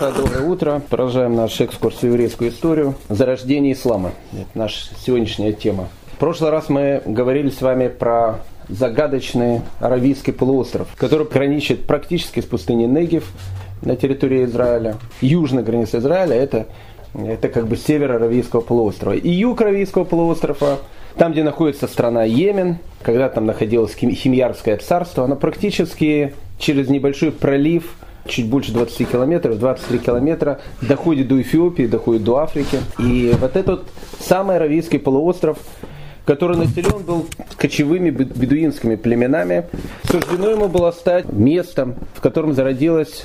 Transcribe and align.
Доброе 0.00 0.42
утро. 0.42 0.80
Продолжаем 0.88 1.34
наш 1.34 1.60
экскурс 1.60 1.96
в 1.96 2.02
еврейскую 2.04 2.50
историю. 2.50 2.94
Зарождение 3.08 3.72
ислама. 3.72 4.12
Это 4.32 4.46
наша 4.54 4.94
сегодняшняя 5.04 5.52
тема. 5.52 5.88
В 6.12 6.18
прошлый 6.18 6.52
раз 6.52 6.68
мы 6.68 7.02
говорили 7.04 7.50
с 7.50 7.60
вами 7.60 7.88
про 7.88 8.38
загадочный 8.68 9.62
Аравийский 9.80 10.32
полуостров, 10.32 10.86
который 10.94 11.26
граничит 11.26 11.84
практически 11.84 12.38
с 12.38 12.44
пустыней 12.44 12.86
Негев 12.86 13.24
на 13.82 13.96
территории 13.96 14.44
Израиля. 14.44 14.98
Южная 15.20 15.64
граница 15.64 15.98
Израиля– 15.98 16.36
это, 16.36 16.68
это 17.14 17.48
как 17.48 17.66
бы 17.66 17.76
север 17.76 18.12
Аравийского 18.12 18.60
полуострова. 18.60 19.14
И 19.14 19.30
юг 19.30 19.60
Аравийского 19.60 20.04
полуострова 20.04 20.78
там, 21.16 21.32
где 21.32 21.42
находится 21.42 21.88
страна 21.88 22.22
Йемен, 22.22 22.78
когда 23.02 23.28
там 23.28 23.46
находилось 23.46 23.96
Химьярское 23.96 24.76
царство, 24.76 25.24
оно 25.24 25.34
практически 25.34 26.34
через 26.60 26.88
небольшой 26.88 27.32
пролив– 27.32 27.96
чуть 28.26 28.48
больше 28.48 28.72
20 28.72 29.08
километров, 29.08 29.58
23 29.58 29.98
километра, 29.98 30.60
доходит 30.82 31.28
до 31.28 31.40
Эфиопии, 31.40 31.84
доходит 31.84 32.24
до 32.24 32.38
Африки. 32.38 32.78
И 32.98 33.34
вот 33.40 33.56
этот 33.56 33.84
самый 34.20 34.56
Аравийский 34.56 34.98
полуостров, 34.98 35.58
который 36.24 36.58
населен 36.58 37.02
был 37.04 37.26
кочевыми 37.56 38.10
бедуинскими 38.10 38.96
племенами, 38.96 39.66
суждено 40.10 40.50
ему 40.50 40.68
было 40.68 40.90
стать 40.90 41.32
местом, 41.32 41.94
в 42.14 42.20
котором 42.20 42.52
зародилась 42.52 43.24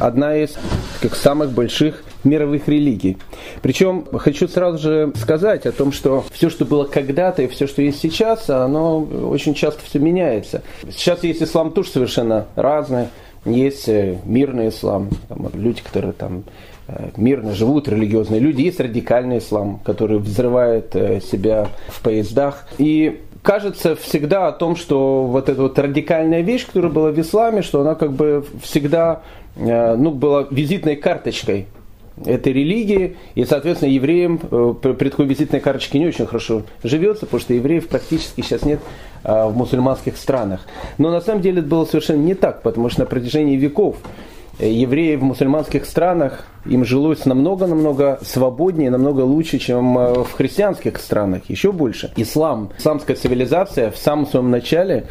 одна 0.00 0.36
из 0.36 0.56
как 1.00 1.14
самых 1.14 1.52
больших 1.52 2.04
мировых 2.24 2.68
религий. 2.68 3.18
Причем 3.62 4.06
хочу 4.12 4.48
сразу 4.48 4.78
же 4.78 5.12
сказать 5.16 5.66
о 5.66 5.72
том, 5.72 5.92
что 5.92 6.24
все, 6.30 6.50
что 6.50 6.64
было 6.64 6.84
когда-то 6.84 7.42
и 7.42 7.48
все, 7.48 7.66
что 7.66 7.82
есть 7.82 8.00
сейчас, 8.00 8.48
оно 8.50 9.00
очень 9.00 9.54
часто 9.54 9.80
все 9.84 9.98
меняется. 9.98 10.62
Сейчас 10.90 11.24
есть 11.24 11.42
ислам 11.42 11.72
тоже 11.72 11.90
совершенно 11.90 12.46
разный. 12.54 13.08
Есть 13.44 13.88
э, 13.88 14.18
мирный 14.24 14.68
ислам, 14.68 15.10
там, 15.28 15.50
люди, 15.54 15.82
которые 15.82 16.12
там 16.12 16.44
э, 16.86 17.10
мирно 17.16 17.52
живут, 17.54 17.88
религиозные 17.88 18.40
люди. 18.40 18.62
Есть 18.62 18.78
радикальный 18.78 19.38
ислам, 19.38 19.80
который 19.84 20.18
взрывает 20.18 20.94
э, 20.94 21.20
себя 21.20 21.68
в 21.88 22.00
поездах. 22.02 22.68
И 22.78 23.20
кажется 23.42 23.96
всегда 23.96 24.46
о 24.46 24.52
том, 24.52 24.76
что 24.76 25.24
вот 25.24 25.48
эта 25.48 25.60
вот 25.60 25.76
радикальная 25.76 26.42
вещь, 26.42 26.66
которая 26.66 26.92
была 26.92 27.10
в 27.10 27.20
исламе, 27.20 27.62
что 27.62 27.80
она 27.80 27.96
как 27.96 28.12
бы 28.12 28.44
всегда 28.62 29.22
ну, 29.56 30.12
была 30.12 30.46
визитной 30.50 30.96
карточкой 30.96 31.66
этой 32.24 32.52
религии, 32.52 33.16
и, 33.34 33.44
соответственно, 33.44 33.90
евреям 33.90 34.38
при 34.38 35.08
такой 35.10 35.26
визитной 35.26 35.60
карточке 35.60 35.98
не 35.98 36.06
очень 36.06 36.26
хорошо 36.26 36.62
живется, 36.82 37.26
потому 37.26 37.40
что 37.40 37.52
евреев 37.52 37.88
практически 37.88 38.40
сейчас 38.40 38.64
нет 38.64 38.80
в 39.24 39.56
мусульманских 39.56 40.16
странах. 40.16 40.60
Но 40.98 41.10
на 41.10 41.20
самом 41.20 41.42
деле 41.42 41.60
это 41.60 41.68
было 41.68 41.84
совершенно 41.84 42.22
не 42.22 42.34
так, 42.34 42.62
потому 42.62 42.88
что 42.88 43.00
на 43.00 43.06
протяжении 43.06 43.56
веков 43.56 43.96
э, 44.58 44.68
евреи 44.70 45.16
в 45.16 45.22
мусульманских 45.22 45.84
странах 45.84 46.46
им 46.66 46.84
жилось 46.84 47.24
намного-намного 47.24 48.18
свободнее, 48.22 48.90
намного 48.90 49.20
лучше, 49.20 49.58
чем 49.58 49.98
э, 49.98 50.24
в 50.24 50.32
христианских 50.32 50.98
странах, 50.98 51.42
еще 51.48 51.72
больше. 51.72 52.12
Ислам, 52.16 52.70
исламская 52.78 53.16
цивилизация 53.16 53.90
в 53.90 53.96
самом 53.96 54.26
своем 54.26 54.50
начале 54.50 55.06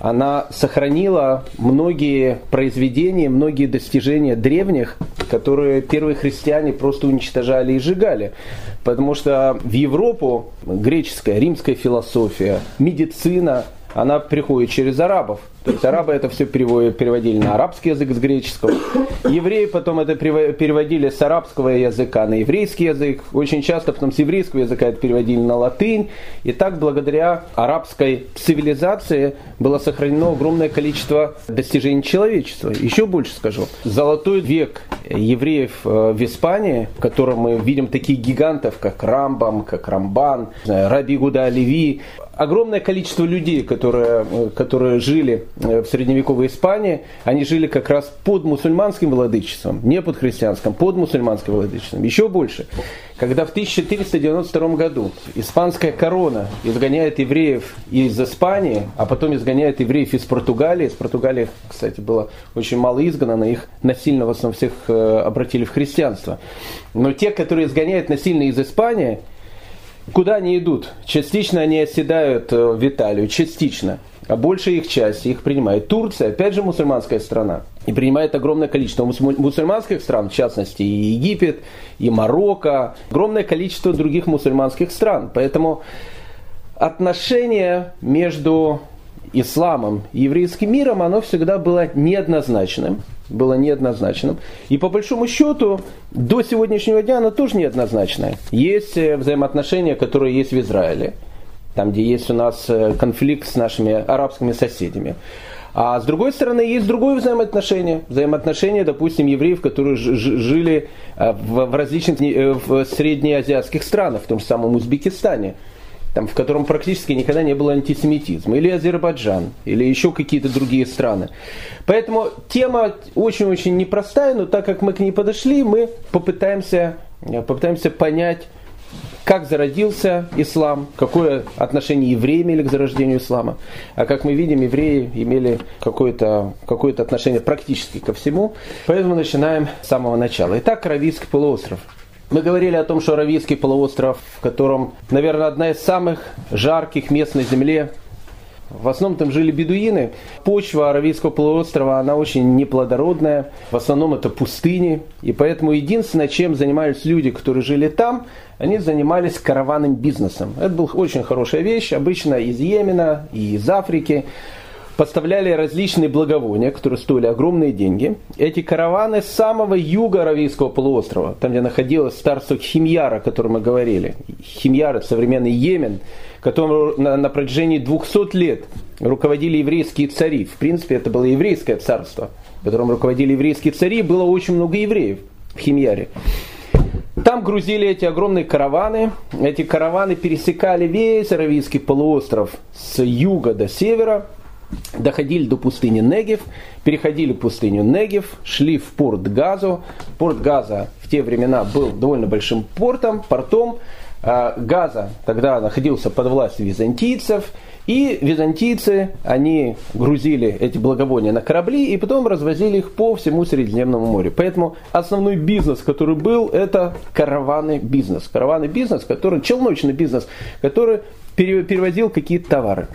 она 0.00 0.46
сохранила 0.50 1.44
многие 1.58 2.38
произведения, 2.50 3.28
многие 3.28 3.66
достижения 3.66 4.36
древних, 4.36 4.96
которые 5.30 5.82
первые 5.82 6.14
христиане 6.14 6.72
просто 6.72 7.06
уничтожали 7.06 7.72
и 7.74 7.78
сжигали. 7.78 8.32
Потому 8.84 9.14
что 9.14 9.58
в 9.62 9.72
Европу 9.72 10.52
греческая, 10.64 11.38
римская 11.38 11.74
философия, 11.74 12.60
медицина, 12.78 13.64
она 13.94 14.18
приходит 14.18 14.70
через 14.70 14.98
арабов. 15.00 15.40
То 15.64 15.72
есть 15.72 15.84
арабы 15.84 16.12
это 16.14 16.30
все 16.30 16.46
переводили 16.46 17.38
на 17.38 17.54
арабский 17.54 17.90
язык 17.90 18.10
с 18.12 18.18
греческого. 18.18 18.72
Евреи 19.24 19.66
потом 19.66 20.00
это 20.00 20.14
переводили 20.14 21.10
с 21.10 21.20
арабского 21.20 21.68
языка 21.68 22.26
на 22.26 22.34
еврейский 22.34 22.84
язык. 22.84 23.22
Очень 23.34 23.60
часто 23.60 23.92
потом 23.92 24.10
с 24.10 24.18
еврейского 24.18 24.60
языка 24.60 24.86
это 24.86 24.98
переводили 24.98 25.40
на 25.40 25.56
латынь. 25.56 26.08
И 26.44 26.52
так 26.52 26.78
благодаря 26.78 27.44
арабской 27.54 28.28
цивилизации 28.34 29.34
было 29.58 29.78
сохранено 29.78 30.32
огромное 30.32 30.70
количество 30.70 31.34
достижений 31.48 32.02
человечества. 32.02 32.70
Еще 32.70 33.04
больше 33.04 33.34
скажу. 33.34 33.66
Золотой 33.84 34.40
век 34.40 34.82
евреев 35.10 35.80
э, 35.84 36.12
в 36.12 36.24
Испании, 36.24 36.88
в 36.96 37.00
котором 37.00 37.40
мы 37.40 37.58
видим 37.58 37.88
таких 37.88 38.20
гигантов, 38.20 38.78
как 38.78 39.02
Рамбам, 39.02 39.64
как 39.64 39.88
Рамбан, 39.88 40.48
Раби 40.64 41.18
Гуда 41.18 41.44
Оливи, 41.44 42.00
огромное 42.38 42.78
количество 42.78 43.24
людей, 43.24 43.62
которые, 43.64 44.24
э, 44.30 44.50
которые 44.54 45.00
жили 45.00 45.44
э, 45.60 45.82
в 45.82 45.86
средневековой 45.86 46.46
Испании, 46.46 47.02
они 47.24 47.44
жили 47.44 47.66
как 47.66 47.90
раз 47.90 48.10
под 48.24 48.44
мусульманским 48.44 49.10
владычеством, 49.10 49.80
не 49.82 50.00
под 50.00 50.16
христианским, 50.16 50.72
под 50.72 50.96
мусульманским 50.96 51.52
владычеством. 51.52 52.04
Еще 52.04 52.28
больше. 52.28 52.66
Когда 53.16 53.44
в 53.44 53.50
1492 53.50 54.68
году 54.76 55.10
испанская 55.34 55.90
корона 55.90 56.46
изгоняет 56.62 57.18
евреев 57.18 57.74
из 57.90 58.18
Испании, 58.20 58.84
а 58.96 59.04
потом 59.04 59.34
изгоняет 59.34 59.80
евреев 59.80 60.14
из 60.14 60.22
Португалии, 60.22 60.86
из 60.86 60.92
Португалии, 60.92 61.48
кстати, 61.68 62.00
было 62.00 62.30
очень 62.54 62.78
мало 62.78 63.06
изгнано, 63.06 63.44
их 63.44 63.68
насильно 63.82 64.26
в 64.26 64.30
основном 64.30 64.56
всех 64.56 64.72
э, 64.86 65.18
обратили 65.24 65.64
в 65.64 65.70
христианство. 65.70 66.38
Но 66.94 67.12
те, 67.12 67.32
которые 67.32 67.66
изгоняют 67.66 68.08
насильно 68.08 68.44
из 68.44 68.58
Испании, 68.60 69.18
Куда 70.12 70.36
они 70.36 70.58
идут? 70.58 70.92
Частично 71.04 71.60
они 71.60 71.80
оседают 71.80 72.52
э, 72.52 72.72
в 72.72 72.86
Италию, 72.86 73.28
частично. 73.28 73.98
А 74.26 74.36
большая 74.36 74.74
их 74.74 74.88
часть 74.88 75.24
их 75.26 75.42
принимает 75.42 75.88
Турция, 75.88 76.28
опять 76.28 76.54
же 76.54 76.62
мусульманская 76.62 77.18
страна. 77.18 77.62
И 77.86 77.92
принимает 77.92 78.34
огромное 78.34 78.68
количество 78.68 79.04
мусульманских 79.06 80.02
стран, 80.02 80.28
в 80.28 80.34
частности 80.34 80.82
и 80.82 81.14
Египет, 81.14 81.60
и 81.98 82.10
Марокко, 82.10 82.94
огромное 83.10 83.42
количество 83.42 83.94
других 83.94 84.26
мусульманских 84.26 84.92
стран. 84.92 85.30
Поэтому 85.32 85.82
отношение 86.74 87.94
между 88.02 88.80
исламом 89.32 90.02
и 90.12 90.22
еврейским 90.22 90.70
миром, 90.70 91.02
оно 91.02 91.22
всегда 91.22 91.58
было 91.58 91.88
неоднозначным. 91.94 93.02
Было 93.28 93.54
неоднозначным. 93.54 94.38
И 94.68 94.78
по 94.78 94.88
большому 94.88 95.26
счету, 95.26 95.80
до 96.10 96.42
сегодняшнего 96.42 97.02
дня 97.02 97.18
оно 97.18 97.30
тоже 97.30 97.56
неоднозначное. 97.56 98.36
Есть 98.50 98.96
э, 98.96 99.16
взаимоотношения, 99.16 99.94
которые 99.94 100.36
есть 100.36 100.52
в 100.52 100.60
Израиле, 100.60 101.14
там, 101.74 101.92
где 101.92 102.02
есть 102.02 102.30
у 102.30 102.34
нас 102.34 102.66
э, 102.68 102.94
конфликт 102.98 103.46
с 103.46 103.54
нашими 103.56 103.92
арабскими 103.92 104.52
соседями. 104.52 105.14
А 105.74 106.00
с 106.00 106.04
другой 106.04 106.32
стороны, 106.32 106.62
есть 106.62 106.86
другое 106.86 107.16
взаимоотношение. 107.16 108.02
Взаимоотношение, 108.08 108.84
допустим, 108.84 109.26
евреев, 109.26 109.60
которые 109.60 109.96
жили 109.96 110.88
э, 111.16 111.32
в 111.32 111.74
различных 111.74 112.18
в 112.66 112.84
среднеазиатских 112.84 113.82
странах, 113.82 114.22
в 114.22 114.26
том 114.26 114.38
же 114.38 114.44
самом 114.46 114.74
Узбекистане 114.74 115.54
там, 116.14 116.26
в 116.26 116.34
котором 116.34 116.64
практически 116.64 117.12
никогда 117.12 117.42
не 117.42 117.54
было 117.54 117.72
антисемитизма, 117.72 118.56
или 118.56 118.68
Азербайджан, 118.70 119.50
или 119.64 119.84
еще 119.84 120.12
какие-то 120.12 120.52
другие 120.52 120.86
страны. 120.86 121.28
Поэтому 121.86 122.28
тема 122.48 122.94
очень-очень 123.14 123.76
непростая, 123.76 124.34
но 124.34 124.46
так 124.46 124.64
как 124.64 124.82
мы 124.82 124.92
к 124.92 125.00
ней 125.00 125.12
подошли, 125.12 125.62
мы 125.62 125.90
попытаемся, 126.10 126.96
попытаемся 127.20 127.90
понять, 127.90 128.46
как 129.24 129.46
зародился 129.46 130.26
ислам, 130.36 130.88
какое 130.96 131.44
отношение 131.56 132.12
евреи 132.12 132.40
имели 132.40 132.62
к 132.62 132.70
зарождению 132.70 133.18
ислама. 133.18 133.58
А 133.94 134.06
как 134.06 134.24
мы 134.24 134.32
видим, 134.32 134.62
евреи 134.62 135.10
имели 135.14 135.60
какое-то 135.80 136.54
какое 136.66 136.94
отношение 136.94 137.40
практически 137.40 137.98
ко 137.98 138.14
всему. 138.14 138.54
Поэтому 138.86 139.14
начинаем 139.14 139.68
с 139.82 139.88
самого 139.88 140.16
начала. 140.16 140.58
Итак, 140.58 140.86
Аравийский 140.86 141.26
полуостров– 141.30 141.80
мы 142.30 142.42
говорили 142.42 142.76
о 142.76 142.84
том, 142.84 143.00
что 143.00 143.14
Аравийский 143.14 143.56
полуостров, 143.56 144.18
в 144.36 144.40
котором, 144.40 144.94
наверное, 145.10 145.46
одна 145.46 145.70
из 145.70 145.78
самых 145.78 146.20
жарких 146.50 147.10
мест 147.10 147.34
на 147.34 147.42
Земле, 147.42 147.92
в 148.70 148.86
основном 148.88 149.18
там 149.18 149.32
жили 149.32 149.50
бедуины. 149.50 150.10
Почва 150.44 150.90
Аравийского 150.90 151.30
полуострова, 151.30 151.98
она 151.98 152.16
очень 152.16 152.54
неплодородная. 152.56 153.50
В 153.70 153.76
основном 153.76 154.12
это 154.12 154.28
пустыни. 154.28 155.02
И 155.22 155.32
поэтому 155.32 155.72
единственное, 155.72 156.28
чем 156.28 156.54
занимались 156.54 157.06
люди, 157.06 157.30
которые 157.30 157.62
жили 157.62 157.88
там, 157.88 158.26
они 158.58 158.78
занимались 158.78 159.38
караванным 159.38 159.94
бизнесом. 159.94 160.52
Это 160.58 160.68
была 160.68 160.88
очень 160.92 161.22
хорошая 161.22 161.62
вещь, 161.62 161.94
обычно 161.94 162.34
из 162.34 162.60
Йемена 162.60 163.28
и 163.32 163.54
из 163.54 163.68
Африки 163.70 164.26
поставляли 164.98 165.50
различные 165.52 166.08
благовония, 166.08 166.72
которые 166.72 166.98
стоили 166.98 167.26
огромные 167.26 167.70
деньги. 167.70 168.16
Эти 168.36 168.62
караваны 168.62 169.22
с 169.22 169.26
самого 169.26 169.74
юга 169.74 170.22
Аравийского 170.22 170.70
полуострова, 170.70 171.36
там, 171.38 171.52
где 171.52 171.60
находилось 171.60 172.14
царство 172.14 172.56
Химьяра, 172.56 173.18
о 173.18 173.20
котором 173.20 173.52
мы 173.52 173.60
говорили. 173.60 174.16
Химьяр– 174.42 175.00
современный 175.04 175.52
Йемен, 175.52 176.00
которым 176.40 177.00
на, 177.00 177.16
на 177.16 177.28
протяжении 177.28 177.78
200 177.78 178.36
лет 178.36 178.64
руководили 178.98 179.58
еврейские 179.58 180.08
цари. 180.08 180.44
В 180.44 180.56
принципе, 180.56 180.96
это 180.96 181.10
было 181.10 181.22
еврейское 181.22 181.76
царство, 181.76 182.30
которым 182.64 182.90
руководили 182.90 183.34
еврейские 183.34 183.74
цари. 183.74 184.02
Было 184.02 184.24
очень 184.24 184.56
много 184.56 184.78
евреев 184.78 185.20
в 185.54 185.60
Химьяре. 185.60 186.08
Там 187.24 187.44
грузили 187.44 187.86
эти 187.86 188.04
огромные 188.04 188.44
караваны. 188.44 189.12
Эти 189.40 189.62
караваны 189.62 190.16
пересекали 190.16 190.88
весь 190.88 191.30
Аравийский 191.30 191.78
полуостров 191.78 192.50
с 192.74 193.00
юга 193.00 193.54
до 193.54 193.68
севера– 193.68 194.26
доходили 194.98 195.46
до 195.46 195.56
пустыни 195.56 196.00
Негев, 196.00 196.40
переходили 196.84 197.32
пустыню 197.32 197.82
Негев, 197.82 198.36
шли 198.44 198.78
в 198.78 198.84
порт 198.84 199.22
Газу. 199.22 199.82
Порт 200.18 200.40
Газа 200.40 200.88
в 201.02 201.10
те 201.10 201.22
времена 201.22 201.64
был 201.64 201.90
довольно 201.90 202.26
большим 202.26 202.64
портом, 202.74 203.22
портом. 203.28 203.78
А, 204.22 204.54
Газа 204.56 205.10
тогда 205.24 205.60
находился 205.60 206.10
под 206.10 206.26
властью 206.26 206.66
византийцев, 206.66 207.52
и 207.86 208.18
византийцы, 208.20 209.12
они 209.24 209.76
грузили 209.94 210.48
эти 210.48 210.76
благовония 210.76 211.32
на 211.32 211.40
корабли 211.40 211.86
и 211.86 211.96
потом 211.96 212.26
развозили 212.26 212.78
их 212.78 212.92
по 212.92 213.14
всему 213.14 213.46
Средиземному 213.46 214.04
морю. 214.04 214.30
Поэтому 214.36 214.76
основной 214.92 215.36
бизнес, 215.36 215.78
который 215.78 216.14
был, 216.14 216.48
это 216.48 216.94
караванный 217.14 217.78
бизнес. 217.78 218.28
Караванный 218.30 218.68
бизнес, 218.68 219.04
который, 219.04 219.40
челночный 219.40 219.94
бизнес, 219.94 220.28
который 220.60 221.00
перевозил 221.34 222.10
какие-то 222.10 222.50
товары. 222.50 222.88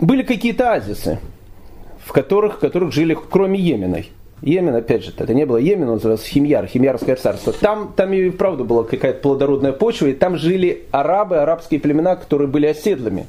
Были 0.00 0.22
какие-то 0.22 0.72
азисы, 0.72 1.18
в 2.04 2.12
которых, 2.12 2.56
в 2.56 2.58
которых 2.58 2.92
жили, 2.92 3.16
кроме 3.30 3.60
Йеменой. 3.60 4.10
Йемен, 4.40 4.74
опять 4.74 5.04
же, 5.04 5.12
это 5.16 5.34
не 5.34 5.44
было 5.44 5.58
Йемен, 5.58 5.88
он 5.88 5.94
назывался 5.96 6.26
Химьяр, 6.26 6.66
Химьярское 6.66 7.16
царство. 7.16 7.52
Там, 7.52 7.92
там 7.94 8.10
и 8.14 8.30
вправду 8.30 8.64
была 8.64 8.84
какая-то 8.84 9.20
плодородная 9.20 9.72
почва, 9.72 10.06
и 10.06 10.14
там 10.14 10.38
жили 10.38 10.84
арабы, 10.90 11.36
арабские 11.36 11.78
племена, 11.78 12.16
которые 12.16 12.48
были 12.48 12.66
оседлыми. 12.66 13.26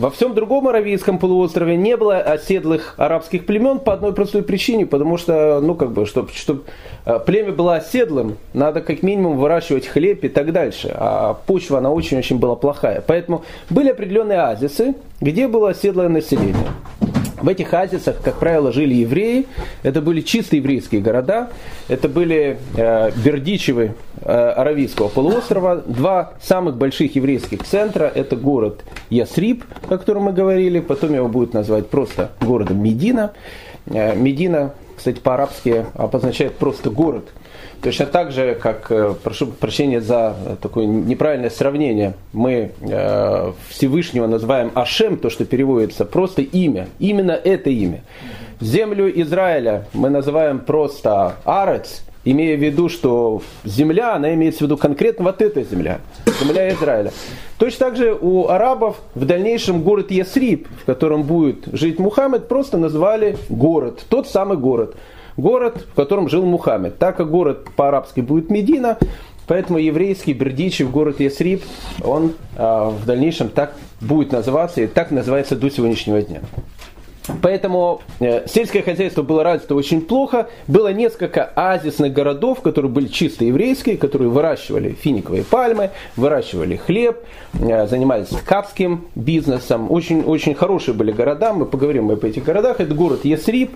Во 0.00 0.10
всем 0.10 0.34
другом 0.34 0.66
Аравийском 0.66 1.18
полуострове 1.18 1.76
не 1.76 1.94
было 1.94 2.16
оседлых 2.16 2.94
арабских 2.96 3.44
племен 3.44 3.80
по 3.80 3.92
одной 3.92 4.14
простой 4.14 4.42
причине, 4.42 4.86
потому 4.86 5.18
что, 5.18 5.60
ну, 5.60 5.74
как 5.74 5.92
бы, 5.92 6.06
чтобы 6.06 6.30
чтоб 6.32 6.64
э, 7.04 7.18
племя 7.26 7.52
было 7.52 7.74
оседлым, 7.76 8.38
надо 8.54 8.80
как 8.80 9.02
минимум 9.02 9.36
выращивать 9.36 9.86
хлеб 9.86 10.24
и 10.24 10.30
так 10.30 10.52
дальше. 10.52 10.90
А 10.96 11.34
почва, 11.34 11.80
она 11.80 11.90
очень-очень 11.90 12.38
была 12.38 12.56
плохая. 12.56 13.04
Поэтому 13.06 13.44
были 13.68 13.90
определенные 13.90 14.38
азисы, 14.38 14.94
где 15.20 15.46
было 15.48 15.68
оседлое 15.68 16.08
население. 16.08 16.68
В 17.42 17.48
этих 17.48 17.72
азисах, 17.72 18.20
как 18.22 18.38
правило, 18.38 18.72
жили 18.72 18.94
евреи. 18.94 19.46
Это 19.82 20.02
были 20.02 20.20
чисто 20.20 20.56
еврейские 20.56 21.00
города. 21.00 21.50
Это 21.88 22.08
были 22.08 22.58
э, 22.76 23.10
Бердичевы 23.24 23.94
э, 24.22 24.30
Аравийского 24.30 25.08
полуострова. 25.08 25.76
Два 25.76 26.34
самых 26.42 26.76
больших 26.76 27.16
еврейских 27.16 27.64
центра. 27.64 28.04
Это 28.14 28.36
город 28.36 28.84
Ясриб, 29.08 29.64
о 29.88 29.96
котором 29.96 30.24
мы 30.24 30.32
говорили. 30.32 30.80
Потом 30.80 31.14
его 31.14 31.28
будут 31.28 31.54
называть 31.54 31.88
просто 31.88 32.32
городом 32.40 32.82
Медина. 32.82 33.32
Э, 33.86 34.14
Медина, 34.14 34.74
кстати, 35.00 35.18
по-арабски 35.18 35.86
обозначает 35.94 36.56
просто 36.56 36.90
город– 36.90 37.24
Точно 37.82 38.04
так 38.04 38.30
же, 38.30 38.54
как, 38.54 38.90
э, 38.92 39.14
прошу 39.22 39.46
прощения 39.46 40.02
за 40.02 40.36
такое 40.60 40.84
неправильное 40.84 41.48
сравнение, 41.48 42.12
мы 42.34 42.72
э, 42.80 43.52
Всевышнего 43.70 44.26
называем 44.26 44.70
Ашем, 44.74 45.16
то, 45.16 45.30
что 45.30 45.46
переводится 45.46 46.04
просто 46.04 46.42
имя, 46.42 46.88
именно 46.98 47.32
это 47.32 47.70
имя. 47.70 48.02
Землю 48.60 49.10
Израиля 49.22 49.86
мы 49.94 50.10
называем 50.10 50.58
просто 50.58 51.36
Арец, 51.46 52.02
имея 52.24 52.56
в 52.56 52.60
виду, 52.60 52.88
что 52.88 53.42
земля, 53.64 54.14
она 54.14 54.34
имеется 54.34 54.60
в 54.60 54.62
виду 54.62 54.76
конкретно 54.76 55.24
вот 55.24 55.40
эта 55.42 55.62
земля, 55.62 56.00
земля 56.40 56.70
Израиля. 56.70 57.12
Точно 57.58 57.86
так 57.86 57.96
же 57.96 58.16
у 58.18 58.48
арабов 58.48 59.00
в 59.14 59.24
дальнейшем 59.24 59.82
город 59.82 60.10
Ясриб, 60.10 60.68
в 60.82 60.84
котором 60.84 61.22
будет 61.22 61.66
жить 61.72 61.98
Мухаммед, 61.98 62.48
просто 62.48 62.78
назвали 62.78 63.36
город, 63.48 64.04
тот 64.08 64.28
самый 64.28 64.56
город 64.56 64.96
город, 65.36 65.86
в 65.92 65.94
котором 65.94 66.28
жил 66.28 66.44
Мухаммед. 66.44 66.98
Так 66.98 67.16
как 67.16 67.30
город 67.30 67.68
по-арабски 67.76 68.20
будет 68.20 68.50
Медина, 68.50 68.98
поэтому 69.46 69.78
еврейский 69.78 70.32
Бердичев, 70.32 70.90
город 70.90 71.20
Ясриб, 71.20 71.62
он 72.02 72.34
а, 72.56 72.90
в 72.90 73.04
дальнейшем 73.04 73.48
так 73.48 73.74
будет 74.00 74.32
называться 74.32 74.80
и 74.80 74.86
так 74.86 75.10
называется 75.10 75.56
до 75.56 75.70
сегодняшнего 75.70 76.22
дня. 76.22 76.40
Поэтому 77.42 78.02
э, 78.20 78.46
сельское 78.46 78.82
хозяйство 78.82 79.22
было 79.22 79.42
развито 79.42 79.74
очень 79.74 80.00
плохо. 80.00 80.48
Было 80.66 80.92
несколько 80.92 81.44
оазисных 81.44 82.12
городов, 82.12 82.60
которые 82.60 82.90
были 82.90 83.06
чисто 83.08 83.44
еврейские, 83.44 83.96
которые 83.96 84.28
выращивали 84.28 84.90
финиковые 84.92 85.44
пальмы, 85.44 85.90
выращивали 86.16 86.76
хлеб, 86.76 87.18
э, 87.54 87.86
занимались 87.86 88.28
ткацким 88.28 89.06
бизнесом. 89.14 89.90
Очень, 89.90 90.22
очень 90.22 90.54
хорошие 90.54 90.94
были 90.94 91.12
города. 91.12 91.52
Мы 91.52 91.66
поговорим 91.66 92.10
об 92.10 92.24
этих 92.24 92.44
городах. 92.44 92.80
Это 92.80 92.94
город 92.94 93.24
Ясриб, 93.24 93.72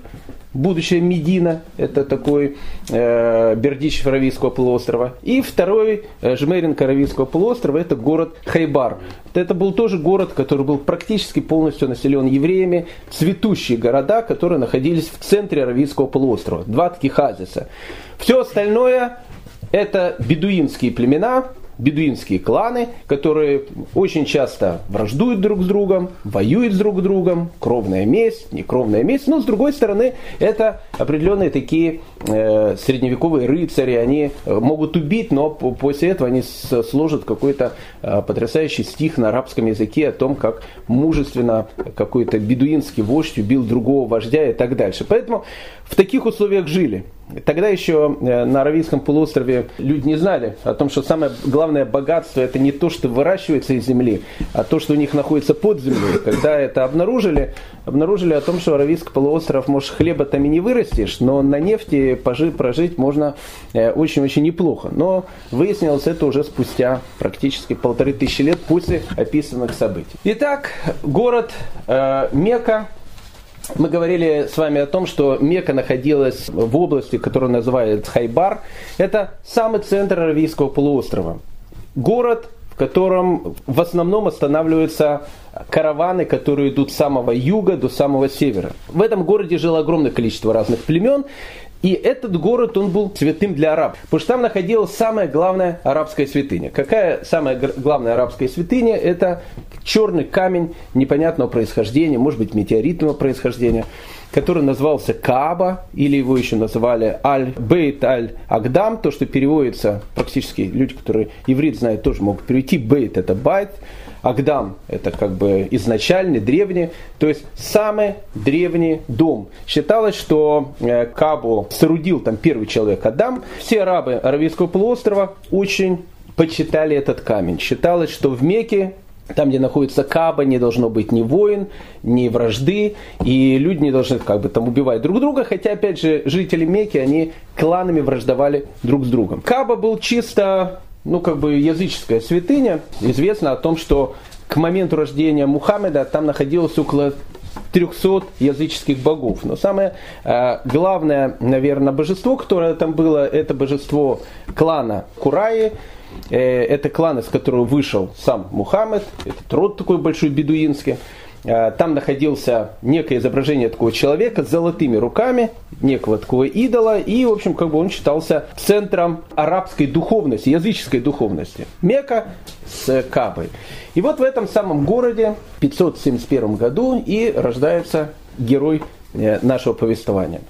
будущая 0.55 1.01
Медина, 1.01 1.63
это 1.77 2.05
такой 2.05 2.57
э, 2.89 3.55
Бердичев 3.57 4.07
Аравийского 4.07 4.51
полуострова. 4.51 5.15
И 5.23 5.43
второй 5.43 6.05
э, 6.23 6.37
Жмерин 6.37 6.77
Аравийского 6.79 7.27
полуострова, 7.27 7.79
это 7.79 7.97
город 7.97 8.37
Хайбар. 8.47 8.99
Это 9.35 9.53
был 9.53 9.73
тоже 9.73 9.99
город, 9.99 10.33
который 10.33 10.65
был 10.65 10.79
практически 10.79 11.41
полностью 11.41 11.89
населен 11.89 12.27
евреями, 12.27 12.87
цветущие 13.11 13.77
города, 13.77 14.23
которые 14.23 14.59
находились 14.59 15.11
в 15.11 15.19
центре 15.19 15.65
Аравийского 15.65 16.07
полуострова. 16.07 16.65
Два 16.65 16.89
таких 16.91 17.19
азиса. 17.19 17.69
Все 18.19 18.41
остальное 18.41 19.19
это 19.73 20.15
бедуинские 20.21 20.93
племена, 20.93 21.47
бедуинские 21.79 22.39
кланы, 22.39 22.89
которые 23.07 23.65
очень 23.95 24.25
часто 24.25 24.83
враждуют 24.89 25.41
друг 25.41 25.63
с 25.63 25.67
другом, 25.67 26.11
воюют 26.25 26.77
друг 26.77 27.01
с 27.01 27.03
другом, 27.03 27.51
кровная 27.61 28.05
месть, 28.05 28.53
не 28.53 28.63
кровная 28.63 29.03
месть, 29.03 29.27
но 29.27 29.41
с 29.41 29.45
другой 29.45 29.73
стороны 29.73 30.15
это 30.39 30.83
определенные 30.99 31.51
такие 31.51 32.01
э, 32.27 32.77
средневековые 32.77 33.47
рыцари, 33.47 33.95
они 33.95 34.31
э, 34.45 34.55
могут 34.55 34.97
убить, 34.97 35.31
но 35.31 35.51
после 35.51 36.11
этого 36.11 36.29
они 36.29 36.43
сложат 36.43 37.25
какой-то 37.25 37.73
э, 38.03 38.23
потрясающий 38.27 38.85
стих 38.85 39.19
на 39.19 39.29
арабском 39.29 39.67
языке 39.67 40.09
о 40.09 40.13
том, 40.13 40.35
как 40.35 40.63
мужественно 40.89 41.67
какой-то 41.97 42.39
бедуинский 42.39 43.03
вождь 43.03 43.39
убил 43.39 43.65
другого 43.65 44.09
вождя 44.09 44.49
и 44.49 44.53
так 44.53 44.77
дальше. 44.77 45.05
Поэтому 45.09 45.45
в 45.85 45.95
таких 45.97 46.27
условиях 46.27 46.67
жили. 46.67 47.05
Тогда 47.45 47.69
еще 47.69 48.17
э, 48.21 48.45
на 48.45 48.61
Аравийском 48.61 49.01
полуострове 49.01 49.69
люди 49.79 50.07
не 50.07 50.17
знали 50.17 50.57
о 50.63 50.75
том, 50.75 50.91
что 50.91 51.03
самое 51.03 51.33
главное 51.47 51.85
богатство 51.85 52.41
это 52.41 52.59
не 52.59 52.71
то, 52.71 52.91
что 52.91 53.09
выращивается 53.09 53.73
из 53.75 53.87
земли, 53.87 54.23
а 54.53 54.63
то, 54.63 54.79
что 54.79 54.93
у 54.93 54.97
них 54.97 55.15
находится 55.15 55.55
под 55.55 55.81
землей. 55.81 56.19
Когда 56.23 56.59
это 56.59 56.85
обнаружили, 56.85 57.55
обнаружили 57.87 58.35
о 58.35 58.41
том, 58.41 58.61
что 58.61 58.75
Аравийский 58.75 59.11
полуостров, 59.11 59.69
может, 59.69 59.91
хлеба 59.91 60.27
там 60.27 60.45
и 60.45 60.49
не 60.49 60.61
вырастешь, 60.61 61.21
но 61.21 61.41
на 61.43 61.59
нефти 61.59 62.15
пожить, 62.15 62.57
прожить 62.57 62.99
можно 62.99 63.35
э, 63.73 63.91
очень-очень 63.91 64.43
неплохо. 64.43 64.91
Но 64.93 65.25
выяснилось 65.51 66.07
это 66.07 66.27
уже 66.27 66.45
спустя 66.45 67.01
практически 67.19 67.73
полторы 67.75 68.13
тысячи 68.13 68.43
лет 68.43 68.59
после 68.61 69.03
описанных 69.17 69.73
событий. 69.73 70.17
Итак, 70.25 70.71
город 71.03 71.53
э, 71.87 72.29
Мека 72.33 72.89
мы 73.77 73.89
говорили 73.89 74.49
с 74.53 74.57
вами 74.57 74.81
о 74.81 74.87
том, 74.87 75.07
что 75.07 75.39
Мека 75.39 75.73
находилась 75.73 76.49
в 76.49 76.77
области, 76.77 77.19
которую 77.19 77.51
называют 77.51 78.07
Хайбар. 78.07 78.61
Это 78.99 79.35
самый 79.45 79.81
центр 79.81 80.21
Аравийского 80.21 80.69
полуострова. 80.69 81.39
Город, 81.95 82.51
в 82.71 82.77
котором 82.77 83.55
в 83.67 83.81
основном 83.81 84.27
останавливаются 84.27 85.27
караваны, 85.71 86.25
которые 86.25 86.71
идут 86.71 86.91
с 86.91 86.97
самого 86.97 87.31
юга 87.31 87.77
до 87.77 87.89
самого 87.89 88.29
севера. 88.29 88.73
В 88.89 89.01
этом 89.01 89.23
городе 89.23 89.59
жило 89.59 89.79
огромное 89.79 90.11
количество 90.11 90.53
разных 90.53 90.81
племен. 90.81 91.25
И 91.85 91.93
этот 91.93 92.41
город, 92.41 92.79
он 92.79 92.91
был 92.91 93.13
святым 93.15 93.53
для 93.53 93.75
арабов. 93.75 93.99
Потому 94.05 94.21
что 94.21 94.29
там 94.29 94.41
находилась 94.41 94.97
самая 94.97 95.29
главная 95.29 95.81
арабская 95.85 96.27
святыня. 96.27 96.71
Какая 96.71 97.25
самая 97.25 97.61
главная 97.77 98.15
арабская 98.15 98.49
святыня? 98.49 98.97
Это 98.97 99.43
черный 99.83 100.25
камень 100.25 100.75
непонятного 100.95 101.47
происхождения, 101.47 102.17
может 102.17 102.39
быть 102.39 102.55
метеоритного 102.55 103.13
происхождения, 103.13 103.85
который 104.33 104.63
назывался 104.63 105.13
Кааба, 105.13 105.85
или 105.93 106.17
его 106.17 106.39
еще 106.39 106.57
называли 106.57 107.21
Аль-Бейт 107.23 108.03
Аль-Агдам, 108.03 108.97
то, 108.97 109.11
что 109.11 109.27
переводится 109.27 110.01
практически, 110.15 110.63
люди, 110.63 110.95
которые 110.95 111.29
иврит 111.47 111.79
знают, 111.79 112.03
тоже 112.03 112.23
могут 112.23 112.45
перевести. 112.45 112.79
Бейт 112.79 113.19
это 113.19 113.35
байт, 113.35 113.73
Агдам– 114.25 114.77
это 114.89 115.11
как 115.11 115.33
бы 115.33 115.69
изначальный, 115.71 116.41
древний, 116.41 116.89
то 117.19 117.29
есть 117.29 117.45
самый 117.55 118.15
древний 118.35 119.03
дом. 119.07 119.49
Считалось, 119.67 120.15
что 120.15 120.73
э, 120.81 121.07
Кабу 121.07 121.69
соорудил 121.71 122.21
там 122.21 122.37
первый 122.37 122.67
человек 122.67 123.05
Адам. 123.05 123.45
Все 123.59 123.83
арабы 123.83 124.15
Аравийского 124.15 124.67
полуострова 124.67 125.35
очень 125.51 126.05
почитали 126.37 126.97
этот 126.97 127.21
камень. 127.21 127.61
Считалось, 127.61 128.11
что 128.11 128.31
в 128.31 128.43
Мекке 128.43 128.95
там, 129.35 129.49
где 129.49 129.59
находится 129.59 130.05
Каба, 130.05 130.45
не 130.45 130.59
должно 130.59 130.91
быть 130.91 131.13
ни 131.13 131.23
войн, 131.23 131.69
ни 132.03 132.29
вражды, 132.29 132.95
и 133.25 133.59
люди 133.59 133.83
не 133.83 133.91
должны 133.91 134.19
как 134.19 134.41
бы 134.41 134.49
там 134.49 134.69
убивать 134.69 135.01
друг 135.03 135.21
друга, 135.21 135.45
хотя, 135.45 135.73
опять 135.73 136.01
же, 136.01 136.23
жители 136.27 136.65
Мекки, 136.65 136.99
они 136.99 137.33
кланами 137.57 138.01
враждовали 138.01 138.67
друг 138.83 139.05
с 139.05 139.09
другом. 139.09 139.41
Каба 139.41 139.77
был 139.77 139.99
чисто 139.99 140.81
ну, 141.05 141.21
как 141.21 141.39
бы 141.39 141.55
языческая 141.55 142.21
святыня. 142.21 142.81
Известно 143.01 143.53
о 143.53 143.57
том, 143.57 143.77
что 143.77 144.15
к 144.49 144.57
моменту 144.57 144.97
рождения 144.97 145.47
Мухаммеда 145.47 146.05
там 146.05 146.27
находилось 146.27 146.79
около 146.79 147.15
300 147.73 148.23
языческих 148.41 148.99
богов. 148.99 149.45
Но 149.45 149.57
самое 149.57 149.95
э, 150.25 150.59
главное, 150.65 151.37
наверное, 151.41 151.93
божество, 151.93 152.37
которое 152.37 152.75
там 152.75 152.93
было, 152.93 153.27
это 153.27 153.55
божество 153.55 154.21
клана 154.55 155.07
Кураи. 155.19 155.73
Э, 156.31 156.39
это 156.39 156.89
клан, 156.89 157.19
из 157.19 157.27
которого 157.27 157.65
вышел 157.65 158.11
сам 158.17 158.49
Мухаммед. 158.51 159.05
Это 159.25 159.57
род 159.57 159.77
такой 159.77 159.99
большой 159.99 160.29
бедуинский. 160.29 160.97
Э, 161.45 161.71
там 161.73 161.95
находился 161.95 162.71
некое 162.83 163.19
изображение 163.19 163.69
такого 163.69 163.93
человека 163.93 164.43
с 164.43 164.49
золотыми 164.49 164.97
руками, 164.97 165.51
некого 165.83 166.19
такого 166.19 166.45
идола, 166.45 166.99
и, 166.99 167.25
в 167.25 167.33
общем, 167.33 167.55
как 167.55 167.71
бы 167.71 167.79
он 167.79 167.91
считался 167.91 168.47
центром 168.57 169.25
арабской 169.35 169.87
духовности, 169.87 170.49
языческой 170.49 171.01
духовности. 171.01 171.67
Мека 171.83 172.29
с 172.67 173.03
Кабой. 173.11 173.51
И 173.95 174.01
вот 174.01 174.21
в 174.21 174.23
этом 174.23 174.49
самом 174.49 174.85
городе 174.85 175.35
в 175.57 175.61
571 175.61 176.57
году 176.57 177.03
и 177.05 177.33
рождается 177.37 178.13
герой 178.39 178.83
э, 179.13 179.39
нашего 179.43 179.75
повествования. 179.75 180.41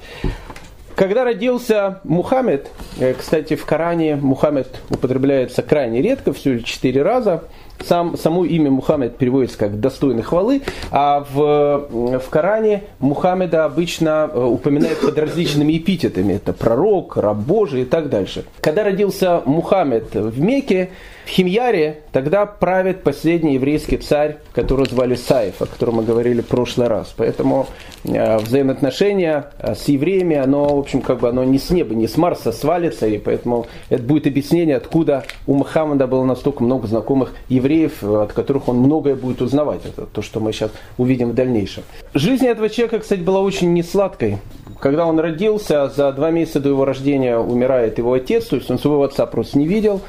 Когда 0.94 1.24
родился 1.24 2.00
Мухаммед, 2.04 2.70
э, 3.00 3.14
кстати, 3.14 3.56
в 3.56 3.66
Коране 3.66 4.14
Мухаммед 4.14 4.80
употребляется 4.90 5.62
крайне 5.62 6.00
редко, 6.00 6.32
всего 6.32 6.58
четыре 6.60 7.02
раза, 7.02 7.42
сам, 7.82 8.16
само 8.16 8.44
имя 8.44 8.70
Мухаммед 8.70 9.16
переводится 9.16 9.58
как 9.58 9.80
«достойный 9.80 10.22
хвалы», 10.22 10.62
а 10.90 11.26
в, 11.30 12.18
в 12.18 12.30
Коране 12.30 12.84
Мухаммеда 12.98 13.64
обычно 13.64 14.30
э, 14.32 14.42
упоминают 14.42 15.00
под 15.00 15.18
различными 15.18 15.76
эпитетами. 15.76 16.34
Это 16.34 16.52
пророк, 16.52 17.16
раб 17.16 17.36
Божий 17.36 17.82
и 17.82 17.84
так 17.84 18.08
дальше. 18.08 18.44
Когда 18.60 18.84
родился 18.84 19.42
Мухаммед 19.44 20.14
в 20.14 20.40
Мекке, 20.40 20.90
в 21.24 21.28
Химьяре 21.28 22.00
тогда 22.12 22.44
правит 22.44 23.02
последний 23.02 23.54
еврейский 23.54 23.96
царь, 23.96 24.38
которого 24.52 24.86
звали 24.86 25.14
Саиф, 25.14 25.62
о 25.62 25.66
котором 25.66 25.96
мы 25.96 26.04
говорили 26.04 26.42
в 26.42 26.46
прошлый 26.46 26.88
раз. 26.88 27.14
Поэтому 27.16 27.66
э, 28.04 28.38
взаимоотношения 28.38 29.50
э, 29.58 29.74
с 29.74 29.88
евреями, 29.88 30.36
оно, 30.36 30.76
в 30.76 30.78
общем, 30.78 31.00
как 31.00 31.20
бы 31.20 31.28
оно 31.28 31.42
не 31.44 31.58
с 31.58 31.70
неба, 31.70 31.94
не 31.94 32.08
с 32.08 32.16
Марса 32.16 32.52
свалится, 32.52 33.06
и 33.06 33.18
поэтому 33.18 33.66
это 33.88 34.02
будет 34.02 34.26
объяснение, 34.26 34.76
откуда 34.76 35.24
у 35.46 35.54
Мухаммада 35.54 36.06
было 36.06 36.24
настолько 36.24 36.62
много 36.62 36.86
знакомых 36.86 37.32
евреев, 37.48 38.02
от 38.02 38.32
которых 38.32 38.68
он 38.68 38.78
многое 38.78 39.14
будет 39.14 39.40
узнавать. 39.40 39.80
Это 39.86 40.06
то, 40.06 40.20
что 40.20 40.40
мы 40.40 40.52
сейчас 40.52 40.72
увидим 40.98 41.30
в 41.30 41.34
дальнейшем. 41.34 41.84
Жизнь 42.12 42.46
этого 42.46 42.68
человека, 42.68 42.98
кстати, 42.98 43.20
была 43.20 43.40
очень 43.40 43.72
несладкой. 43.72 44.38
Когда 44.78 45.06
он 45.06 45.18
родился, 45.18 45.88
за 45.88 46.12
два 46.12 46.30
месяца 46.30 46.60
до 46.60 46.68
его 46.68 46.84
рождения 46.84 47.38
умирает 47.38 47.96
его 47.96 48.12
отец, 48.12 48.44
то 48.46 48.56
есть 48.56 48.70
он 48.70 48.78
своего 48.78 49.04
отца 49.04 49.24
просто 49.24 49.58
не 49.58 49.66
видел. 49.66 50.02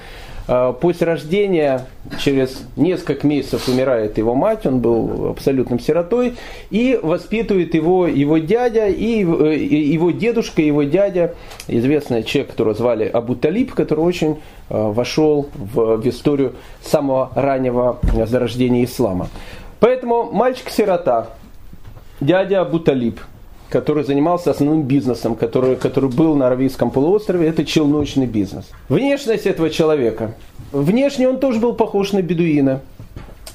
А, 0.48 0.74
после 0.74 1.08
рождения, 1.08 1.86
через 2.20 2.64
несколько 2.75 3.25
месяцев 3.25 3.68
умирает 3.68 4.18
его 4.18 4.36
мать, 4.36 4.66
он 4.66 4.80
был 4.80 5.30
абсолютным 5.30 5.80
сиротой, 5.80 6.36
и 6.70 7.00
воспитывает 7.02 7.74
его 7.74 8.08
его 8.08 8.38
дядя, 8.38 8.88
и 8.88 9.20
его 9.20 10.12
дедушка, 10.12 10.62
его 10.62 10.84
дядя, 10.84 11.34
известный 11.68 12.24
человек, 12.24 12.52
которого 12.52 12.75
звали 12.75 13.06
Абу 13.06 13.36
Талиб, 13.36 13.74
который 13.74 14.02
очень 14.02 14.40
а, 14.70 14.92
вошел 14.92 15.50
в, 15.56 15.98
в 15.98 16.08
историю 16.08 16.54
самого 16.84 17.32
раннего 17.36 18.00
зарождения 18.25 18.84
ислама. 18.84 19.30
Поэтому 19.80 20.32
мальчик-сирота, 20.32 21.30
дядя 22.20 22.62
Абу 22.62 22.80
Талиб– 22.80 23.20
который 23.69 24.03
занимался 24.03 24.51
основным 24.51 24.84
бизнесом, 24.84 25.36
который, 25.36 25.75
который 25.75 26.10
был 26.10 26.36
на 26.36 26.48
Аравийском 26.48 26.91
полуострове, 26.91 27.48
это 27.48 27.65
челночный 27.65 28.25
бизнес. 28.25 28.69
Внешность 28.89 29.45
этого 29.45 29.69
человека. 29.69 30.36
Внешне 30.72 31.29
он 31.29 31.39
тоже 31.39 31.60
был 31.60 31.74
похож 31.74 32.12
на 32.12 32.22
бедуина. 32.22 32.81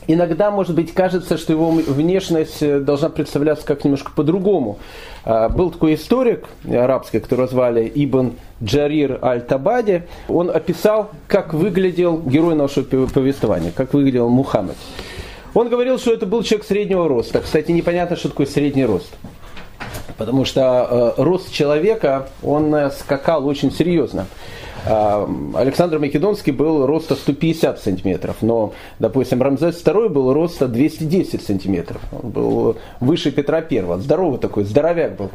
Иногда, 0.06 0.50
может 0.50 0.74
быть, 0.74 0.92
кажется, 0.92 1.36
что 1.38 1.52
его 1.52 1.70
внешность 1.70 2.62
э, 2.62 2.80
должна 2.80 3.10
представляться 3.10 3.64
как 3.64 3.84
немножко 3.84 4.10
по-другому. 4.10 4.78
А, 5.24 5.48
был 5.48 5.70
такой 5.70 5.94
историк 5.94 6.46
арабский, 6.68 7.20
которого 7.20 7.46
звали 7.46 7.90
Ибн 7.94 8.32
Джарир 8.62 9.20
Аль-Табади. 9.22 10.02
Он 10.28 10.50
описал, 10.50 11.10
как 11.28 11.54
выглядел 11.54 12.18
герой 12.18 12.56
нашего 12.56 13.06
повествования, 13.06 13.70
как 13.70 13.94
выглядел 13.94 14.28
Мухаммед. 14.28 14.76
Он 15.54 15.68
говорил, 15.68 15.98
что 15.98 16.12
это 16.12 16.26
был 16.26 16.42
человек 16.42 16.66
среднего 16.66 17.08
роста. 17.08 17.40
Кстати, 17.40 17.70
непонятно, 17.70 18.16
что 18.16 18.30
такое 18.30 18.46
средний 18.46 18.84
рост. 18.84 19.12
Потому 20.16 20.44
что 20.44 21.14
э, 21.16 21.22
рост 21.22 21.52
человека, 21.52 22.28
он 22.42 22.74
э, 22.74 22.90
скакал 22.90 23.46
очень 23.46 23.72
серьезно. 23.72 24.26
А, 24.86 25.28
Александр 25.54 25.98
Македонский 25.98 26.52
был 26.52 26.86
роста 26.86 27.14
150 27.14 27.80
сантиметров, 27.80 28.36
но, 28.40 28.72
допустим, 28.98 29.42
Рамзес 29.42 29.82
II 29.84 30.08
был 30.08 30.32
роста 30.32 30.68
210 30.68 31.42
сантиметров. 31.42 32.00
Он 32.12 32.30
был 32.30 32.76
выше 33.00 33.30
Петра 33.30 33.64
I, 33.68 33.84
здоровый 33.98 34.38
такой, 34.38 34.64
здоровяк 34.64 35.16
был. 35.16 35.30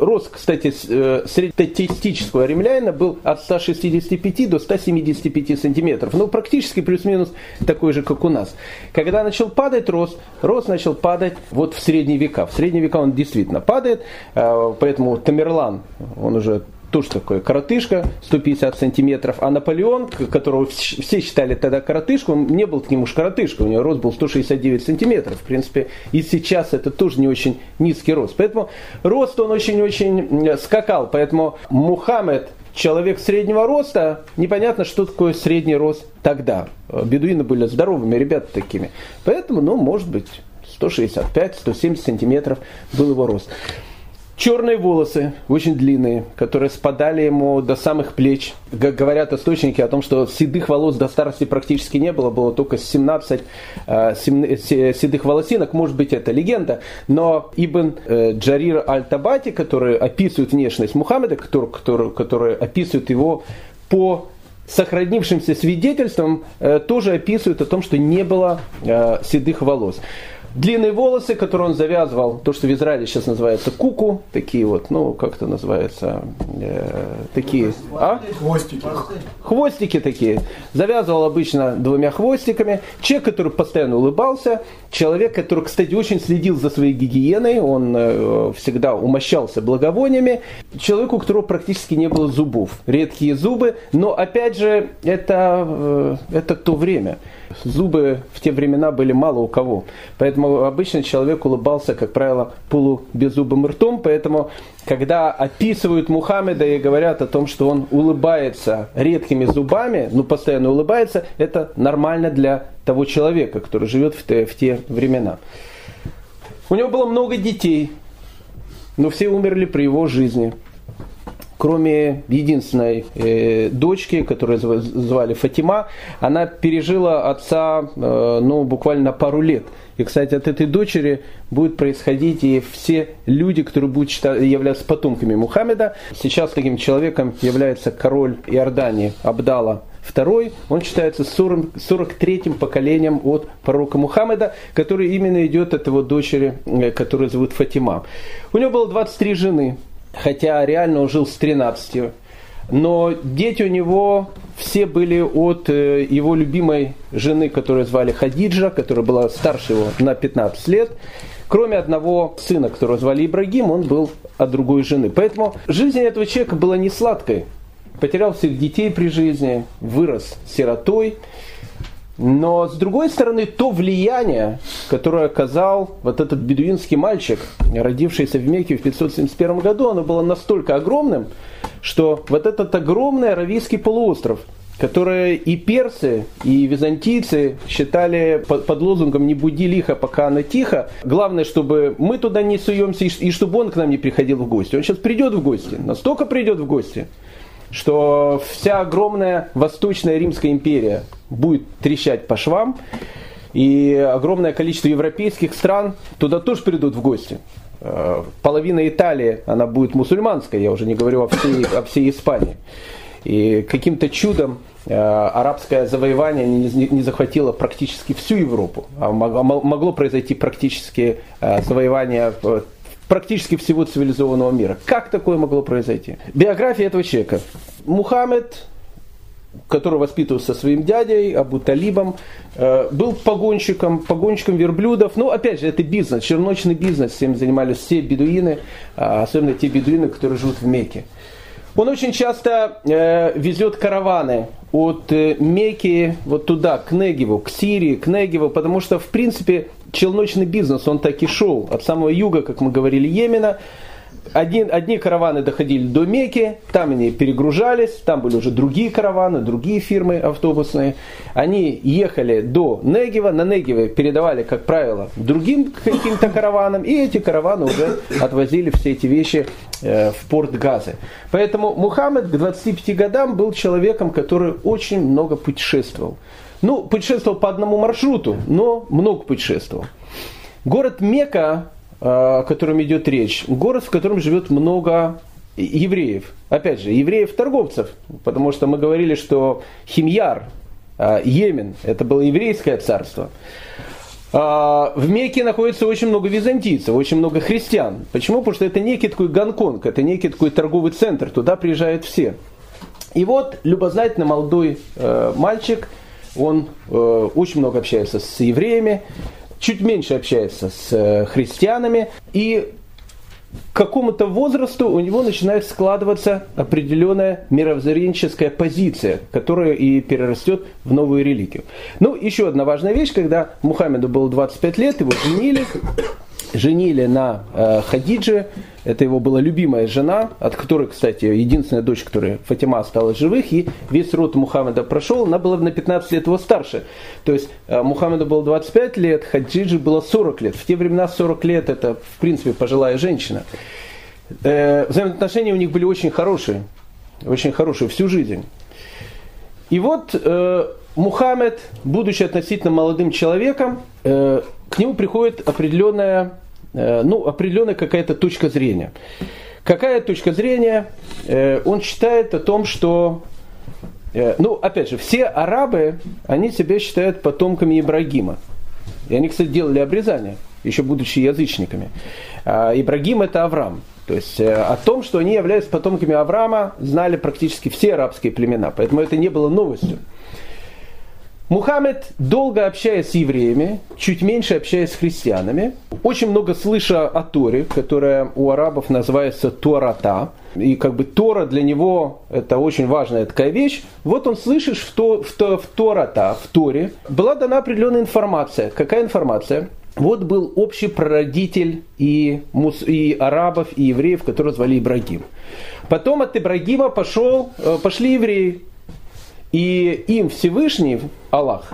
Рост, 0.00 0.30
кстати, 0.30 0.72
э, 0.88 1.26
среднестатистического 1.26 2.46
римлянина 2.46 2.92
был 2.92 3.18
от 3.22 3.40
165 3.40 4.48
до 4.48 4.58
175 4.58 5.58
сантиметров. 5.58 6.14
Ну, 6.14 6.28
практически 6.28 6.80
плюс-минус 6.80 7.32
такой 7.66 7.92
же, 7.92 8.02
как 8.02 8.24
у 8.24 8.28
нас. 8.28 8.54
Когда 8.92 9.22
начал 9.22 9.50
падать 9.50 9.88
рост, 9.88 10.18
рост 10.42 10.68
начал 10.68 10.94
падать 10.94 11.34
вот 11.50 11.74
в 11.74 11.80
средние 11.80 12.18
века. 12.18 12.46
В 12.46 12.52
средние 12.52 12.82
века 12.82 12.96
он 12.96 13.12
действительно 13.12 13.60
падает, 13.60 14.02
а, 14.34 14.74
поэтому 14.78 15.16
Тамерлан, 15.18 15.82
он 16.16 16.36
уже 16.36 16.62
тоже 16.90 17.08
такой 17.08 17.40
коротышка, 17.40 18.06
150 18.22 18.78
сантиметров, 18.78 19.36
а 19.40 19.50
Наполеон, 19.50 20.08
которого 20.08 20.66
все 20.66 21.20
считали 21.20 21.54
тогда 21.54 21.80
коротышкой, 21.80 22.34
он 22.34 22.46
не 22.46 22.66
был 22.66 22.80
таким 22.80 23.02
уж 23.02 23.12
коротышкой, 23.12 23.66
у 23.66 23.68
него 23.68 23.82
рост 23.82 24.00
был 24.00 24.12
169 24.12 24.82
сантиметров, 24.82 25.38
в 25.38 25.42
принципе, 25.42 25.88
и 26.12 26.22
сейчас 26.22 26.72
это 26.72 26.90
тоже 26.90 27.20
не 27.20 27.28
очень 27.28 27.60
низкий 27.78 28.12
рост. 28.12 28.34
Поэтому 28.36 28.70
рост 29.02 29.38
он 29.38 29.50
очень-очень 29.52 30.56
скакал, 30.58 31.08
поэтому 31.10 31.58
Мухаммед, 31.70 32.50
человек 32.74 33.18
среднего 33.18 33.66
роста, 33.66 34.24
непонятно, 34.36 34.84
что 34.84 35.06
такое 35.06 35.32
средний 35.32 35.76
рост 35.76 36.04
тогда. 36.22 36.68
Бедуины 36.88 37.44
были 37.44 37.66
здоровыми 37.66 38.16
ребята 38.16 38.52
такими. 38.52 38.90
Поэтому, 39.24 39.60
ну, 39.60 39.76
может 39.76 40.08
быть, 40.08 40.28
165-170 40.80 41.96
сантиметров 41.96 42.58
был 42.92 43.10
его 43.10 43.26
рост 43.26 43.48
черные 44.40 44.78
волосы, 44.78 45.34
очень 45.48 45.74
длинные, 45.76 46.24
которые 46.34 46.70
спадали 46.70 47.20
ему 47.20 47.60
до 47.60 47.76
самых 47.76 48.14
плеч. 48.14 48.54
Говорят 48.72 49.34
источники 49.34 49.82
о 49.82 49.88
том, 49.88 50.00
что 50.00 50.26
седых 50.26 50.70
волос 50.70 50.96
до 50.96 51.08
старости 51.08 51.44
практически 51.44 51.98
не 51.98 52.10
было, 52.10 52.30
было 52.30 52.50
только 52.50 52.78
17 52.78 53.42
э, 53.86 54.14
седых 54.16 55.24
волосинок, 55.26 55.74
может 55.74 55.94
быть 55.94 56.14
это 56.14 56.32
легенда, 56.32 56.80
но 57.06 57.50
Ибн 57.54 57.96
э, 58.06 58.32
Джарир 58.32 58.82
Аль-Табати, 58.88 59.50
который 59.50 59.98
описывает 59.98 60.52
внешность 60.52 60.94
Мухаммеда, 60.94 61.36
который, 61.36 61.68
который, 61.68 62.10
который 62.10 62.54
описывает 62.54 63.10
его 63.10 63.44
по 63.90 64.28
сохранившимся 64.66 65.54
свидетельствам, 65.54 66.44
э, 66.60 66.78
тоже 66.78 67.12
описывает 67.12 67.60
о 67.60 67.66
том, 67.66 67.82
что 67.82 67.98
не 67.98 68.24
было 68.24 68.60
э, 68.82 69.18
седых 69.22 69.60
волос. 69.60 70.00
Длинные 70.54 70.90
волосы, 70.90 71.36
которые 71.36 71.68
он 71.68 71.74
завязывал, 71.74 72.40
то, 72.42 72.52
что 72.52 72.66
в 72.66 72.72
Израиле 72.72 73.06
сейчас 73.06 73.26
называется 73.26 73.70
куку, 73.70 74.22
такие 74.32 74.66
вот, 74.66 74.90
ну, 74.90 75.12
как 75.12 75.36
это 75.36 75.46
называется, 75.46 76.22
э, 76.60 77.16
такие, 77.34 77.72
а? 77.92 78.20
Хвостики. 78.38 78.86
Хвостики 79.42 80.00
такие. 80.00 80.42
Завязывал 80.74 81.24
обычно 81.24 81.76
двумя 81.76 82.10
хвостиками. 82.10 82.80
Человек, 83.00 83.26
который 83.26 83.52
постоянно 83.52 83.96
улыбался. 83.96 84.62
Человек, 84.90 85.36
который, 85.36 85.64
кстати, 85.64 85.94
очень 85.94 86.20
следил 86.20 86.56
за 86.56 86.68
своей 86.68 86.94
гигиеной. 86.94 87.60
Он 87.60 87.94
э, 87.96 88.52
всегда 88.56 88.94
умощался 88.94 89.62
благовониями. 89.62 90.40
Человеку, 90.78 91.16
у 91.16 91.18
которого 91.20 91.42
практически 91.42 91.94
не 91.94 92.08
было 92.08 92.26
зубов. 92.26 92.80
Редкие 92.86 93.36
зубы. 93.36 93.76
Но, 93.92 94.14
опять 94.14 94.56
же, 94.56 94.90
это, 95.04 95.64
э, 95.68 96.16
это 96.32 96.56
то 96.56 96.74
время. 96.74 97.18
Зубы 97.64 98.20
в 98.32 98.40
те 98.40 98.52
времена 98.52 98.92
были 98.92 99.12
мало 99.12 99.40
у 99.40 99.48
кого. 99.48 99.84
Поэтому 100.18 100.64
обычно 100.64 101.02
человек 101.02 101.44
улыбался, 101.44 101.94
как 101.94 102.12
правило, 102.12 102.52
полубеззубым 102.68 103.66
ртом. 103.66 104.00
Поэтому, 104.02 104.50
когда 104.84 105.32
описывают 105.32 106.08
Мухаммеда 106.08 106.64
и 106.64 106.78
говорят 106.78 107.22
о 107.22 107.26
том, 107.26 107.48
что 107.48 107.68
он 107.68 107.88
улыбается 107.90 108.88
редкими 108.94 109.46
зубами, 109.46 110.08
ну, 110.12 110.22
постоянно 110.22 110.70
улыбается, 110.70 111.26
это 111.38 111.72
нормально 111.74 112.30
для 112.30 112.66
того 112.84 113.04
человека, 113.04 113.58
который 113.60 113.88
живет 113.88 114.14
в 114.14 114.24
те, 114.24 114.46
в 114.46 114.54
те 114.54 114.80
времена. 114.88 115.38
У 116.68 116.76
него 116.76 116.88
было 116.88 117.06
много 117.06 117.36
детей, 117.36 117.90
но 118.96 119.10
все 119.10 119.28
умерли 119.28 119.64
при 119.64 119.82
его 119.82 120.06
жизни 120.06 120.52
кроме 121.60 122.22
единственной 122.28 123.04
э, 123.14 123.68
дочки, 123.68 124.22
которую 124.22 124.58
звали 124.58 125.34
Фатима, 125.34 125.88
она 126.18 126.46
пережила 126.46 127.28
отца 127.30 127.82
э, 127.96 128.40
ну, 128.42 128.64
буквально 128.64 129.12
пару 129.12 129.42
лет. 129.42 129.64
И, 129.98 130.04
кстати, 130.04 130.34
от 130.34 130.48
этой 130.48 130.64
дочери 130.64 131.20
будет 131.50 131.76
происходить 131.76 132.42
и 132.44 132.62
все 132.72 133.10
люди, 133.26 133.62
которые 133.62 133.90
будут 133.90 134.08
считать, 134.08 134.40
являться 134.40 134.86
потомками 134.86 135.34
Мухаммеда. 135.34 135.96
Сейчас 136.14 136.52
таким 136.52 136.78
человеком 136.78 137.34
является 137.42 137.90
король 137.90 138.38
Иордании 138.46 139.12
Абдала 139.22 139.82
II, 140.14 140.52
он 140.70 140.80
считается 140.80 141.24
40, 141.24 141.76
43-м 141.76 142.54
поколением 142.54 143.20
от 143.22 143.48
пророка 143.62 143.98
Мухаммеда, 143.98 144.54
который 144.72 145.14
именно 145.14 145.44
идет 145.44 145.74
от 145.74 145.86
его 145.86 146.02
дочери, 146.02 146.58
э, 146.64 146.90
которую 146.90 147.28
зовут 147.28 147.52
Фатима. 147.52 148.04
У 148.54 148.58
него 148.58 148.70
было 148.70 148.88
23 148.88 149.34
жены, 149.34 149.76
хотя 150.12 150.64
реально 150.64 151.02
он 151.02 151.08
жил 151.08 151.26
с 151.26 151.34
13. 151.36 152.12
Но 152.70 153.14
дети 153.22 153.62
у 153.62 153.68
него 153.68 154.30
все 154.56 154.86
были 154.86 155.20
от 155.20 155.68
э, 155.68 156.06
его 156.08 156.34
любимой 156.34 156.94
жены, 157.12 157.48
которую 157.48 157.86
звали 157.86 158.12
Хадиджа, 158.12 158.70
которая 158.70 159.04
была 159.04 159.28
старше 159.28 159.72
его 159.72 159.86
на 159.98 160.14
15 160.14 160.68
лет. 160.68 160.92
Кроме 161.48 161.78
одного 161.78 162.36
сына, 162.38 162.68
которого 162.68 162.98
звали 162.98 163.26
Ибрагим, 163.26 163.70
он 163.70 163.82
был 163.82 164.10
от 164.38 164.50
другой 164.50 164.84
жены. 164.84 165.10
Поэтому 165.10 165.56
жизнь 165.66 165.98
этого 165.98 166.26
человека 166.26 166.54
была 166.54 166.76
не 166.76 166.90
сладкой. 166.90 167.46
Потерял 168.00 168.32
всех 168.32 168.56
детей 168.58 168.90
при 168.90 169.08
жизни, 169.08 169.64
вырос 169.80 170.36
сиротой. 170.46 171.16
Но, 172.20 172.68
с 172.68 172.76
другой 172.76 173.08
стороны, 173.08 173.46
то 173.46 173.70
влияние, 173.70 174.58
которое 174.90 175.24
оказал 175.24 175.96
вот 176.02 176.20
этот 176.20 176.38
бедуинский 176.40 176.98
мальчик, 176.98 177.38
родившийся 177.72 178.38
в 178.38 178.46
Мекке 178.46 178.76
в 178.76 178.82
571 178.82 179.60
году, 179.60 179.88
оно 179.88 180.02
было 180.02 180.20
настолько 180.20 180.74
огромным, 180.74 181.28
что 181.80 182.22
вот 182.28 182.44
этот 182.44 182.74
огромный 182.74 183.32
Аравийский 183.32 183.78
полуостров, 183.78 184.40
который 184.78 185.34
и 185.36 185.56
персы, 185.56 186.26
и 186.44 186.66
византийцы 186.66 187.56
считали 187.66 188.44
под 188.46 188.82
лозунгом 188.82 189.26
«не 189.26 189.34
буди 189.34 189.66
лихо, 189.66 189.94
пока 189.94 190.26
она 190.26 190.42
тихо», 190.42 190.90
главное, 191.02 191.44
чтобы 191.44 191.94
мы 191.96 192.18
туда 192.18 192.42
не 192.42 192.58
суемся, 192.58 193.06
и 193.06 193.30
чтобы 193.30 193.60
он 193.60 193.70
к 193.70 193.76
нам 193.76 193.88
не 193.88 193.96
приходил 193.96 194.36
в 194.36 194.46
гости. 194.46 194.76
Он 194.76 194.82
сейчас 194.82 194.98
придет 194.98 195.32
в 195.32 195.42
гости, 195.42 195.76
настолько 195.76 196.26
придет 196.26 196.60
в 196.60 196.66
гости, 196.66 197.06
что 197.70 198.42
вся 198.48 198.80
огромная 198.80 199.50
Восточная 199.54 200.18
Римская 200.18 200.50
империя 200.50 201.04
будет 201.28 201.62
трещать 201.80 202.26
по 202.26 202.36
швам, 202.36 202.78
и 203.52 203.94
огромное 203.94 204.52
количество 204.52 204.88
европейских 204.88 205.54
стран 205.54 205.94
туда 206.18 206.40
тоже 206.40 206.62
придут 206.62 206.94
в 206.94 207.00
гости. 207.00 207.38
Э, 207.80 208.22
половина 208.42 208.86
Италии, 208.86 209.40
она 209.46 209.66
будет 209.66 209.94
мусульманской, 209.94 210.62
я 210.62 210.70
уже 210.70 210.86
не 210.86 210.94
говорю 210.94 211.22
о 211.24 211.28
всей, 211.28 211.64
о 211.64 211.82
всей 211.82 212.10
Испании. 212.10 212.56
И 213.24 213.62
каким-то 213.62 214.08
чудом 214.08 214.58
э, 214.86 214.94
арабское 214.94 215.86
завоевание 215.86 216.46
не, 216.46 216.88
не, 216.88 217.02
захватило 217.02 217.52
практически 217.52 218.12
всю 218.14 218.36
Европу, 218.36 218.86
а 218.98 219.12
могло 219.12 219.92
произойти 219.92 220.34
практически 220.34 221.18
э, 221.40 221.62
завоевание 221.62 222.32
практически 223.10 223.56
всего 223.56 223.84
цивилизованного 223.84 224.52
мира. 224.52 224.78
Как 224.84 225.10
такое 225.10 225.36
могло 225.36 225.62
произойти? 225.62 226.16
Биография 226.32 226.86
этого 226.86 227.02
человека. 227.02 227.40
Мухаммед, 227.84 228.66
который 229.66 229.98
воспитывался 229.98 230.54
со 230.54 230.60
своим 230.60 230.84
дядей, 230.84 231.32
Абу 231.32 231.58
Талибом, 231.58 232.14
э, 232.54 232.88
был 232.92 233.14
погонщиком, 233.14 233.98
погонщиком 233.98 234.56
верблюдов. 234.56 235.16
Ну, 235.16 235.30
опять 235.30 235.60
же, 235.60 235.66
это 235.66 235.82
бизнес, 235.82 236.22
черночный 236.22 236.74
бизнес, 236.74 237.10
всем 237.10 237.34
занимались 237.34 237.78
все 237.78 238.00
бедуины, 238.00 238.60
а 238.94 239.24
особенно 239.24 239.54
те 239.54 239.66
бедуины, 239.66 240.06
которые 240.06 240.38
живут 240.38 240.62
в 240.62 240.66
Мекке. 240.68 241.04
Он 241.74 241.88
очень 241.88 242.12
часто 242.12 242.80
э, 242.84 243.32
везет 243.36 243.74
караваны 243.74 244.46
от 244.70 245.10
э, 245.10 245.34
Мекки 245.40 246.16
вот 246.24 246.46
туда, 246.46 246.78
к 246.78 246.92
Негеву, 246.92 247.38
к 247.40 247.50
Сирии, 247.50 247.96
к 247.96 248.06
Негеву, 248.06 248.50
потому 248.50 248.78
что, 248.78 249.00
в 249.00 249.06
принципе, 249.06 249.66
челночный 249.92 250.46
бизнес, 250.46 250.86
он 250.88 250.98
так 250.98 251.22
и 251.22 251.26
шел. 251.26 251.68
От 251.70 251.82
самого 251.82 252.08
юга, 252.08 252.42
как 252.42 252.60
мы 252.60 252.70
говорили, 252.70 253.08
Йемена, 253.08 253.58
один, 254.32 254.68
одни 254.70 254.98
караваны 254.98 255.42
доходили 255.42 255.86
до 255.86 256.04
Мекки, 256.04 256.58
там 256.72 256.92
они 256.92 257.10
перегружались, 257.10 257.90
там 258.04 258.20
были 258.20 258.36
уже 258.36 258.50
другие 258.50 258.90
караваны, 258.90 259.40
другие 259.40 259.80
фирмы 259.80 260.18
автобусные. 260.18 260.94
Они 261.34 261.80
ехали 261.82 262.40
до 262.40 262.80
Негева, 262.82 263.30
на 263.32 263.44
Негеве 263.44 263.88
передавали, 263.88 264.42
как 264.42 264.66
правило, 264.66 265.10
другим 265.16 265.72
каким-то 265.84 266.28
караванам, 266.28 266.82
и 266.82 266.92
эти 266.92 267.18
караваны 267.18 267.66
уже 267.66 268.00
отвозили 268.20 268.70
все 268.70 268.92
эти 268.92 269.06
вещи 269.06 269.46
э, 269.82 270.12
в 270.12 270.28
порт 270.28 270.52
Газы. 270.52 270.94
Поэтому 271.30 271.74
Мухаммед 271.74 272.28
к 272.28 272.30
25 272.30 272.96
годам 272.96 273.36
был 273.36 273.52
человеком, 273.52 274.10
который 274.10 274.54
очень 274.62 275.00
много 275.00 275.36
путешествовал. 275.36 276.16
Ну, 276.62 276.82
путешествовал 276.82 277.38
по 277.38 277.48
одному 277.48 277.78
маршруту, 277.78 278.36
но 278.46 278.86
много 278.90 279.22
путешествовал. 279.22 279.86
Город 280.64 281.00
Мека 281.00 281.70
о 282.00 282.42
котором 282.44 282.80
идет 282.82 283.08
речь, 283.08 283.44
город, 283.46 283.84
в 283.84 283.90
котором 283.90 284.20
живет 284.20 284.48
много 284.48 285.20
евреев. 285.56 286.32
Опять 286.48 286.80
же, 286.80 286.90
евреев-торговцев, 286.90 287.90
потому 288.24 288.52
что 288.52 288.66
мы 288.66 288.78
говорили, 288.78 289.14
что 289.14 289.62
Химьяр, 289.86 290.44
а, 290.96 291.20
Йемен, 291.22 291.74
это 291.82 292.04
было 292.04 292.22
еврейское 292.22 292.78
царство. 292.78 293.30
А, 294.32 294.94
в 294.96 295.10
Мекке 295.10 295.44
находится 295.44 295.86
очень 295.86 296.08
много 296.08 296.28
византийцев, 296.28 296.94
очень 296.94 297.18
много 297.18 297.40
христиан. 297.40 298.06
Почему? 298.12 298.38
Потому 298.38 298.54
что 298.54 298.64
это 298.64 298.80
некий 298.80 299.08
такой 299.08 299.28
Гонконг, 299.28 299.84
это 299.84 300.02
некий 300.02 300.30
такой 300.30 300.50
торговый 300.50 300.92
центр, 300.92 301.28
туда 301.30 301.56
приезжают 301.56 302.06
все. 302.06 302.36
И 303.12 303.24
вот 303.24 303.58
любознательный 303.64 304.26
молодой 304.26 304.78
э, 304.96 305.34
мальчик, 305.36 305.88
он 306.36 306.68
э, 306.88 307.28
очень 307.34 307.60
много 307.60 307.78
общается 307.78 308.20
с 308.20 308.40
евреями, 308.40 309.02
чуть 309.58 309.80
меньше 309.80 310.14
общается 310.14 310.70
с 310.70 310.92
э, 310.92 311.26
христианами, 311.26 312.08
и 312.32 312.72
к 313.72 313.76
какому-то 313.76 314.26
возрасту 314.26 314.88
у 314.88 315.00
него 315.00 315.22
начинает 315.22 315.66
складываться 315.66 316.46
определенная 316.54 317.46
мировоззренческая 317.50 318.48
позиция, 318.48 319.20
которая 319.32 319.72
и 319.72 320.00
перерастет 320.00 320.64
в 320.84 320.92
новую 320.92 321.24
религию. 321.24 321.64
Ну, 321.98 322.14
еще 322.14 322.48
одна 322.48 322.64
важная 322.64 322.92
вещь, 322.92 323.12
когда 323.12 323.50
Мухаммеду 323.62 324.08
было 324.08 324.30
25 324.30 324.78
лет, 324.78 325.00
его 325.00 325.10
женили, 325.24 325.64
женили 326.52 327.06
на 327.06 327.44
э, 327.54 327.82
Хадидже, 327.82 328.48
это 328.84 329.04
его 329.04 329.20
была 329.20 329.40
любимая 329.40 329.86
жена, 329.86 330.30
от 330.38 330.56
которой, 330.56 330.86
кстати, 330.86 331.26
единственная 331.26 331.82
дочь, 331.82 332.02
которая 332.02 332.38
Фатима 332.46 332.78
осталась 332.78 333.18
живых, 333.18 333.52
и 333.52 333.68
весь 333.90 334.14
род 334.14 334.34
Мухаммеда 334.34 334.82
прошел, 334.84 335.26
она 335.26 335.38
была 335.38 335.58
на 335.58 335.70
15 335.70 336.12
лет 336.12 336.26
его 336.26 336.38
старше. 336.38 336.84
То 337.24 337.32
есть 337.32 337.50
э, 337.66 337.82
Мухаммеду 337.82 338.26
было 338.26 338.42
25 338.42 338.96
лет, 338.96 339.24
Хадиджи 339.24 339.78
было 339.78 340.00
40 340.00 340.40
лет. 340.40 340.56
В 340.56 340.64
те 340.64 340.76
времена 340.76 341.08
40 341.08 341.44
лет 341.44 341.68
это, 341.68 341.94
в 341.94 342.20
принципе, 342.20 342.52
пожилая 342.52 342.96
женщина. 342.96 343.44
Э, 344.44 344.86
взаимоотношения 344.88 345.52
у 345.52 345.56
них 345.56 345.70
были 345.70 345.84
очень 345.84 346.10
хорошие, 346.10 346.62
очень 347.26 347.52
хорошие 347.52 347.88
всю 347.88 348.08
жизнь. 348.08 348.44
И 349.68 349.78
вот 349.78 350.14
э, 350.14 350.66
Мухаммед, 350.96 351.60
будучи 351.84 352.22
относительно 352.22 352.70
молодым 352.70 353.10
человеком, 353.10 353.82
э, 354.04 354.42
к 354.68 354.78
нему 354.78 354.94
приходит 354.94 355.46
определенная, 355.48 356.39
ну, 356.72 357.26
определенная 357.26 357.74
какая-то 357.74 358.14
точка 358.14 358.48
зрения. 358.48 358.92
Какая 359.64 360.00
точка 360.00 360.32
зрения? 360.32 360.86
Э, 361.26 361.60
он 361.64 361.80
считает 361.80 362.34
о 362.34 362.40
том, 362.40 362.64
что, 362.64 363.22
э, 364.14 364.34
ну, 364.38 364.54
опять 364.54 364.90
же, 364.90 364.96
все 364.96 365.24
арабы, 365.24 366.00
они 366.26 366.50
себя 366.50 366.78
считают 366.78 367.22
потомками 367.22 367.78
Ибрагима. 367.78 368.38
И 369.08 369.14
они, 369.14 369.28
кстати, 369.28 369.48
делали 369.48 369.78
обрезание, 369.80 370.36
еще 370.64 370.82
будучи 370.82 371.18
язычниками. 371.18 371.90
А 372.44 372.72
Ибрагим 372.74 373.22
это 373.22 373.44
Авраам. 373.44 373.82
То 374.06 374.14
есть 374.14 374.40
о 374.40 374.76
том, 374.84 375.04
что 375.04 375.18
они 375.18 375.34
являются 375.34 375.70
потомками 375.70 376.14
Авраама, 376.14 376.74
знали 376.80 377.16
практически 377.16 377.68
все 377.68 377.94
арабские 377.94 378.32
племена. 378.32 378.72
Поэтому 378.72 379.00
это 379.00 379.16
не 379.16 379.28
было 379.28 379.48
новостью. 379.48 379.98
Мухаммед, 381.50 382.12
долго 382.20 382.64
общаясь 382.64 383.10
с 383.10 383.14
евреями, 383.16 383.80
чуть 383.96 384.22
меньше 384.22 384.54
общаясь 384.54 384.92
с 384.92 384.94
христианами, 384.94 385.72
очень 386.04 386.30
много 386.30 386.54
слыша 386.54 387.08
о 387.08 387.24
Торе, 387.24 387.64
которая 387.64 388.30
у 388.36 388.50
арабов 388.50 388.88
называется 388.88 389.50
Тората, 389.50 390.30
и 390.54 390.76
как 390.76 390.94
бы 390.94 391.02
Тора 391.02 391.46
для 391.46 391.62
него 391.62 392.22
это 392.30 392.58
очень 392.58 392.86
важная 392.86 393.26
такая 393.26 393.50
вещь. 393.50 393.82
Вот 394.04 394.28
он 394.28 394.36
слышит, 394.36 394.76
что 394.76 395.24
в, 395.24 395.26
в, 395.26 395.56
в 395.58 395.66
Тората, 395.74 396.36
в 396.40 396.46
Торе 396.46 396.92
была 397.08 397.34
дана 397.34 397.58
определенная 397.58 398.02
информация. 398.02 398.70
Какая 398.70 399.02
информация? 399.02 399.70
Вот 399.96 400.22
был 400.22 400.52
общий 400.54 400.86
прародитель 400.86 401.82
и, 401.98 402.42
мус, 402.52 402.84
и 402.86 403.16
арабов, 403.18 403.68
и 403.74 403.82
евреев, 403.82 404.22
которого 404.22 404.54
звали 404.54 404.78
Ибрагим. 404.78 405.22
Потом 405.88 406.22
от 406.22 406.36
Ибрагима 406.36 406.90
пошел, 406.90 407.50
э, 407.58 407.76
пошли 407.82 408.12
евреи. 408.12 408.62
И 409.52 410.04
им 410.06 410.28
Всевышний, 410.28 411.00
Аллах, 411.30 411.72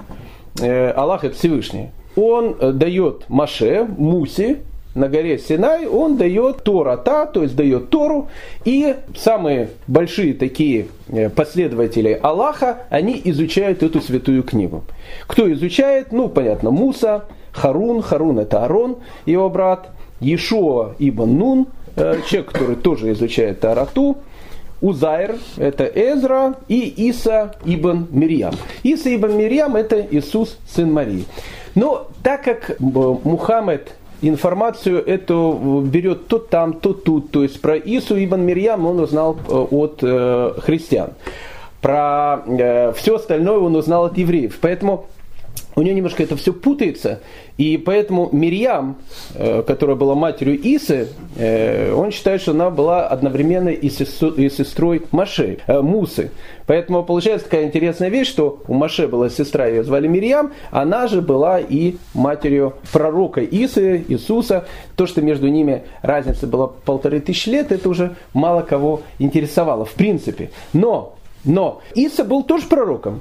э, 0.61 0.91
Аллах 0.93 1.25
это 1.25 1.37
Всевышний, 1.37 1.91
он 2.17 2.57
э, 2.59 2.73
дает 2.73 3.29
Маше, 3.29 3.87
Мусе, 3.99 4.61
на 4.95 5.11
горе 5.11 5.39
Синай, 5.39 5.87
он 5.87 6.17
дает 6.17 6.65
Тората, 6.65 7.27
то 7.27 7.43
есть 7.43 7.55
дает 7.55 7.91
Тору, 7.91 8.29
и 8.65 8.97
самые 9.15 9.69
большие 9.87 10.33
такие 10.33 10.87
э, 11.09 11.29
последователи 11.29 12.19
Аллаха, 12.23 12.85
они 12.89 13.21
изучают 13.25 13.83
эту 13.83 14.01
святую 14.01 14.43
книгу. 14.43 14.85
Кто 15.27 15.53
изучает? 15.53 16.13
Ну, 16.13 16.31
понятно, 16.31 16.71
Муса, 16.71 17.27
Харун, 17.53 18.01
Харун 18.01 18.39
это 18.39 18.65
Арон, 18.65 18.97
его 19.27 19.51
брат, 19.51 19.91
Ешуа 20.21 20.95
Ибн 20.99 21.37
Нун, 21.37 21.67
человек, 21.95 22.53
который 22.53 22.77
тоже 22.77 23.13
изучает 23.13 23.61
Тарату, 23.61 24.17
Узайр, 24.81 25.37
это 25.57 25.85
Эзра, 25.85 26.55
и 26.69 27.09
Иса 27.09 27.55
ибн 27.65 28.07
Мирьям. 28.11 28.55
Иса 28.83 29.15
ибн 29.15 29.33
Мирьям 29.37 29.77
это 29.77 30.07
Иисус, 30.11 30.59
сын 30.67 30.93
Марии. 30.93 31.25
Но 31.75 32.09
так 32.23 32.45
как 32.45 32.71
э, 32.71 32.75
Мухаммед 32.79 33.95
информацию 34.23 35.05
эту 35.07 35.83
берет 35.87 36.27
то 36.29 36.39
там, 36.39 36.75
то 36.75 36.93
тут, 36.93 37.31
то 37.31 37.43
есть 37.43 37.61
про 37.61 37.77
Ису 37.77 38.17
ибн 38.17 38.41
Мирьям 38.41 38.87
он 38.87 39.01
узнал 39.01 39.37
э, 39.49 39.53
от 39.53 39.99
э, 40.03 40.53
христиан. 40.59 41.11
про 41.81 42.43
все 42.97 43.17
остальное 43.17 43.59
он 43.59 43.77
узнал 43.77 44.07
от 44.07 44.19
евреев. 44.19 44.59
Поэтому 44.61 45.07
у 45.77 45.83
нее 45.83 45.95
немножко 45.95 46.23
это 46.23 46.37
все 46.37 46.55
путается, 46.55 47.21
и 47.59 47.77
поэтому 47.77 48.31
Мирьям, 48.33 48.97
э, 49.35 49.63
которая 49.63 49.95
была 49.95 50.15
матерью 50.15 50.59
Исы, 50.59 51.09
э, 51.37 51.93
он 51.93 52.13
считает, 52.13 52.41
что 52.41 52.53
она 52.53 52.71
была 52.71 53.07
одновременно 53.07 53.69
и 53.69 53.91
сестрой 53.91 55.03
Маше, 55.11 55.59
э, 55.67 55.81
Мусы. 55.83 56.31
Поэтому 56.67 57.05
получается 57.05 57.45
такая 57.45 57.67
интересная 57.67 58.09
вещь, 58.09 58.29
что 58.29 58.63
у 58.67 58.73
Маше 58.73 59.07
была 59.07 59.29
сестра, 59.29 59.67
ее 59.67 59.85
звали 59.85 60.09
Мирьям, 60.09 60.53
она 60.71 61.09
же 61.09 61.21
была 61.21 61.61
и 61.61 61.97
матерью 62.15 62.75
пророка 62.91 63.45
Исы, 63.45 64.03
Иисуса. 64.09 64.65
То, 64.97 65.07
что 65.07 65.21
между 65.21 65.49
ними 65.49 65.83
разница 66.01 66.47
была 66.47 66.69
полторы 66.69 67.21
тысячи 67.21 67.51
лет, 67.51 67.71
это 67.71 67.89
уже 67.91 68.17
мало 68.33 68.63
кого 68.63 69.03
интересовало, 69.19 69.85
в 69.85 69.93
принципе. 69.93 70.51
Но, 70.73 71.17
но 71.45 71.83
Иса 71.95 72.25
был 72.25 72.45
тоже 72.45 72.67
пророком. 72.67 73.21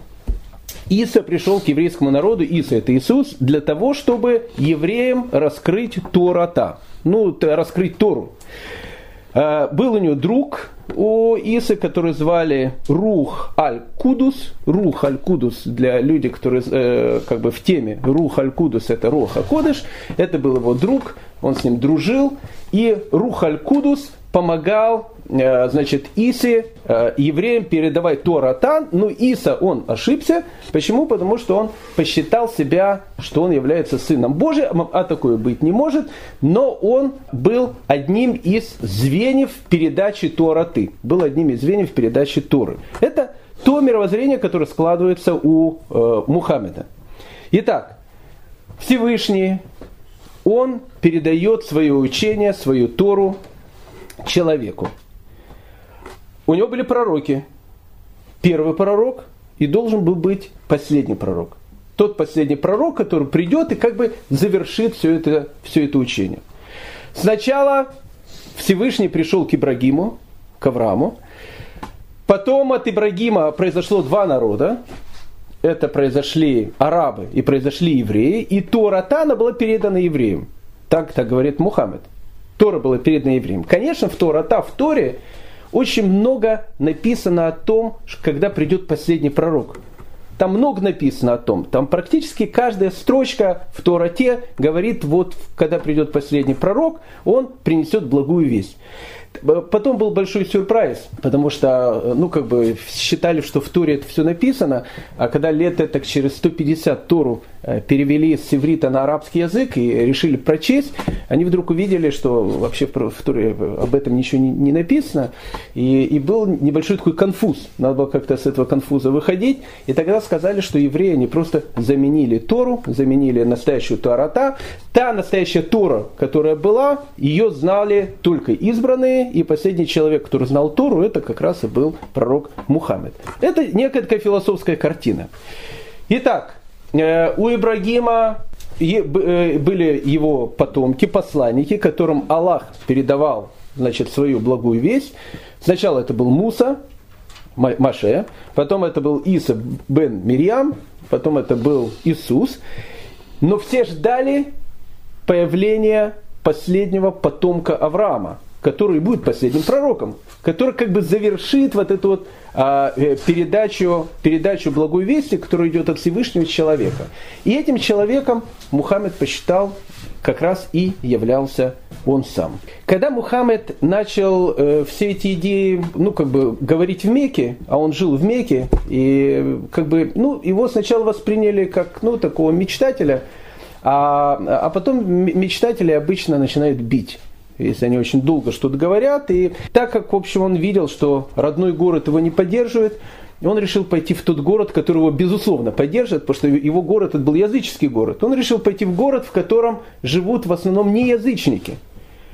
Иса 0.90 1.24
пришел 1.24 1.60
к 1.60 1.68
еврейскому 1.68 2.12
народу, 2.12 2.44
Иса 2.44 2.76
это 2.76 2.96
Иисус, 2.96 3.36
для 3.40 3.62
того, 3.62 3.94
чтобы 3.94 4.50
евреям 4.58 5.30
раскрыть 5.32 5.98
Тората, 6.12 6.80
ну, 7.04 7.38
раскрыть 7.42 7.98
Тору. 7.98 8.34
А, 9.34 9.68
был 9.68 9.94
у 9.94 9.98
него 9.98 10.16
друг 10.16 10.70
у 10.96 11.36
Исы, 11.36 11.76
который 11.76 12.14
звали 12.14 12.74
Рух 12.88 13.54
Аль-Кудус. 13.58 14.54
Рух 14.66 15.04
Аль-Кудус 15.04 15.64
для 15.66 16.00
людей, 16.00 16.30
которые 16.30 16.64
э, 16.72 17.20
как 17.28 17.42
бы 17.42 17.52
в 17.52 17.62
теме. 17.62 18.00
Рух 18.04 18.40
Аль-Кудус 18.40 18.90
это 18.90 19.10
Руха 19.10 19.42
Кодыш. 19.44 19.84
Это 20.16 20.40
был 20.40 20.56
его 20.56 20.74
друг, 20.74 21.18
он 21.42 21.56
с 21.56 21.64
ним 21.64 21.80
дружил. 21.80 22.38
И 22.72 22.98
Рух 23.12 23.44
Аль-Кудус 23.44 24.12
помогал 24.32 25.15
значит, 25.28 26.08
Иси, 26.16 26.66
э, 26.86 27.14
евреям 27.18 27.66
передавать 27.66 28.24
Торатан, 28.24 28.88
но 28.92 29.10
Иса, 29.10 29.56
он 29.56 29.84
ошибся. 29.88 30.44
Почему? 30.72 31.08
Потому 31.08 31.38
что 31.38 31.58
он 31.58 31.70
посчитал 31.96 32.48
себя, 32.50 33.02
что 33.18 33.44
он 33.44 33.52
является 33.52 33.98
сыном 33.98 34.34
Божьим, 34.34 34.88
а 34.92 35.04
такое 35.04 35.38
быть 35.38 35.64
не 35.64 35.72
может, 35.72 36.10
но 36.42 36.72
он 36.72 37.14
был 37.32 37.74
одним 37.88 38.34
из 38.34 38.76
звеньев 38.82 39.52
передачи 39.70 40.30
Тораты, 40.30 40.92
был 41.02 41.24
одним 41.24 41.50
из 41.50 41.62
звеньев 41.62 41.92
передачи 41.92 42.42
Торы. 42.42 42.78
Это 43.02 43.32
то 43.64 43.80
мировоззрение, 43.80 44.38
которое 44.38 44.66
складывается 44.66 45.34
у 45.34 45.80
э, 45.90 46.22
Мухаммеда. 46.28 46.86
Итак, 47.52 47.98
Всевышний, 48.80 49.60
он 50.44 50.82
передает 51.02 51.64
свое 51.64 51.94
учение, 51.94 52.54
свою 52.54 52.88
Тору 52.88 53.38
человеку. 54.28 54.90
У 56.48 56.54
него 56.54 56.68
были 56.68 56.84
пророки. 56.84 57.46
Первый 58.42 58.76
пророк 58.76 59.26
и 59.58 59.68
должен 59.68 60.04
был 60.04 60.16
быть 60.16 60.52
последний 60.68 61.16
пророк. 61.16 61.58
Тот 61.96 62.18
последний 62.18 62.56
пророк, 62.56 62.98
который 62.98 63.28
придет 63.28 63.72
и 63.72 63.76
как 63.76 63.96
бы 63.96 64.14
завершит 64.30 64.96
все 64.96 65.16
это, 65.16 65.50
все 65.64 65.86
это 65.86 65.98
учение. 65.98 66.40
Сначала 67.14 67.88
Всевышний 68.58 69.08
пришел 69.08 69.46
к 69.46 69.54
Ибрагиму, 69.54 70.20
к 70.60 70.68
Аврааму. 70.68 71.20
Потом 72.28 72.74
от 72.74 72.88
Ибрагима 72.88 73.52
произошло 73.52 74.02
два 74.02 74.26
народа. 74.26 74.82
Это 75.62 75.88
произошли 75.88 76.74
арабы 76.78 77.28
и 77.34 77.42
произошли 77.42 77.98
евреи. 77.98 78.42
И 78.42 78.62
Тора 78.62 79.02
Тана 79.02 79.36
была 79.36 79.54
передана 79.54 80.00
евреям. 80.00 80.48
Так, 80.90 81.14
так 81.14 81.28
говорит 81.28 81.60
Мухаммед. 81.60 82.02
Тора 82.58 82.80
была 82.80 82.98
передана 82.98 83.36
евреям. 83.36 83.64
Конечно, 83.64 84.10
в 84.10 84.16
Тора 84.16 84.44
Та, 84.44 84.62
в 84.62 84.72
Торе 84.72 85.20
очень 85.76 86.08
много 86.08 86.68
написано 86.80 87.48
о 87.48 87.52
том, 87.52 87.98
когда 88.22 88.50
придет 88.50 88.88
последний 88.88 89.30
пророк. 89.30 89.82
Там 90.38 90.52
много 90.52 90.82
написано 90.82 91.34
о 91.34 91.38
том. 91.38 91.66
Там 91.66 91.88
практически 91.88 92.46
каждая 92.46 92.92
строчка 92.92 93.68
в 93.74 93.82
Тороте 93.82 94.40
говорит, 94.58 95.04
вот 95.04 95.36
когда 95.58 95.78
придет 95.78 96.14
последний 96.14 96.54
пророк, 96.54 97.02
он 97.26 97.50
принесет 97.66 98.06
благую 98.06 98.48
весть. 98.48 98.78
Потом 99.44 99.98
был 99.98 100.12
большой 100.12 100.46
сюрприз, 100.46 101.10
потому 101.22 101.50
что, 101.50 102.14
ну, 102.16 102.30
как 102.30 102.48
бы 102.48 102.78
считали, 102.90 103.42
что 103.42 103.60
в 103.60 103.68
Торе 103.68 103.96
это 103.96 104.08
все 104.08 104.24
написано, 104.24 104.86
а 105.18 105.28
когда 105.28 105.52
лет 105.52 105.76
так 105.92 106.06
через 106.06 106.38
150 106.38 107.06
Тору 107.10 107.44
Э, 107.55 107.55
перевели 107.88 108.38
с 108.38 108.54
иврита 108.54 108.90
на 108.90 109.04
арабский 109.04 109.40
язык 109.40 109.78
и 109.78 109.92
решили 109.92 110.36
прочесть, 110.36 110.94
они 111.30 111.46
вдруг 111.46 111.72
увидели, 111.72 112.10
что 112.10 112.44
вообще 112.44 112.86
в 112.86 113.22
Туре 113.24 113.56
об 113.80 113.96
этом 113.96 114.16
ничего 114.16 114.42
не, 114.42 114.50
не 114.50 114.72
написано, 114.72 115.32
и, 115.74 116.04
и 116.04 116.20
был 116.20 116.46
небольшой 116.46 116.98
такой 116.98 117.14
конфуз, 117.14 117.68
надо 117.78 117.96
было 117.96 118.06
как-то 118.06 118.38
с 118.38 118.46
этого 118.46 118.66
конфуза 118.66 119.10
выходить, 119.12 119.60
и 119.88 119.94
тогда 119.94 120.22
сказали, 120.22 120.62
что 120.62 120.78
евреи, 120.78 121.14
они 121.14 121.28
просто 121.28 121.64
заменили 121.76 122.38
Тору, 122.38 122.84
заменили 122.86 123.44
настоящую 123.44 123.98
Туарата, 123.98 124.58
та 124.94 125.14
настоящая 125.14 125.62
Тора, 125.62 126.06
которая 126.18 126.56
была, 126.56 127.06
ее 127.18 127.50
знали 127.50 128.16
только 128.22 128.52
избранные, 128.52 129.32
и 129.32 129.44
последний 129.44 129.88
человек, 129.88 130.26
который 130.26 130.48
знал 130.48 130.70
Тору, 130.70 131.02
это 131.02 131.22
как 131.22 131.42
раз 131.42 131.64
и 131.64 131.68
был 131.68 131.96
пророк 132.14 132.52
Мухаммед. 132.68 133.14
Это 133.42 133.66
некая 133.66 134.02
такая 134.02 134.20
философская 134.20 134.76
картина. 134.76 135.30
Итак, 136.10 136.56
Э, 136.56 136.65
у 137.38 137.50
Ибрагима 137.50 138.40
э, 138.80 139.58
были 139.60 140.02
его 140.04 140.48
потомки, 140.48 141.06
посланники, 141.06 141.78
которым 141.78 142.26
Аллах 142.30 142.74
передавал 142.88 143.52
значит, 143.76 144.10
свою 144.10 144.40
благую 144.40 144.80
весть. 144.80 145.14
Сначала 145.60 146.00
это 146.00 146.14
был 146.14 146.30
Муса, 146.30 146.78
Маше, 147.56 148.26
потом 148.54 148.84
это 148.84 149.02
был 149.02 149.18
Иса 149.20 149.58
бен 149.88 150.26
Мирьям, 150.26 150.76
потом 151.10 151.38
это 151.38 151.56
был 151.56 151.92
Иисус. 152.04 152.60
Но 153.42 153.58
все 153.58 153.84
ждали 153.84 154.54
появления 155.26 156.16
последнего 156.44 157.12
потомка 157.12 157.76
Авраама, 157.76 158.40
который 158.62 159.00
будет 159.00 159.24
последним 159.24 159.64
пророком, 159.64 160.16
который 160.42 160.74
как 160.74 160.92
бы 160.92 161.02
завершит 161.02 161.76
вот 161.76 161.92
эту 161.92 162.10
вот 162.10 162.28
э, 162.28 162.28
передачу, 162.56 164.08
передачу 164.22 164.72
благой 164.72 165.04
вести, 165.04 165.38
которая 165.38 165.70
идет 165.70 165.90
от 165.90 166.00
Всевышнего 166.00 166.46
человека. 166.46 167.08
И 167.44 167.54
этим 167.54 167.78
человеком 167.78 168.44
Мухаммед 168.72 169.16
посчитал 169.16 169.74
как 170.22 170.42
раз 170.42 170.70
и 170.74 170.94
являлся 171.04 171.76
он 172.06 172.24
сам. 172.24 172.60
Когда 172.86 173.10
Мухаммед 173.10 173.82
начал 173.82 174.54
э, 174.58 174.86
все 174.88 175.12
эти 175.12 175.34
идеи, 175.34 175.84
ну, 175.94 176.12
как 176.12 176.28
бы, 176.28 176.58
говорить 176.60 177.04
в 177.04 177.10
Мекке, 177.10 177.58
а 177.68 177.78
он 177.78 177.94
жил 177.94 178.16
в 178.16 178.24
Мекке, 178.24 178.68
и, 178.90 179.60
как 179.72 179.88
бы, 179.88 180.12
ну, 180.16 180.42
его 180.42 180.68
сначала 180.68 181.04
восприняли 181.04 181.66
как, 181.66 182.02
ну, 182.02 182.18
такого 182.18 182.52
мечтателя, 182.52 183.22
а, 183.84 184.40
а 184.64 184.70
потом 184.72 185.08
мечтатели 185.08 185.92
обычно 185.92 186.40
начинают 186.40 186.80
бить 186.80 187.20
если 187.58 187.86
они 187.86 187.98
очень 187.98 188.22
долго 188.22 188.52
что-то 188.52 188.78
говорят. 188.78 189.32
И 189.32 189.54
так 189.72 189.92
как, 189.92 190.12
в 190.14 190.16
общем, 190.16 190.42
он 190.42 190.56
видел, 190.56 190.88
что 190.88 191.30
родной 191.36 191.74
город 191.74 192.08
его 192.08 192.20
не 192.20 192.32
поддерживает, 192.32 193.00
он 193.44 193.60
решил 193.60 193.84
пойти 193.84 194.14
в 194.14 194.22
тот 194.22 194.40
город, 194.40 194.72
который 194.72 194.98
его, 194.98 195.12
безусловно, 195.12 195.72
поддержит, 195.72 196.22
потому 196.22 196.36
что 196.36 196.48
его 196.48 196.82
город 196.82 197.10
это 197.10 197.20
был 197.20 197.34
языческий 197.34 197.88
город. 197.88 198.24
Он 198.24 198.34
решил 198.34 198.60
пойти 198.60 198.86
в 198.86 198.96
город, 198.96 199.26
в 199.26 199.32
котором 199.32 199.80
живут 200.04 200.46
в 200.46 200.54
основном 200.54 200.94
не 200.94 201.10
язычники. 201.10 201.78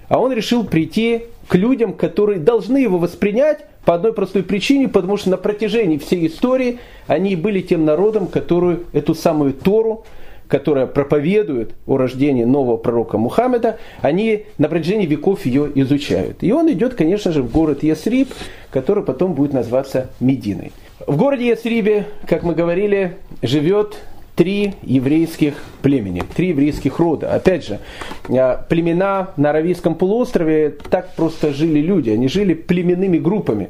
А 0.09 0.19
он 0.19 0.31
решил 0.31 0.63
прийти 0.63 1.23
к 1.47 1.55
людям, 1.55 1.93
которые 1.93 2.39
должны 2.39 2.77
его 2.77 2.97
воспринять 2.97 3.65
по 3.85 3.95
одной 3.95 4.13
простой 4.13 4.43
причине, 4.43 4.87
потому 4.87 5.17
что 5.17 5.29
на 5.29 5.37
протяжении 5.37 5.97
всей 5.97 6.27
истории 6.27 6.79
они 7.07 7.35
были 7.35 7.61
тем 7.61 7.85
народом, 7.85 8.27
который 8.27 8.79
эту 8.93 9.15
самую 9.15 9.53
Тору, 9.53 10.03
которая 10.51 10.85
проповедует 10.85 11.71
о 11.87 11.95
рождении 11.95 12.43
нового 12.43 12.75
пророка 12.75 13.17
Мухаммеда, 13.17 13.77
они 14.01 14.43
на 14.57 14.67
протяжении 14.67 15.05
веков 15.05 15.45
ее 15.45 15.71
изучают. 15.75 16.43
И 16.43 16.51
он 16.51 16.69
идет, 16.69 16.93
конечно 16.93 17.31
же, 17.31 17.41
в 17.41 17.49
город 17.49 17.83
Ясриб, 17.83 18.27
который 18.69 19.01
потом 19.01 19.33
будет 19.33 19.53
называться 19.53 20.09
Мединой. 20.19 20.73
В 21.07 21.15
городе 21.15 21.47
Ясрибе, 21.47 22.05
как 22.27 22.43
мы 22.43 22.53
говорили, 22.53 23.13
живет 23.41 23.97
три 24.35 24.73
еврейских 24.83 25.53
племени, 25.81 26.21
три 26.35 26.49
еврейских 26.49 26.99
рода. 26.99 27.33
Опять 27.33 27.65
же, 27.65 27.79
а, 28.27 28.65
племена 28.67 29.29
на 29.37 29.51
Аравийском 29.51 29.95
полуострове 29.95 30.75
так 30.89 31.15
просто 31.15 31.53
жили 31.53 31.79
люди, 31.79 32.09
они 32.09 32.27
жили 32.27 32.55
племенными 32.55 33.19
группами. 33.19 33.69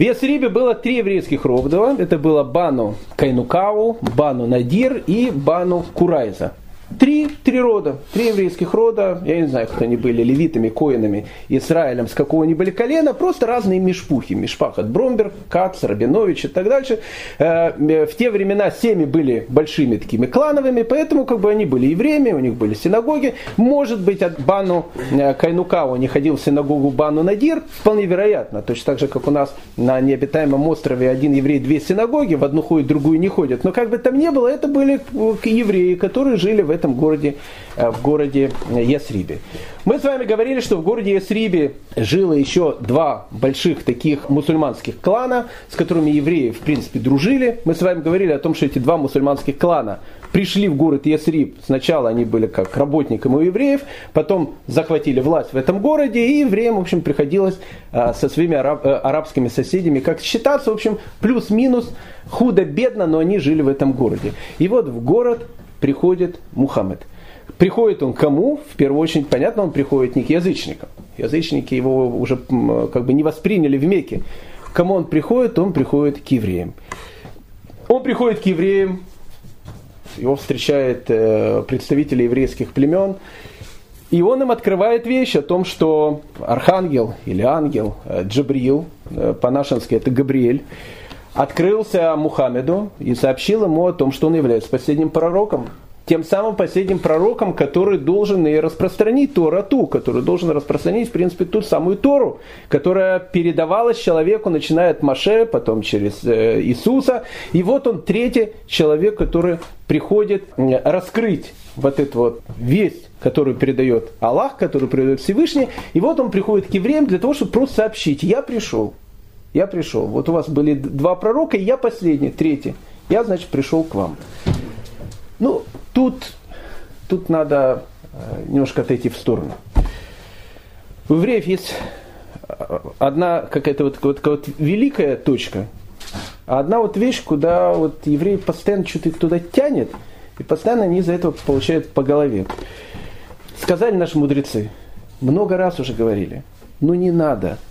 В 0.00 0.02
Ясрибе 0.02 0.48
было 0.48 0.74
три 0.74 0.96
еврейских 0.96 1.44
рода. 1.44 1.94
Это 1.98 2.16
было 2.16 2.42
Бану 2.42 2.94
Кайнукау, 3.16 3.98
Бану 4.16 4.46
Надир 4.46 5.04
и 5.06 5.30
Бану 5.30 5.84
Курайза. 5.92 6.54
Три, 6.98 7.28
три 7.44 7.60
рода, 7.60 7.98
три 8.12 8.28
еврейских 8.28 8.74
рода, 8.74 9.22
я 9.24 9.40
не 9.40 9.46
знаю, 9.46 9.68
кто 9.68 9.84
они 9.84 9.96
были, 9.96 10.22
левитами, 10.22 10.68
коинами, 10.68 11.26
Израилем, 11.48 12.08
с 12.08 12.14
какого 12.14 12.42
они 12.42 12.54
были 12.54 12.70
колена, 12.70 13.14
просто 13.14 13.46
разные 13.46 13.78
мешпухи, 13.78 14.34
мешпах 14.34 14.78
от 14.78 14.90
Бромберг, 14.90 15.32
Кац, 15.48 15.84
Рабинович 15.84 16.46
и 16.46 16.48
так 16.48 16.68
дальше. 16.68 16.98
Э, 17.38 17.70
в 17.78 18.16
те 18.16 18.30
времена 18.30 18.70
семьи 18.70 19.04
были 19.04 19.46
большими 19.48 19.96
такими 19.96 20.26
клановыми, 20.26 20.82
поэтому 20.82 21.24
как 21.26 21.38
бы 21.38 21.50
они 21.50 21.64
были 21.64 21.86
евреями, 21.86 22.32
у 22.32 22.40
них 22.40 22.54
были 22.54 22.74
синагоги. 22.74 23.34
Может 23.56 24.00
быть, 24.00 24.20
от 24.22 24.40
Бану 24.40 24.86
э, 25.12 25.32
Кайнука 25.34 25.86
он 25.86 26.00
не 26.00 26.08
ходил 26.08 26.36
в 26.36 26.40
синагогу 26.40 26.90
Бану 26.90 27.22
Надир, 27.22 27.62
вполне 27.70 28.06
вероятно, 28.06 28.62
точно 28.62 28.86
так 28.86 28.98
же, 28.98 29.06
как 29.06 29.28
у 29.28 29.30
нас 29.30 29.54
на 29.76 30.00
необитаемом 30.00 30.66
острове 30.66 31.08
один 31.08 31.32
еврей, 31.34 31.60
две 31.60 31.78
синагоги, 31.80 32.34
в 32.34 32.42
одну 32.42 32.62
ходит, 32.62 32.86
в 32.86 32.88
другую 32.88 33.20
не 33.20 33.28
ходят. 33.28 33.62
Но 33.62 33.72
как 33.72 33.90
бы 33.90 33.98
там 33.98 34.18
ни 34.18 34.28
было, 34.28 34.48
это 34.48 34.66
были 34.66 35.00
евреи, 35.44 35.94
которые 35.94 36.36
жили 36.36 36.62
в 36.62 36.70
этом 36.70 36.79
городе, 36.88 37.36
э, 37.76 37.90
в 37.90 38.02
городе 38.02 38.50
Ясрибе. 38.70 39.38
Мы 39.84 39.98
с 39.98 40.04
вами 40.04 40.24
говорили, 40.24 40.60
что 40.60 40.76
в 40.76 40.82
городе 40.82 41.14
Ясрибе 41.14 41.72
жило 41.96 42.32
еще 42.32 42.76
два 42.80 43.26
больших 43.30 43.84
таких 43.84 44.28
мусульманских 44.28 45.00
клана, 45.00 45.46
с 45.68 45.76
которыми 45.76 46.10
евреи, 46.10 46.50
в 46.50 46.58
принципе, 46.60 46.98
дружили. 46.98 47.60
Мы 47.64 47.74
с 47.74 47.82
вами 47.82 48.00
говорили 48.00 48.32
о 48.32 48.38
том, 48.38 48.54
что 48.54 48.66
эти 48.66 48.78
два 48.78 48.96
мусульманских 48.96 49.58
клана 49.58 50.00
пришли 50.32 50.68
в 50.68 50.76
город 50.76 51.06
Ясриб. 51.06 51.56
Сначала 51.64 52.08
они 52.08 52.24
были 52.24 52.46
как 52.46 52.76
работниками 52.76 53.36
у 53.36 53.40
евреев, 53.40 53.82
потом 54.12 54.54
захватили 54.66 55.20
власть 55.20 55.52
в 55.52 55.56
этом 55.56 55.80
городе, 55.80 56.26
и 56.26 56.40
евреям, 56.40 56.76
в 56.76 56.80
общем, 56.80 57.00
приходилось 57.00 57.58
э, 57.92 58.12
со 58.14 58.28
своими 58.28 58.56
араб, 58.56 58.84
э, 58.84 58.92
арабскими 58.92 59.48
соседями 59.48 60.00
как 60.00 60.20
считаться, 60.20 60.70
в 60.70 60.74
общем, 60.74 60.98
плюс-минус, 61.20 61.90
худо-бедно, 62.28 63.06
но 63.06 63.18
они 63.18 63.38
жили 63.38 63.62
в 63.62 63.68
этом 63.68 63.92
городе. 63.92 64.32
И 64.58 64.68
вот 64.68 64.88
в 64.88 65.02
город 65.02 65.46
приходит 65.80 66.40
Мухаммед. 66.52 67.06
Приходит 67.58 68.02
он 68.02 68.12
кому? 68.12 68.60
В 68.72 68.76
первую 68.76 69.00
очередь, 69.00 69.28
понятно, 69.28 69.64
он 69.64 69.72
приходит 69.72 70.16
не 70.16 70.22
к 70.22 70.30
язычникам. 70.30 70.88
Язычники 71.18 71.74
его 71.74 72.08
уже 72.08 72.36
как 72.36 73.04
бы 73.04 73.12
не 73.12 73.22
восприняли 73.22 73.76
в 73.76 73.84
Мекке. 73.84 74.22
К 74.64 74.72
кому 74.72 74.94
он 74.94 75.04
приходит? 75.04 75.58
Он 75.58 75.72
приходит 75.72 76.20
к 76.20 76.28
евреям. 76.28 76.74
Он 77.88 78.02
приходит 78.02 78.40
к 78.40 78.46
евреям, 78.46 79.00
его 80.16 80.36
встречает 80.36 81.06
э, 81.08 81.64
представители 81.66 82.22
еврейских 82.22 82.70
племен, 82.72 83.16
и 84.10 84.22
он 84.22 84.42
им 84.42 84.50
открывает 84.50 85.06
вещь 85.06 85.36
о 85.36 85.42
том, 85.42 85.64
что 85.64 86.22
архангел 86.40 87.14
или 87.26 87.42
ангел 87.42 87.96
э, 88.04 88.24
Джабрил, 88.24 88.86
э, 89.10 89.34
по-нашенски 89.40 89.94
это 89.94 90.10
Габриэль, 90.10 90.62
открылся 91.34 92.14
Мухаммеду 92.16 92.90
и 92.98 93.14
сообщил 93.14 93.64
ему 93.64 93.86
о 93.86 93.92
том, 93.92 94.12
что 94.12 94.28
он 94.28 94.34
является 94.34 94.70
последним 94.70 95.10
пророком. 95.10 95.68
Тем 96.06 96.24
самым 96.24 96.56
последним 96.56 96.98
пророком, 96.98 97.52
который 97.52 97.96
должен 97.96 98.44
и 98.44 98.56
распространить 98.56 99.34
Торату, 99.34 99.86
который 99.86 100.22
должен 100.22 100.50
распространить, 100.50 101.08
в 101.08 101.12
принципе, 101.12 101.44
ту 101.44 101.62
самую 101.62 101.96
Тору, 101.96 102.40
которая 102.68 103.20
передавалась 103.20 103.96
человеку, 103.96 104.50
начиная 104.50 104.90
от 104.90 105.04
Маше, 105.04 105.46
потом 105.46 105.82
через 105.82 106.24
э, 106.24 106.62
Иисуса. 106.62 107.22
И 107.52 107.62
вот 107.62 107.86
он 107.86 108.02
третий 108.02 108.48
человек, 108.66 109.18
который 109.18 109.58
приходит 109.86 110.46
раскрыть 110.56 111.52
вот 111.76 112.00
эту 112.00 112.18
вот 112.18 112.40
весть, 112.58 113.08
которую 113.20 113.54
передает 113.54 114.10
Аллах, 114.18 114.56
которую 114.56 114.90
передает 114.90 115.20
Всевышний. 115.20 115.68
И 115.92 116.00
вот 116.00 116.18
он 116.18 116.32
приходит 116.32 116.66
к 116.66 116.74
евреям 116.74 117.06
для 117.06 117.20
того, 117.20 117.34
чтобы 117.34 117.52
просто 117.52 117.76
сообщить, 117.76 118.24
я 118.24 118.42
пришел. 118.42 118.94
Я 119.52 119.66
пришел. 119.66 120.06
Вот 120.06 120.28
у 120.28 120.32
вас 120.32 120.48
были 120.48 120.74
два 120.74 121.16
пророка, 121.16 121.56
и 121.56 121.64
я 121.64 121.76
последний, 121.76 122.30
третий. 122.30 122.74
Я, 123.08 123.24
значит, 123.24 123.48
пришел 123.48 123.82
к 123.82 123.94
вам. 123.94 124.16
Ну, 125.40 125.64
тут, 125.92 126.32
тут 127.08 127.28
надо 127.28 127.84
э, 128.12 128.44
немножко 128.46 128.82
отойти 128.82 129.08
в 129.08 129.16
сторону. 129.16 129.52
У 131.08 131.14
евреев 131.14 131.46
есть 131.46 131.74
э, 132.48 132.78
одна 132.98 133.40
какая-то 133.40 133.84
вот, 133.84 133.98
вот, 134.02 134.24
вот 134.24 134.48
великая 134.58 135.16
точка, 135.16 135.66
а 136.46 136.60
одна 136.60 136.78
вот 136.78 136.96
вещь, 136.96 137.24
куда 137.24 137.72
вот 137.72 138.06
евреи 138.06 138.36
постоянно 138.36 138.86
что-то 138.86 139.10
туда 139.10 139.40
тянет, 139.40 139.90
и 140.38 140.44
постоянно 140.44 140.84
они 140.84 140.98
из-за 140.98 141.14
этого 141.14 141.32
получают 141.32 141.90
по 141.90 142.04
голове. 142.04 142.46
Сказали 143.60 143.96
наши 143.96 144.16
мудрецы, 144.16 144.70
много 145.20 145.56
раз 145.56 145.80
уже 145.80 145.92
говорили, 145.92 146.44
ну 146.80 146.94
не 146.94 147.10
надо– 147.10 147.58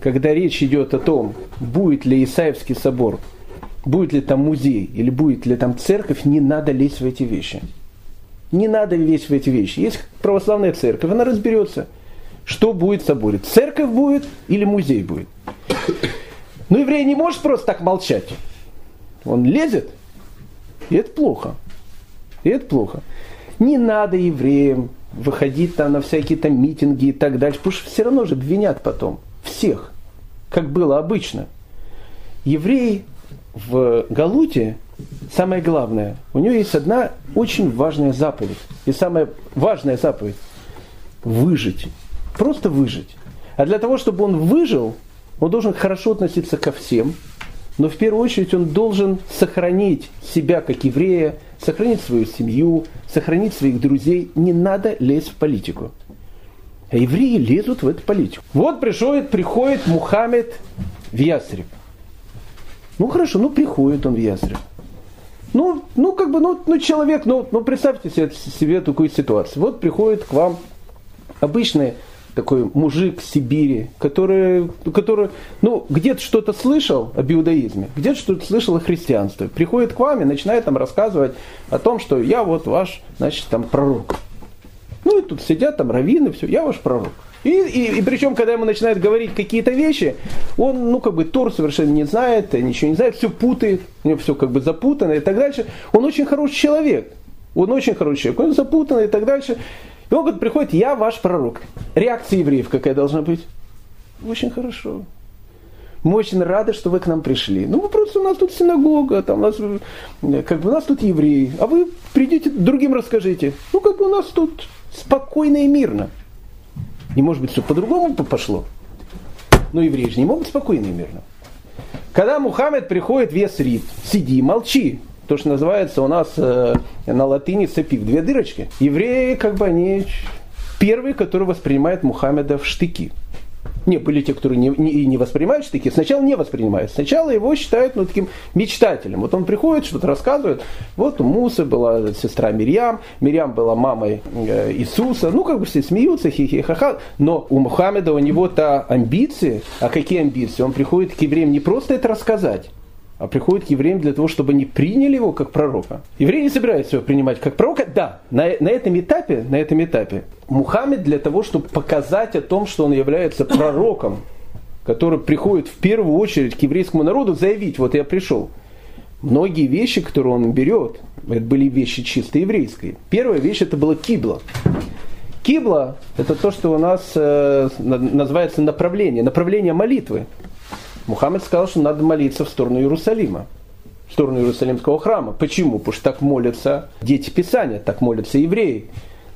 когда 0.00 0.34
речь 0.34 0.62
идет 0.62 0.94
о 0.94 0.98
том, 0.98 1.34
будет 1.60 2.04
ли 2.04 2.22
Исаевский 2.24 2.74
собор, 2.74 3.20
будет 3.84 4.12
ли 4.12 4.20
там 4.20 4.40
музей 4.40 4.90
или 4.94 5.10
будет 5.10 5.46
ли 5.46 5.56
там 5.56 5.76
церковь, 5.78 6.24
не 6.24 6.40
надо 6.40 6.72
лезть 6.72 7.00
в 7.00 7.06
эти 7.06 7.22
вещи. 7.22 7.62
Не 8.52 8.68
надо 8.68 8.96
лезть 8.96 9.28
в 9.28 9.32
эти 9.32 9.50
вещи. 9.50 9.80
Есть 9.80 10.00
православная 10.22 10.72
церковь, 10.72 11.10
она 11.10 11.24
разберется, 11.24 11.88
что 12.44 12.72
будет 12.72 13.02
в 13.02 13.06
соборе. 13.06 13.38
Церковь 13.38 13.90
будет 13.90 14.24
или 14.48 14.64
музей 14.64 15.02
будет. 15.02 15.28
Но 16.68 16.78
еврей 16.78 17.04
не 17.04 17.14
может 17.14 17.40
просто 17.40 17.66
так 17.66 17.80
молчать. 17.80 18.28
Он 19.24 19.44
лезет, 19.44 19.90
и 20.90 20.96
это 20.96 21.10
плохо. 21.10 21.54
И 22.42 22.50
это 22.50 22.66
плохо. 22.66 23.00
Не 23.58 23.78
надо 23.78 24.16
евреям 24.16 24.90
выходить 25.12 25.76
там 25.76 25.92
на 25.92 26.00
всякие 26.00 26.38
там 26.38 26.60
митинги 26.60 27.06
и 27.06 27.12
так 27.12 27.38
дальше, 27.38 27.58
потому 27.58 27.72
что 27.72 27.90
все 27.90 28.02
равно 28.02 28.24
же 28.24 28.34
обвинят 28.34 28.82
потом. 28.82 29.20
Всех 29.44 29.92
как 30.54 30.70
было 30.70 30.98
обычно. 30.98 31.46
Еврей 32.44 33.04
в 33.54 34.06
Галуте, 34.08 34.76
самое 35.32 35.60
главное, 35.60 36.16
у 36.32 36.38
него 36.38 36.54
есть 36.54 36.74
одна 36.74 37.10
очень 37.34 37.70
важная 37.74 38.12
заповедь. 38.12 38.58
И 38.86 38.92
самая 38.92 39.28
важная 39.56 39.96
заповедь– 39.96 40.36
выжить. 41.24 41.88
Просто 42.38 42.70
выжить. 42.70 43.16
А 43.56 43.66
для 43.66 43.78
того, 43.78 43.98
чтобы 43.98 44.24
он 44.24 44.36
выжил, 44.36 44.94
он 45.40 45.50
должен 45.50 45.72
хорошо 45.72 46.12
относиться 46.12 46.56
ко 46.56 46.70
всем, 46.70 47.14
но 47.76 47.88
в 47.88 47.96
первую 47.96 48.22
очередь 48.22 48.54
он 48.54 48.66
должен 48.66 49.18
сохранить 49.28 50.10
себя 50.22 50.60
как 50.60 50.84
еврея, 50.84 51.34
сохранить 51.60 52.00
свою 52.00 52.26
семью, 52.26 52.84
сохранить 53.12 53.54
своих 53.54 53.80
друзей. 53.80 54.30
Не 54.36 54.52
надо 54.52 54.96
лезть 55.00 55.30
в 55.30 55.34
политику. 55.34 55.90
А 56.94 56.96
евреи 56.96 57.38
лезут 57.38 57.82
в 57.82 57.88
эту 57.88 58.02
политику. 58.02 58.44
Вот 58.52 58.78
приходит, 58.78 59.30
приходит 59.30 59.88
Мухаммед 59.88 60.60
в 61.10 61.18
Ясреб. 61.18 61.66
Ну 63.00 63.08
хорошо, 63.08 63.40
ну 63.40 63.50
приходит 63.50 64.06
он 64.06 64.14
в 64.14 64.18
Ясреб. 64.18 64.58
Ну, 65.54 65.82
ну 65.96 66.12
как 66.12 66.30
бы, 66.30 66.38
ну, 66.38 66.62
ну 66.64 66.78
человек, 66.78 67.26
ну, 67.26 67.48
ну 67.50 67.64
представьте 67.64 68.10
себе, 68.10 68.30
себе 68.30 68.80
такую 68.80 69.10
ситуацию. 69.10 69.60
Вот 69.60 69.80
приходит 69.80 70.22
к 70.22 70.32
вам 70.32 70.56
обычный 71.40 71.94
такой 72.36 72.70
мужик 72.72 73.20
в 73.20 73.24
Сибири, 73.24 73.88
который, 73.98 74.70
который 74.94 75.30
ну, 75.62 75.86
где-то 75.88 76.20
что-то 76.20 76.52
слышал 76.52 77.12
об 77.16 77.32
иудаизме, 77.32 77.88
где-то 77.96 78.20
что-то 78.20 78.46
слышал 78.46 78.76
о 78.76 78.80
христианстве, 78.80 79.48
приходит 79.48 79.94
к 79.94 79.98
вам 79.98 80.22
и 80.22 80.24
начинает 80.24 80.64
там 80.66 80.76
рассказывать 80.76 81.32
о 81.70 81.80
том, 81.80 81.98
что 81.98 82.20
я 82.20 82.44
вот 82.44 82.68
ваш, 82.68 83.02
значит, 83.18 83.46
там 83.50 83.64
пророк. 83.64 84.14
Ну 85.04 85.18
и 85.18 85.22
тут 85.22 85.40
сидят 85.42 85.76
там 85.76 85.90
раввины, 85.90 86.32
все, 86.32 86.46
я 86.46 86.64
ваш 86.64 86.78
пророк. 86.78 87.12
И, 87.44 87.50
и, 87.50 87.98
и 87.98 88.02
причем, 88.02 88.34
когда 88.34 88.52
ему 88.54 88.64
начинают 88.64 88.98
говорить 88.98 89.34
какие-то 89.34 89.70
вещи, 89.70 90.16
он, 90.56 90.90
ну, 90.90 91.00
как 91.00 91.14
бы, 91.14 91.24
Тор 91.24 91.52
совершенно 91.52 91.90
не 91.90 92.04
знает, 92.04 92.54
ничего 92.54 92.88
не 92.88 92.96
знает, 92.96 93.16
все 93.16 93.28
путает, 93.28 93.82
у 94.02 94.08
него 94.08 94.18
все 94.18 94.34
как 94.34 94.50
бы 94.50 94.60
запутано 94.60 95.12
и 95.12 95.20
так 95.20 95.36
дальше. 95.36 95.66
Он 95.92 96.04
очень 96.04 96.24
хороший 96.24 96.54
человек. 96.54 97.12
Он 97.54 97.70
очень 97.70 97.94
хороший 97.94 98.22
человек, 98.22 98.40
он 98.40 98.54
запутанный 98.54 99.04
и 99.04 99.08
так 99.08 99.26
дальше. 99.26 99.58
И 100.10 100.14
он 100.14 100.22
говорит, 100.22 100.40
приходит, 100.40 100.72
я 100.72 100.94
ваш 100.94 101.20
пророк. 101.20 101.60
Реакция 101.94 102.38
евреев 102.40 102.68
какая 102.68 102.94
должна 102.94 103.22
быть? 103.22 103.44
Очень 104.26 104.50
хорошо. 104.50 105.02
Мы 106.02 106.16
очень 106.16 106.42
рады, 106.42 106.72
что 106.72 106.90
вы 106.90 107.00
к 107.00 107.06
нам 107.06 107.22
пришли. 107.22 107.66
Ну, 107.66 107.80
просто 107.88 108.20
у 108.20 108.22
нас 108.22 108.36
тут 108.36 108.52
синагога, 108.52 109.22
там 109.22 109.38
у 109.38 109.42
нас, 109.42 109.56
как 110.44 110.60
бы 110.60 110.70
у 110.70 110.72
нас 110.72 110.84
тут 110.84 111.02
евреи, 111.02 111.52
а 111.58 111.66
вы 111.66 111.88
придите, 112.12 112.50
другим 112.50 112.94
расскажите. 112.94 113.54
Ну, 113.72 113.80
как 113.80 113.96
бы 113.96 114.06
у 114.06 114.08
нас 114.10 114.26
тут 114.26 114.66
спокойно 114.96 115.64
и 115.64 115.66
мирно. 115.66 116.10
Не 117.16 117.22
может 117.22 117.42
быть, 117.42 117.52
все 117.52 117.62
по-другому 117.62 118.14
пошло. 118.14 118.64
Но 119.72 119.82
евреи 119.82 120.08
же 120.08 120.18
не 120.18 120.24
могут 120.24 120.46
спокойно 120.46 120.86
и 120.86 120.90
мирно. 120.90 121.22
Когда 122.12 122.38
Мухаммед 122.38 122.88
приходит 122.88 123.32
в 123.32 123.36
Ясриб, 123.36 123.82
сиди, 124.04 124.40
молчи. 124.40 125.00
То, 125.26 125.36
что 125.36 125.48
называется 125.48 126.02
у 126.02 126.06
нас 126.06 126.34
э, 126.36 126.74
на 127.06 127.24
латыни 127.24 127.66
цепив, 127.66 128.04
две 128.04 128.22
дырочки. 128.22 128.68
Евреи, 128.78 129.34
как 129.36 129.56
бы 129.56 129.66
они 129.66 130.06
первые, 130.78 131.14
которые 131.14 131.48
воспринимают 131.48 132.02
Мухаммеда 132.02 132.58
в 132.58 132.66
штыки. 132.66 133.10
Не, 133.86 133.98
были 133.98 134.20
те, 134.22 134.34
которые 134.34 134.58
не, 134.58 134.68
не, 134.68 135.04
не 135.06 135.16
воспринимают 135.16 135.70
такие. 135.70 135.92
Сначала 135.92 136.22
не 136.22 136.36
воспринимают. 136.36 136.90
Сначала 136.90 137.30
его 137.30 137.54
считают 137.54 137.96
ну, 137.96 138.04
таким 138.04 138.28
мечтателем. 138.54 139.20
Вот 139.20 139.34
он 139.34 139.44
приходит, 139.44 139.84
что-то 139.84 140.06
рассказывает. 140.06 140.62
Вот 140.96 141.20
у 141.20 141.24
Мусы 141.24 141.64
была 141.64 142.12
сестра 142.12 142.50
Мирьям. 142.50 143.00
Мирьям 143.20 143.52
была 143.52 143.74
мамой 143.74 144.22
э, 144.34 144.72
Иисуса. 144.72 145.30
Ну, 145.30 145.44
как 145.44 145.58
бы 145.58 145.66
все 145.66 145.82
смеются, 145.82 146.30
хихи-ха-ха. 146.30 146.98
Но 147.18 147.46
у 147.50 147.58
Мухаммеда 147.58 148.12
у 148.12 148.18
него-то 148.18 148.80
амбиции. 148.82 149.62
А 149.80 149.88
какие 149.88 150.20
амбиции? 150.20 150.62
Он 150.62 150.72
приходит 150.72 151.14
к 151.14 151.20
евреям 151.22 151.52
не 151.52 151.60
просто 151.60 151.94
это 151.94 152.08
рассказать, 152.08 152.70
а 153.24 153.26
приходит 153.26 153.66
к 153.66 153.70
евреям 153.70 154.00
для 154.00 154.12
того, 154.12 154.28
чтобы 154.28 154.52
они 154.52 154.66
приняли 154.66 155.14
его 155.14 155.32
как 155.32 155.50
пророка. 155.50 156.02
Евреи 156.18 156.42
не 156.42 156.50
собираются 156.50 156.96
его 156.96 157.04
принимать 157.06 157.40
как 157.40 157.56
пророка. 157.56 157.86
Да, 157.86 158.20
на, 158.30 158.50
на 158.60 158.68
этом 158.68 159.00
этапе, 159.00 159.42
на 159.48 159.56
этом 159.56 159.82
этапе 159.82 160.24
Мухаммед 160.48 161.02
для 161.02 161.18
того, 161.18 161.42
чтобы 161.42 161.68
показать 161.68 162.36
о 162.36 162.42
том, 162.42 162.66
что 162.66 162.84
он 162.84 162.92
является 162.92 163.46
пророком, 163.46 164.18
который 164.84 165.18
приходит 165.18 165.68
в 165.68 165.76
первую 165.76 166.18
очередь 166.18 166.54
к 166.54 166.62
еврейскому 166.62 167.02
народу, 167.02 167.34
заявить, 167.34 167.78
вот 167.78 167.94
я 167.94 168.04
пришел. 168.04 168.50
Многие 169.22 169.66
вещи, 169.68 170.02
которые 170.02 170.34
он 170.34 170.52
берет, 170.52 171.00
это 171.26 171.40
были 171.40 171.70
вещи 171.70 172.02
чисто 172.02 172.38
еврейские. 172.38 172.96
Первая 173.08 173.40
вещь 173.40 173.62
это 173.62 173.78
было 173.78 173.96
кибла. 173.96 174.42
Кибла– 175.42 175.96
это 176.18 176.34
то, 176.34 176.50
что 176.50 176.74
у 176.74 176.78
нас 176.78 177.12
э, 177.14 177.70
называется 177.78 178.60
направление, 178.60 179.22
направление 179.22 179.72
молитвы. 179.72 180.26
Мухаммед 181.06 181.42
сказал, 181.42 181.68
что 181.68 181.80
надо 181.80 182.02
молиться 182.02 182.44
в 182.44 182.48
сторону 182.48 182.80
Иерусалима, 182.80 183.46
в 184.08 184.12
сторону 184.12 184.40
Иерусалимского 184.40 184.98
храма. 184.98 185.32
Почему? 185.32 185.78
Потому 185.78 185.92
что 185.92 186.04
так 186.04 186.20
молятся 186.22 186.88
дети 187.02 187.28
Писания, 187.30 187.78
так 187.78 188.00
молятся 188.00 188.38
евреи. 188.38 188.86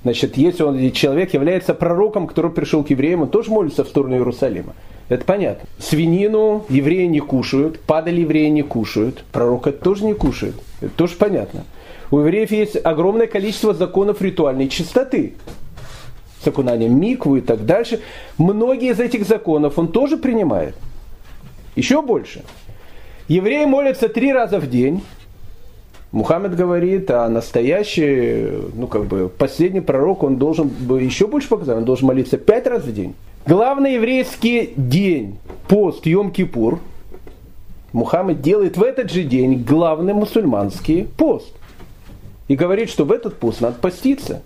Значит, 0.02 0.36
если 0.38 0.62
он, 0.62 0.92
человек 0.92 1.34
является 1.34 1.74
пророком, 1.74 2.26
который 2.26 2.50
пришел 2.50 2.84
к 2.84 2.90
евреям, 2.90 3.22
он 3.22 3.28
тоже 3.28 3.50
молится 3.50 3.84
в 3.84 3.88
сторону 3.88 4.16
Иерусалима. 4.16 4.74
Это 5.10 5.24
понятно. 5.24 5.68
Свинину 5.78 6.64
евреи 6.68 7.06
не 7.06 7.20
кушают, 7.20 7.80
падали 7.80 8.20
евреи 8.20 8.48
не 8.48 8.62
кушают, 8.62 9.24
пророк 9.32 9.66
это 9.66 9.82
тоже 9.82 10.04
не 10.04 10.14
кушает. 10.14 10.54
Это 10.80 10.92
тоже 10.92 11.16
понятно. 11.16 11.64
У 12.10 12.20
евреев 12.20 12.50
есть 12.50 12.76
огромное 12.82 13.26
количество 13.26 13.74
законов 13.74 14.22
ритуальной 14.22 14.68
чистоты 14.68 15.34
с 16.42 16.46
окунанием 16.46 16.98
микву 16.98 17.36
и 17.36 17.40
так 17.40 17.66
дальше. 17.66 18.00
Многие 18.38 18.92
из 18.92 19.00
этих 19.00 19.26
законов 19.26 19.78
он 19.78 19.88
тоже 19.88 20.16
принимает. 20.16 20.74
Еще 21.78 22.02
больше. 22.02 22.42
Евреи 23.28 23.64
молятся 23.64 24.08
три 24.08 24.32
раза 24.32 24.58
в 24.58 24.68
день. 24.68 25.00
Мухаммед 26.10 26.56
говорит, 26.56 27.08
а 27.12 27.28
настоящий, 27.28 28.48
ну 28.74 28.88
как 28.88 29.04
бы, 29.04 29.28
последний 29.28 29.80
пророк, 29.80 30.24
он 30.24 30.38
должен 30.38 30.66
бы 30.66 31.00
еще 31.00 31.28
больше 31.28 31.48
показать, 31.48 31.76
он 31.76 31.84
должен 31.84 32.08
молиться 32.08 32.36
пять 32.36 32.66
раз 32.66 32.82
в 32.82 32.92
день. 32.92 33.14
Главный 33.46 33.94
еврейский 33.94 34.72
день, 34.74 35.38
пост 35.68 36.04
Йом-Кипур, 36.04 36.80
Мухаммед 37.92 38.40
делает 38.40 38.76
в 38.76 38.82
этот 38.82 39.12
же 39.12 39.22
день 39.22 39.62
главный 39.62 40.14
мусульманский 40.14 41.04
пост. 41.04 41.52
И 42.48 42.56
говорит, 42.56 42.90
что 42.90 43.04
в 43.04 43.12
этот 43.12 43.36
пост 43.36 43.60
надо 43.60 43.78
поститься. 43.78 44.42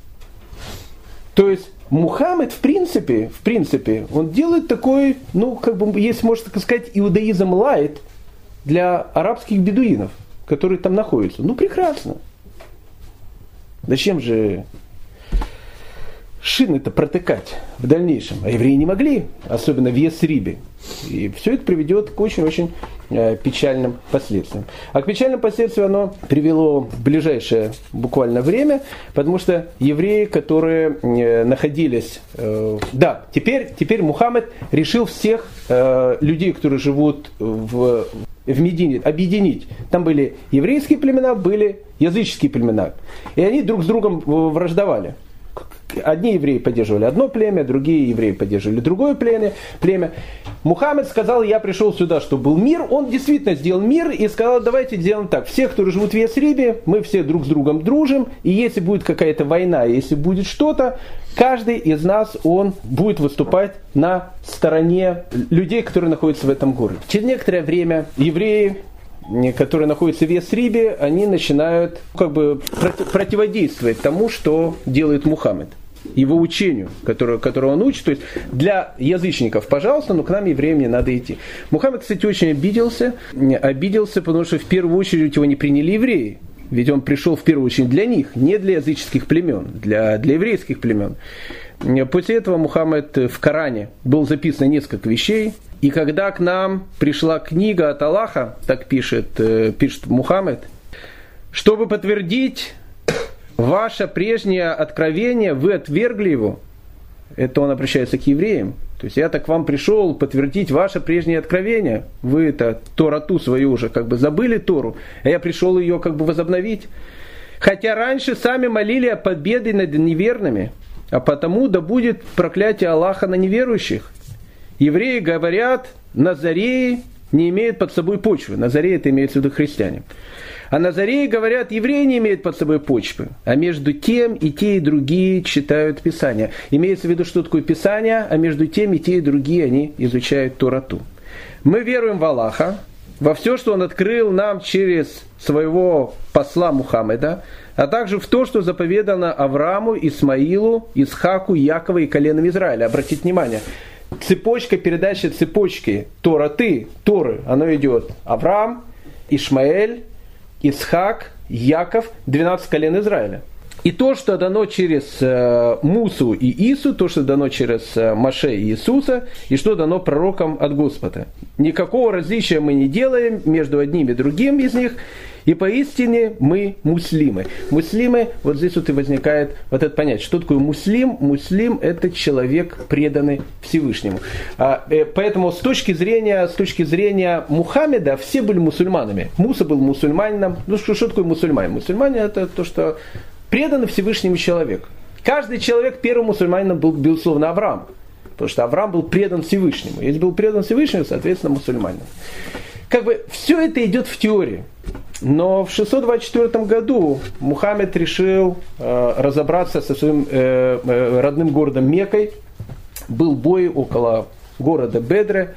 То 1.34 1.48
есть 1.48 1.70
Мухаммед, 1.92 2.52
в 2.52 2.59
принципе, 2.61 3.28
в 3.28 3.40
принципе, 3.40 4.07
он 4.11 4.31
делает 4.31 4.66
такой, 4.66 5.18
ну, 5.35 5.57
как 5.57 5.76
бы, 5.76 6.00
если 6.00 6.24
можно 6.24 6.50
так 6.50 6.62
сказать, 6.62 6.90
иудаизм 6.94 7.52
лайт 7.52 8.00
для 8.64 9.02
арабских 9.12 9.61
бедуинов, 9.61 10.11
которые 10.46 10.78
там 10.78 10.94
находятся. 10.94 11.42
Ну, 11.42 11.55
прекрасно. 11.55 12.16
Зачем 13.87 14.20
же 14.20 14.64
шины-то 16.40 16.90
протыкать 16.90 17.57
в 17.76 17.87
дальнейшем? 17.87 18.38
А 18.42 18.48
евреи 18.48 18.76
не 18.76 18.87
могли, 18.87 19.26
особенно 19.44 19.90
в 19.90 19.94
Есрибе. 19.94 20.57
И 21.11 21.28
все 21.28 21.57
это 21.57 21.64
приведет 21.64 22.09
к 22.09 22.18
очень-очень 22.18 22.72
печальным 23.42 23.98
последствиям. 24.11 24.64
А 24.92 25.03
к 25.03 25.07
печальным 25.07 25.40
последствиям 25.40 25.87
оно 25.87 26.14
привело 26.29 26.81
в 26.81 27.03
ближайшее 27.03 27.72
буквально 27.92 28.42
время, 28.42 28.83
потому 29.14 29.38
что 29.38 29.68
евреи, 29.79 30.25
которые 30.27 30.98
э, 31.03 31.44
находились... 31.44 32.20
Э, 32.35 32.79
да, 32.92 33.27
теперь, 33.33 33.70
теперь 33.79 34.03
Мухаммед 34.03 34.53
решил 34.70 35.07
всех 35.07 35.46
людей, 36.20 36.53
которые 36.53 36.79
живут 36.79 37.31
в, 37.38 38.07
в 38.46 38.61
Медине, 38.61 39.01
объединить. 39.03 39.66
Там 39.90 40.05
были 40.05 40.37
еврейские 40.51 40.98
племена, 40.98 41.35
были 41.35 41.81
языческие 41.98 42.51
племена. 42.51 42.92
И 43.37 43.42
они 43.42 43.62
друг 43.62 43.83
с 43.83 43.87
другом 43.87 44.20
враждовали 44.20 45.14
одни 45.98 46.35
евреи 46.35 46.59
поддерживали 46.59 47.05
одно 47.05 47.28
племя, 47.28 47.64
другие 47.64 48.09
евреи 48.09 48.33
поддерживали 48.33 48.81
другое 48.81 49.14
племя. 49.14 49.52
племя. 49.81 50.12
Мухаммед 50.64 51.09
сказал, 51.09 51.42
я 51.42 51.59
пришел 51.61 51.92
сюда, 51.92 52.20
чтобы 52.20 52.44
был 52.44 52.57
мир. 52.57 52.87
Он 52.88 53.11
действительно 53.11 53.55
сделал 53.55 53.81
мир 53.81 54.11
и 54.11 54.28
сказал, 54.28 54.61
давайте 54.61 54.96
сделаем 54.96 55.28
так. 55.28 55.46
Все, 55.46 55.68
кто 55.68 55.85
живут 55.90 56.12
в 56.12 56.16
Ясрибе, 56.16 56.81
мы 56.87 57.02
все 57.02 57.22
друг 57.22 57.44
с 57.44 57.48
другом 57.48 57.83
дружим. 57.83 58.28
И 58.42 58.50
если 58.50 58.81
будет 58.81 59.05
какая-то 59.05 59.44
война, 59.44 59.85
если 59.85 60.14
будет 60.14 60.46
что-то, 60.46 60.98
каждый 61.35 61.78
из 61.78 62.05
нас, 62.05 62.37
он 62.44 62.74
будет 62.85 63.20
выступать 63.20 63.72
на 63.94 64.31
стороне 64.46 65.24
людей, 65.50 65.83
которые 65.83 66.11
находятся 66.11 66.46
в 66.46 66.50
этом 66.50 66.72
городе. 66.72 67.00
Через 67.09 67.26
некоторое 67.26 67.62
время 67.62 68.07
евреи 68.16 68.76
которые 69.57 69.87
находятся 69.87 70.26
в 70.26 70.31
Ясрибе, 70.31 70.96
они 70.98 71.26
начинают 71.26 72.00
как 72.16 72.33
бы 72.33 72.61
противодействовать 73.12 74.00
тому, 74.00 74.28
что 74.28 74.76
делает 74.85 75.24
Мухаммед 75.26 75.68
его 76.14 76.36
учению, 76.36 76.90
которое, 77.04 77.38
которое 77.38 77.68
он 77.68 77.82
учит. 77.82 78.04
То 78.04 78.10
есть 78.12 78.22
для 78.50 78.94
язычников, 78.98 79.68
пожалуйста, 79.68 80.14
но 80.14 80.22
к 80.22 80.30
нам 80.30 80.44
евреям 80.44 80.78
не 80.78 80.88
надо 80.88 81.16
идти. 81.16 81.38
Мухаммед, 81.70 82.02
кстати, 82.02 82.26
очень 82.26 82.50
обиделся, 82.50 83.14
обиделся, 83.60 84.22
потому 84.22 84.44
что 84.44 84.58
в 84.58 84.64
первую 84.64 84.96
очередь 84.96 85.36
его 85.36 85.44
не 85.44 85.56
приняли 85.56 85.92
евреи. 85.92 86.38
Ведь 86.70 86.88
он 86.88 87.02
пришел 87.02 87.36
в 87.36 87.42
первую 87.42 87.66
очередь 87.66 87.90
для 87.90 88.06
них, 88.06 88.34
не 88.34 88.56
для 88.56 88.76
языческих 88.76 89.26
племен, 89.26 89.66
для, 89.74 90.16
для 90.16 90.34
еврейских 90.34 90.80
племен. 90.80 91.16
После 92.10 92.36
этого 92.36 92.56
Мухаммед 92.56 93.16
в 93.30 93.38
Коране 93.40 93.90
был 94.04 94.26
записано 94.26 94.66
несколько 94.68 95.08
вещей. 95.08 95.52
И 95.82 95.90
когда 95.90 96.30
к 96.30 96.40
нам 96.40 96.86
пришла 96.98 97.40
книга 97.40 97.90
от 97.90 98.00
Аллаха, 98.02 98.56
так 98.66 98.86
пишет, 98.86 99.38
э, 99.38 99.72
пишет 99.76 100.06
Мухаммед, 100.06 100.62
чтобы 101.50 101.88
подтвердить 101.88 102.74
ваше 103.56 104.08
прежнее 104.08 104.70
откровение, 104.70 105.54
вы 105.54 105.74
отвергли 105.74 106.30
его. 106.30 106.60
Это 107.36 107.60
он 107.60 107.70
обращается 107.70 108.18
к 108.18 108.26
евреям. 108.26 108.74
То 108.98 109.06
есть 109.06 109.16
я-то 109.16 109.40
к 109.40 109.48
вам 109.48 109.64
пришел 109.64 110.14
подтвердить 110.14 110.70
ваше 110.70 111.00
прежнее 111.00 111.38
откровение. 111.38 112.04
Вы 112.22 112.44
это 112.46 112.80
Торату 112.94 113.38
свою 113.38 113.72
уже 113.72 113.88
как 113.88 114.06
бы 114.06 114.16
забыли 114.16 114.58
Тору, 114.58 114.96
а 115.24 115.28
я 115.28 115.40
пришел 115.40 115.78
ее 115.78 115.98
как 115.98 116.16
бы 116.16 116.24
возобновить. 116.24 116.86
Хотя 117.58 117.94
раньше 117.94 118.36
сами 118.36 118.68
молили 118.68 119.08
о 119.08 119.16
победе 119.16 119.72
над 119.72 119.92
неверными, 119.92 120.72
а 121.10 121.20
потому 121.20 121.68
да 121.68 121.80
будет 121.80 122.22
проклятие 122.22 122.90
Аллаха 122.90 123.26
на 123.26 123.34
неверующих. 123.34 124.12
Евреи 124.78 125.20
говорят, 125.20 125.88
Назареи 126.14 127.02
не 127.32 127.48
имеют 127.48 127.78
под 127.78 127.92
собой 127.92 128.18
почвы. 128.18 128.56
Назареи 128.56 128.96
это 128.96 129.10
имеется 129.10 129.40
в 129.40 129.44
виду 129.44 129.54
христиане. 129.54 130.02
А 130.72 130.78
Назареи 130.78 131.26
говорят, 131.26 131.70
евреи 131.70 132.06
не 132.06 132.16
имеют 132.16 132.42
под 132.42 132.56
собой 132.56 132.80
почвы. 132.80 133.28
А 133.44 133.56
между 133.56 133.92
тем 133.92 134.32
и 134.32 134.50
те, 134.50 134.76
и 134.76 134.80
другие 134.80 135.42
читают 135.42 136.00
Писание. 136.00 136.50
Имеется 136.70 137.08
в 137.08 137.11
виду, 137.11 137.26
что 137.26 137.42
такое 137.42 137.61
Писание, 137.61 138.26
а 138.30 138.38
между 138.38 138.66
тем 138.66 138.94
и 138.94 138.98
те, 138.98 139.18
и 139.18 139.20
другие 139.20 139.66
они 139.66 139.92
изучают 139.98 140.56
Торату. 140.56 141.02
Мы 141.62 141.80
веруем 141.80 142.16
в 142.16 142.24
Аллаха, 142.24 142.78
во 143.20 143.35
все, 143.35 143.58
что 143.58 143.74
Он 143.74 143.82
открыл 143.82 144.30
нам 144.30 144.61
через 144.61 145.24
своего 145.38 146.14
посла 146.32 146.72
Мухаммеда, 146.72 147.44
а 147.76 147.87
также 147.87 148.18
в 148.18 148.26
то, 148.26 148.46
что 148.46 148.62
заповедано 148.62 149.30
Аврааму, 149.30 149.94
Исмаилу, 149.94 150.88
Исхаку, 150.94 151.52
Якову 151.52 151.98
и 151.98 152.06
коленам 152.06 152.48
Израиля. 152.48 152.87
Обратите 152.87 153.24
внимание, 153.24 153.61
цепочка 154.22 154.78
передачи 154.78 155.26
цепочки 155.26 156.08
Тора 156.22 156.48
ты, 156.48 156.88
Торы, 157.04 157.42
оно 157.46 157.74
идет 157.74 158.12
Авраам, 158.24 158.87
Ишмаэль, 159.28 160.04
Исхак, 160.62 161.33
Яков, 161.48 162.11
12 162.27 162.68
колен 162.68 162.98
Израиля. 163.01 163.42
И 163.85 163.90
то, 163.90 164.14
что 164.14 164.38
дано 164.38 164.66
через 164.66 165.18
э, 165.20 165.79
Мусу 165.83 166.35
и 166.35 166.72
Ису, 166.72 166.94
то, 166.94 167.09
что 167.09 167.22
дано 167.22 167.48
через 167.48 167.96
э, 167.96 168.14
Маше 168.14 168.55
и 168.55 168.70
Иисуса, 168.70 169.27
и 169.48 169.57
что 169.57 169.75
дано 169.75 169.98
пророкам 169.98 170.57
от 170.61 170.77
Господа. 170.77 171.27
Никакого 171.59 172.12
различия 172.12 172.61
мы 172.61 172.75
не 172.75 172.87
делаем 172.87 173.42
между 173.44 173.81
одним 173.81 174.09
и 174.09 174.14
другим 174.14 174.61
из 174.61 174.75
них. 174.75 174.92
И 175.44 175.55
поистине 175.55 176.35
мы 176.38 176.76
муслимы. 176.83 177.46
Муслимы, 177.70 178.28
вот 178.42 178.57
здесь 178.57 178.76
вот 178.76 178.88
и 178.88 178.92
возникает 178.92 179.57
вот 179.70 179.83
это 179.83 179.94
понятие. 179.94 180.24
Что 180.24 180.40
такое 180.40 180.59
муслим? 180.59 181.16
Муслим– 181.20 181.78
это 181.83 182.11
человек, 182.11 182.78
преданный 182.88 183.42
Всевышнему. 183.61 184.20
А, 184.59 184.85
э, 184.90 185.05
поэтому 185.05 185.50
с 185.50 185.59
точки, 185.59 185.92
зрения, 185.92 186.46
с 186.46 186.52
точки 186.52 186.85
зрения 186.85 187.44
Мухаммеда 187.48 188.16
все 188.16 188.42
были 188.42 188.59
мусульманами. 188.59 189.31
Муса 189.37 189.64
был 189.64 189.78
мусульманином. 189.78 190.59
Ну 190.66 190.78
что, 190.78 190.94
что 190.94 191.09
такое 191.09 191.24
мусульманин? 191.24 191.72
Мусульманин– 191.72 192.16
это 192.22 192.46
то, 192.46 192.64
что 192.64 192.98
преданный 193.50 193.87
Всевышнему 193.87 194.37
человек. 194.37 194.88
Каждый 195.24 195.59
человек 195.59 196.00
первым 196.00 196.26
мусульманином 196.26 196.78
был, 196.78 196.92
безусловно, 196.92 197.50
Авраам. 197.50 197.87
Потому 198.31 198.48
что 198.48 198.64
Авраам 198.64 198.90
был 198.90 199.02
предан 199.02 199.42
Всевышнему. 199.42 200.00
Если 200.00 200.18
был 200.18 200.33
предан 200.33 200.62
Всевышнему, 200.62 201.05
соответственно, 201.05 201.55
мусульманин. 201.55 202.00
Как 202.92 203.05
бы 203.05 203.24
все 203.31 203.59
это 203.59 203.83
идет 203.87 204.07
в 204.07 204.18
теории. 204.18 204.64
Но 205.22 205.64
в 205.64 205.70
624 205.70 206.66
году 206.66 207.20
Мухаммед 207.40 207.96
решил 207.96 208.59
э, 208.78 209.14
разобраться 209.16 209.81
со 209.81 209.94
своим 209.94 210.26
э, 210.31 210.78
э, 210.85 211.20
родным 211.22 211.52
городом 211.52 211.90
Мекой. 211.90 212.33
Был 213.08 213.35
бой 213.35 213.69
около 213.69 214.27
города 214.58 215.00
Бедре. 215.00 215.54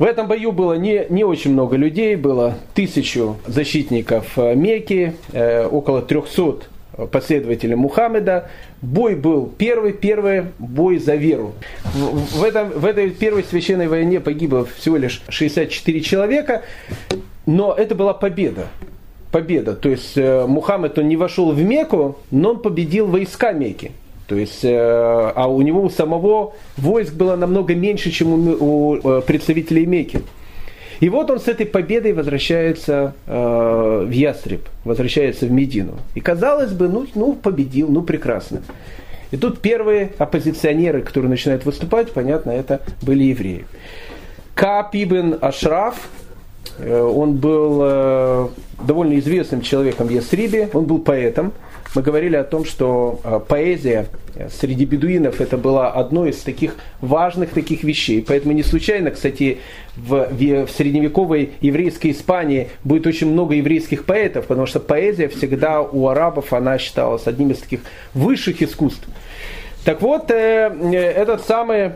В 0.00 0.02
этом 0.02 0.26
бою 0.26 0.50
было 0.50 0.72
не, 0.72 1.06
не 1.08 1.22
очень 1.22 1.52
много 1.52 1.76
людей, 1.76 2.16
было 2.16 2.56
тысячу 2.74 3.36
защитников 3.46 4.36
э, 4.36 4.56
Мекки, 4.56 5.14
э, 5.32 5.64
около 5.66 6.02
300 6.02 6.64
последователей 7.10 7.74
Мухаммеда. 7.74 8.48
Бой 8.80 9.14
был 9.14 9.46
первый, 9.46 9.92
первый 9.92 10.44
бой 10.58 10.98
за 10.98 11.14
веру. 11.14 11.52
В, 11.94 12.42
этом, 12.42 12.70
в 12.70 12.84
этой 12.84 13.10
первой 13.10 13.44
священной 13.44 13.88
войне 13.88 14.20
погибло 14.20 14.66
всего 14.76 14.96
лишь 14.96 15.22
64 15.28 16.00
человека, 16.00 16.62
но 17.46 17.74
это 17.74 17.94
была 17.94 18.14
победа. 18.14 18.66
Победа. 19.30 19.74
То 19.74 19.88
есть 19.88 20.16
э, 20.16 20.46
Мухаммед 20.46 20.98
он 20.98 21.08
не 21.08 21.16
вошел 21.16 21.52
в 21.52 21.62
Мекку, 21.62 22.18
но 22.30 22.50
он 22.50 22.58
победил 22.60 23.06
войска 23.06 23.52
Мекки. 23.52 23.92
То 24.26 24.36
есть, 24.36 24.64
э, 24.64 24.70
а 24.74 25.46
у 25.48 25.62
него 25.62 25.82
у 25.82 25.90
самого 25.90 26.54
войск 26.76 27.14
было 27.14 27.36
намного 27.36 27.74
меньше, 27.74 28.10
чем 28.10 28.32
у, 28.32 28.56
у 28.60 28.96
э, 28.96 29.22
представителей 29.22 29.86
Мекки. 29.86 30.22
И 31.02 31.08
вот 31.08 31.28
он 31.30 31.40
с 31.40 31.48
этой 31.48 31.66
победой 31.66 32.12
возвращается 32.12 33.14
э, 33.26 34.04
в 34.06 34.10
Ястреб, 34.12 34.68
возвращается 34.84 35.46
в 35.46 35.50
Медину. 35.50 35.94
И 36.14 36.20
казалось 36.20 36.70
бы, 36.70 36.88
ну, 36.88 37.08
ну 37.16 37.32
победил, 37.32 37.88
ну 37.88 38.02
прекрасно. 38.02 38.62
И 39.32 39.36
тут 39.36 39.60
первые 39.60 40.12
оппозиционеры, 40.18 41.02
которые 41.02 41.28
начинают 41.28 41.64
выступать, 41.64 42.12
понятно, 42.12 42.52
это 42.52 42.82
были 43.02 43.24
евреи. 43.24 43.64
Кап 44.54 44.94
ибн 44.94 45.38
Ашраф, 45.40 46.08
э, 46.78 47.02
он 47.02 47.34
был 47.34 47.80
э, 47.82 48.48
довольно 48.86 49.18
известным 49.18 49.60
человеком 49.60 50.06
в 50.06 50.10
Ястрибе, 50.10 50.70
он 50.72 50.84
был 50.84 51.00
поэтом, 51.00 51.52
мы 51.94 52.02
говорили 52.02 52.36
о 52.36 52.44
том, 52.44 52.64
что 52.64 53.20
э, 53.22 53.40
поэзия 53.46 54.06
э, 54.34 54.48
среди 54.48 54.84
бедуинов 54.84 55.40
это 55.40 55.58
была 55.58 55.90
одной 55.90 56.30
из 56.30 56.38
таких 56.38 56.76
важных 57.00 57.50
таких 57.50 57.84
вещей. 57.84 58.24
Поэтому 58.26 58.54
не 58.54 58.62
случайно, 58.62 59.10
кстати, 59.10 59.58
в, 59.96 60.28
в 60.30 60.70
средневековой 60.70 61.52
еврейской 61.60 62.12
Испании 62.12 62.68
будет 62.82 63.06
очень 63.06 63.30
много 63.30 63.54
еврейских 63.54 64.04
поэтов, 64.06 64.46
потому 64.46 64.66
что 64.66 64.80
поэзия 64.80 65.28
всегда 65.28 65.82
у 65.82 66.08
арабов 66.08 66.52
она 66.52 66.78
считалась 66.78 67.26
одним 67.26 67.50
из 67.50 67.58
таких 67.58 67.80
высших 68.14 68.62
искусств. 68.62 69.06
Так 69.84 70.00
вот, 70.00 70.30
э, 70.30 70.72
этот 70.94 71.44
самый 71.44 71.92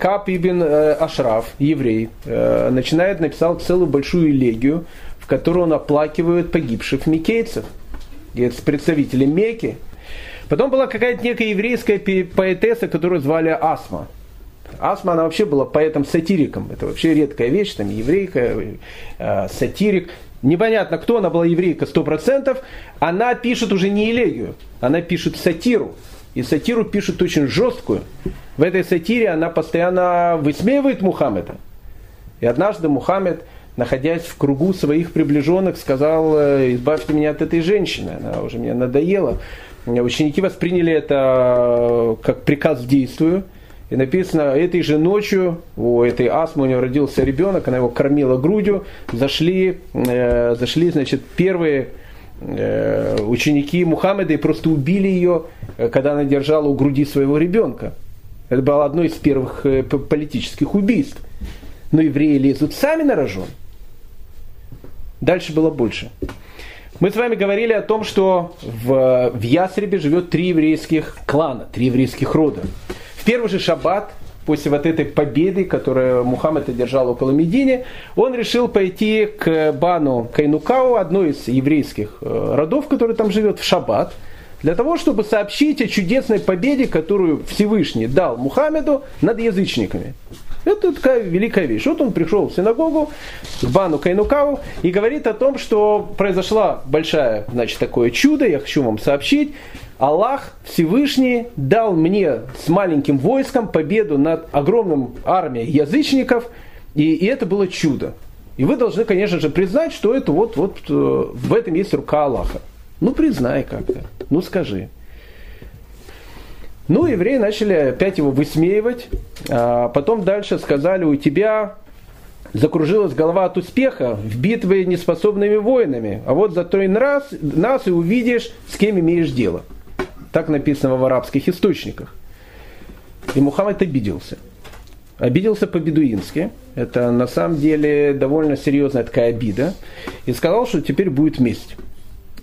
Кап 0.00 0.28
Ибн 0.28 0.62
Ашраф, 0.98 1.50
еврей, 1.60 2.08
начинает, 2.24 3.20
написал 3.20 3.60
целую 3.60 3.86
большую 3.86 4.30
элегию, 4.30 4.86
в 5.20 5.28
которой 5.28 5.58
он 5.58 5.72
оплакивает 5.72 6.50
погибших 6.50 7.06
микейцев– 7.06 7.64
с 8.38 8.60
представителем 8.60 9.34
Мекки. 9.34 9.76
Потом 10.48 10.70
была 10.70 10.86
какая-то 10.86 11.22
некая 11.24 11.48
еврейская 11.48 11.98
поэтесса, 11.98 12.88
которую 12.88 13.20
звали 13.20 13.48
Асма. 13.48 14.06
Асма, 14.78 15.12
она 15.12 15.24
вообще 15.24 15.44
была 15.44 15.64
поэтом-сатириком. 15.64 16.68
Это 16.72 16.86
вообще 16.86 17.14
редкая 17.14 17.48
вещь, 17.48 17.74
там 17.74 17.88
еврейка, 17.88 18.56
э, 19.18 19.48
сатирик. 19.48 20.10
Непонятно, 20.42 20.98
кто 20.98 21.18
она 21.18 21.30
была 21.30 21.46
еврейка, 21.46 21.86
сто 21.86 22.04
процентов. 22.04 22.58
Она 23.00 23.34
пишет 23.34 23.72
уже 23.72 23.88
не 23.88 24.10
элегию, 24.10 24.54
она 24.80 25.00
пишет 25.00 25.36
сатиру. 25.36 25.94
И 26.34 26.42
сатиру 26.42 26.84
пишет 26.84 27.22
очень 27.22 27.46
жесткую. 27.46 28.02
В 28.56 28.62
этой 28.62 28.84
сатире 28.84 29.30
она 29.30 29.48
постоянно 29.48 30.36
высмеивает 30.40 31.00
Мухаммеда. 31.00 31.56
И 32.40 32.46
однажды 32.46 32.88
Мухаммед– 32.88 33.42
находясь 33.76 34.22
в 34.22 34.36
кругу 34.36 34.72
своих 34.72 35.12
приближенных, 35.12 35.76
сказал, 35.76 36.38
«Э, 36.38 36.74
избавьте 36.74 37.12
меня 37.12 37.30
от 37.30 37.42
этой 37.42 37.60
женщины, 37.60 38.12
она 38.20 38.42
уже 38.42 38.58
мне 38.58 38.74
надоела. 38.74 39.38
Ученики 39.86 40.40
восприняли 40.40 40.92
это 40.92 41.14
э, 41.58 42.16
как 42.22 42.42
приказ 42.42 42.80
в 42.80 42.88
действию. 42.88 43.44
И 43.88 43.94
написано, 43.94 44.40
этой 44.40 44.82
же 44.82 44.98
ночью 44.98 45.62
у 45.76 46.02
этой 46.02 46.26
астмы 46.26 46.64
у 46.64 46.66
нее 46.66 46.80
родился 46.80 47.22
ребенок, 47.22 47.68
она 47.68 47.76
его 47.76 47.88
кормила 47.88 48.36
грудью, 48.36 48.84
зашли, 49.12 49.78
э, 49.94 50.56
зашли 50.58 50.90
значит, 50.90 51.22
первые 51.36 51.88
э, 52.40 53.18
ученики 53.22 53.84
Мухаммеда 53.84 54.32
и 54.32 54.38
просто 54.38 54.70
убили 54.70 55.06
ее, 55.06 55.44
э, 55.76 55.88
когда 55.88 56.12
она 56.12 56.24
держала 56.24 56.66
у 56.66 56.74
груди 56.74 57.04
своего 57.04 57.38
ребенка. 57.38 57.94
Это 58.48 58.60
было 58.60 58.84
одно 58.84 59.04
из 59.04 59.12
первых 59.12 59.64
политических 60.08 60.74
убийств. 60.74 61.20
Но 61.92 62.00
евреи 62.00 62.38
лезут 62.38 62.74
сами 62.74 63.02
на 63.04 63.14
рожон. 63.14 63.46
Дальше 65.20 65.52
было 65.52 65.70
больше. 65.70 66.10
Мы 66.98 67.10
с 67.10 67.16
вами 67.16 67.34
говорили 67.34 67.72
о 67.72 67.82
том, 67.82 68.04
что 68.04 68.56
в, 68.62 69.30
в 69.34 69.42
Ясребе 69.42 69.98
живет 69.98 70.30
три 70.30 70.48
еврейских 70.48 71.18
клана, 71.26 71.66
три 71.70 71.86
еврейских 71.86 72.34
рода. 72.34 72.62
В 73.16 73.24
первый 73.24 73.50
же 73.50 73.58
шаббат, 73.58 74.12
после 74.46 74.70
вот 74.70 74.86
этой 74.86 75.04
победы, 75.04 75.64
которую 75.64 76.24
Мухаммед 76.24 76.68
одержал 76.68 77.10
около 77.10 77.32
Медини, 77.32 77.84
он 78.14 78.34
решил 78.34 78.68
пойти 78.68 79.26
к 79.26 79.72
Бану 79.72 80.30
Кайнукау, 80.32 80.94
одной 80.94 81.30
из 81.30 81.48
еврейских 81.48 82.18
э, 82.22 82.54
родов, 82.54 82.88
который 82.88 83.14
там 83.14 83.30
живет, 83.30 83.58
в 83.58 83.64
шаббат, 83.64 84.14
для 84.62 84.74
того, 84.74 84.96
чтобы 84.96 85.22
сообщить 85.24 85.82
о 85.82 85.88
чудесной 85.88 86.40
победе, 86.40 86.86
которую 86.86 87.44
Всевышний 87.44 88.06
дал 88.06 88.38
Мухаммеду 88.38 89.02
над 89.20 89.38
язычниками. 89.38 90.14
Это 90.66 90.92
такая 90.92 91.22
великая 91.22 91.66
вещь. 91.66 91.86
Вот 91.86 92.00
он 92.00 92.10
пришел 92.12 92.48
в 92.48 92.52
синагогу, 92.52 93.10
в 93.62 93.72
Бану 93.72 93.98
Кайнукау, 93.98 94.58
и 94.82 94.90
говорит 94.90 95.28
о 95.28 95.32
том, 95.32 95.58
что 95.58 96.12
произошла 96.18 96.82
большая, 96.86 97.46
значит, 97.52 97.78
такое 97.78 98.10
чудо, 98.10 98.44
я 98.44 98.58
хочу 98.58 98.82
вам 98.82 98.98
сообщить. 98.98 99.54
Аллах 99.98 100.54
Всевышний 100.64 101.46
дал 101.54 101.92
мне 101.92 102.40
с 102.58 102.68
маленьким 102.68 103.16
войском 103.18 103.68
победу 103.68 104.18
над 104.18 104.48
огромным 104.52 105.14
армией 105.24 105.70
язычников, 105.70 106.50
и, 106.96 107.14
и 107.14 107.26
это 107.26 107.46
было 107.46 107.68
чудо. 107.68 108.14
И 108.56 108.64
вы 108.64 108.76
должны, 108.76 109.04
конечно 109.04 109.38
же, 109.38 109.50
признать, 109.50 109.92
что 109.92 110.16
это 110.16 110.32
вот, 110.32 110.56
вот 110.56 110.78
э, 110.88 110.92
в 110.92 111.54
этом 111.54 111.74
есть 111.74 111.94
рука 111.94 112.24
Аллаха. 112.24 112.60
Ну, 113.00 113.12
признай 113.12 113.62
как-то, 113.62 114.00
ну 114.30 114.42
скажи. 114.42 114.88
Ну, 116.88 117.06
евреи 117.06 117.36
начали 117.38 117.72
опять 117.72 118.18
его 118.18 118.30
высмеивать. 118.30 119.08
А 119.48 119.88
потом 119.88 120.24
дальше 120.24 120.58
сказали, 120.58 121.04
у 121.04 121.16
тебя 121.16 121.74
закружилась 122.52 123.12
голова 123.12 123.44
от 123.46 123.56
успеха 123.56 124.14
в 124.14 124.38
битве 124.38 124.84
неспособными 124.86 125.56
воинами. 125.56 126.22
А 126.26 126.34
вот 126.34 126.52
зато 126.52 126.80
и 126.80 126.88
раз, 126.88 127.28
нас 127.40 127.86
и 127.86 127.90
увидишь, 127.90 128.50
с 128.68 128.76
кем 128.76 128.98
имеешь 129.00 129.30
дело. 129.30 129.62
Так 130.32 130.48
написано 130.48 130.96
в 130.96 131.04
арабских 131.04 131.48
источниках. 131.48 132.14
И 133.34 133.40
Мухаммед 133.40 133.82
обиделся. 133.82 134.38
Обиделся 135.18 135.66
по-бедуински. 135.66 136.50
Это 136.74 137.10
на 137.10 137.26
самом 137.26 137.56
деле 137.56 138.12
довольно 138.12 138.56
серьезная 138.56 139.02
такая 139.02 139.30
обида. 139.30 139.74
И 140.26 140.32
сказал, 140.32 140.66
что 140.66 140.80
теперь 140.82 141.10
будет 141.10 141.40
месть. 141.40 141.76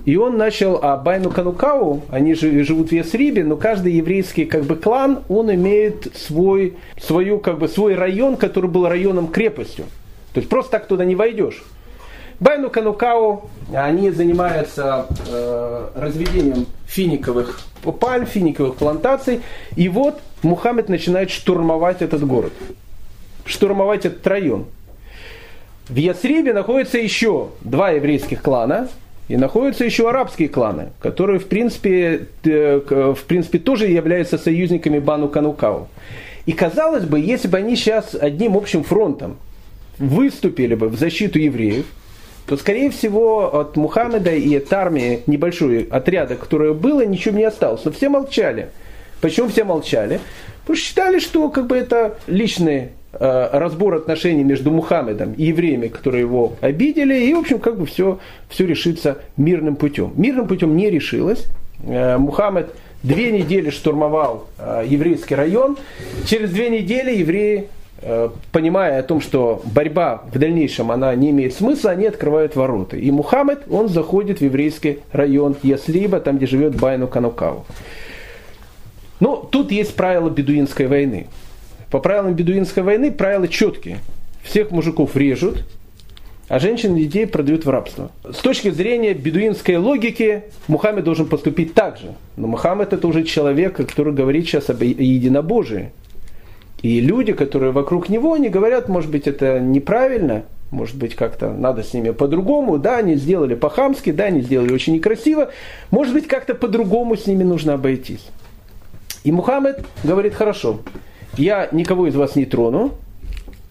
И 0.06 0.18
он 0.18 0.38
начал, 0.38 0.80
а 0.82 0.97
Байну 0.97 1.30
Канукау, 1.30 2.01
они 2.10 2.34
же 2.34 2.64
живут 2.64 2.89
в 2.89 2.91
Ясрибе, 2.91 3.45
но 3.45 3.56
каждый 3.56 3.93
еврейский 3.93 4.45
как 4.45 4.64
бы 4.64 4.76
клан, 4.76 5.24
он 5.30 5.54
имеет 5.54 6.14
свой, 6.16 6.76
свою, 7.01 7.39
как 7.39 7.58
бы, 7.58 7.70
свой 7.70 7.95
район, 7.95 8.36
который 8.36 8.70
был 8.70 8.88
районом 8.88 9.28
крепостью. 9.28 9.86
То 10.34 10.39
есть 10.39 10.49
просто 10.49 10.72
так 10.72 10.88
туда 10.88 11.06
не 11.06 11.16
войдешь. 11.16 11.64
Байну 12.41 12.70
Канукау, 12.70 13.49
они 13.74 14.10
занимаются 14.10 15.08
э, 15.30 15.89
разведением 15.95 16.66
финиковых 16.86 17.62
пальм, 18.01 18.26
финиковых 18.26 18.76
плантаций. 18.76 19.41
И 19.78 19.88
вот 19.88 20.20
Мухаммед 20.41 20.89
начинает 20.89 21.30
штурмовать 21.30 22.01
этот 22.01 22.26
город. 22.28 22.51
Штурмовать 23.45 24.06
этот 24.06 24.26
район. 24.28 24.66
В 25.88 25.95
Ясрибе 25.95 26.51
находится 26.51 26.97
еще 26.97 27.49
два 27.62 27.91
еврейских 27.91 28.41
клана– 28.41 28.89
и 29.34 29.36
находятся 29.36 29.84
еще 29.84 30.08
арабские 30.08 30.48
кланы, 30.48 30.90
которые, 31.00 31.40
в 31.40 31.48
принципе, 31.48 32.28
в 32.44 33.18
принципе 33.28 33.58
тоже 33.58 33.88
являются 33.88 34.38
союзниками 34.38 35.00
Бану 35.00 35.28
Канукау. 35.28 35.88
И 36.46 36.52
казалось 36.52 37.06
бы, 37.06 37.20
если 37.20 37.48
бы 37.48 37.58
они 37.58 37.76
сейчас 37.76 38.14
одним 38.14 38.56
общим 38.56 38.84
фронтом 38.84 39.38
выступили 39.98 40.76
бы 40.76 40.88
в 40.88 41.00
защиту 41.00 41.40
евреев, 41.40 41.88
то, 42.46 42.58
скорее 42.58 42.92
всего, 42.92 43.60
от 43.60 43.76
Мухаммеда 43.76 44.36
и 44.36 44.56
от 44.56 44.72
армии 44.72 45.22
небольшой 45.26 45.88
отряда, 45.90 46.36
которое 46.36 46.74
было, 46.74 47.04
ничего 47.04 47.36
не 47.36 47.46
осталось. 47.46 47.84
Но 47.86 47.92
все 47.92 48.10
молчали. 48.10 48.70
Почему 49.20 49.48
все 49.48 49.64
молчали? 49.64 50.20
Потому 50.62 50.78
что 50.78 50.86
считали, 50.86 51.18
что 51.18 51.50
как 51.50 51.66
бы 51.66 51.76
это 51.76 52.20
личные 52.28 52.92
Э, 52.92 53.03
разбор 53.20 53.95
отношений 53.95 54.43
между 54.43 54.72
Мухаммедом 54.72 55.34
и 55.34 55.45
евреями, 55.45 55.88
которые 55.88 56.22
его 56.22 56.53
обидели, 56.61 57.16
и, 57.26 57.34
в 57.34 57.39
общем, 57.39 57.59
как 57.59 57.78
бы 57.78 57.86
все, 57.86 58.20
все 58.49 58.66
решится 58.66 59.20
мирным 59.38 59.76
путем. 59.76 60.14
Мирным 60.16 60.47
путем 60.47 60.76
не 60.76 60.89
решилось. 60.89 61.45
Э, 61.86 62.18
Мухаммед 62.18 62.74
две 63.03 63.32
недели 63.32 63.70
штурмовал 63.70 64.47
э, 64.57 64.86
еврейский 64.88 65.36
район. 65.36 65.78
Через 66.26 66.51
две 66.51 66.70
недели 66.70 67.16
евреи, 67.16 67.68
понимая 68.51 68.99
о 68.99 69.03
том, 69.03 69.22
что 69.22 69.61
борьба 69.64 70.24
в 70.34 70.38
дальнейшем 70.38 70.91
она 70.91 71.16
не 71.16 71.30
имеет 71.30 71.53
смысла, 71.53 71.91
они 71.91 72.05
открывают 72.05 72.55
ворота. 72.55 72.97
И 72.97 73.09
Мухаммед, 73.11 73.64
он 73.70 73.88
заходит 73.88 74.39
в 74.39 74.43
еврейский 74.43 74.99
район 75.14 75.55
Яслиба, 75.64 76.20
там, 76.20 76.38
где 76.38 76.45
живет 76.45 76.76
Байну 76.76 77.07
Канукау. 77.07 77.66
Но 79.20 79.38
тут 79.38 79.72
есть 79.72 79.95
правила 79.95 80.30
бедуинской 80.30 80.88
войны. 80.88 81.28
По 81.94 82.00
правилам 82.00 82.34
бедуинской 82.34 82.82
войны 82.82 83.12
правила 83.12 83.48
четкие. 83.48 84.00
всех 84.41 84.72
мужиков 84.72 85.16
режут, 85.16 85.64
а 86.48 86.58
женщин 86.58 86.96
и 86.96 87.04
детей 87.04 87.28
продают 87.28 87.68
в 87.68 87.70
рабство. 87.70 88.10
С 88.24 88.39
точки 88.39 88.72
зрения 88.72 89.14
бедуинской 89.14 89.78
логики, 89.78 90.46
Мухаммед 90.68 91.04
должен 91.04 91.28
поступить 91.28 91.76
так 91.76 92.00
же. 92.00 92.16
Но 92.36 92.48
Мухаммед 92.48 92.94
это 92.94 93.08
уже 93.08 93.24
человек, 93.24 93.76
который 93.76 94.12
говорит 94.12 94.48
сейчас 94.48 94.72
об 94.72 94.82
единобожии. 94.82 95.91
И 96.82 97.00
люди, 97.00 97.32
которые 97.32 97.72
вокруг 97.72 98.10
него, 98.10 98.34
они 98.34 98.50
говорят, 98.50 98.89
может 98.89 99.12
быть, 99.12 99.28
это 99.28 99.60
неправильно, 99.60 100.46
может 100.72 100.96
быть, 100.96 101.14
как-то 101.14 101.52
надо 101.54 101.84
с 101.84 101.94
ними 101.94 102.10
по-другому. 102.10 102.80
Да, 102.80 102.98
они 102.98 103.18
сделали 103.18 103.54
по-хамски, 103.54 104.12
да, 104.12 104.24
они 104.24 104.41
сделали 104.41 104.74
очень 104.74 104.96
некрасиво. 104.96 105.52
Может 105.91 106.16
быть, 106.16 106.28
как-то 106.28 106.56
по-другому 106.56 107.18
с 107.18 107.28
ними 107.28 107.44
нужно 107.44 107.76
обойтись. 107.76 108.26
И 109.24 109.32
Мухаммед 109.32 109.86
говорит, 110.04 110.34
хорошо, 110.34 110.80
я 111.38 111.70
никого 111.72 112.08
из 112.08 112.16
вас 112.16 112.36
не 112.36 112.46
трону, 112.46 112.94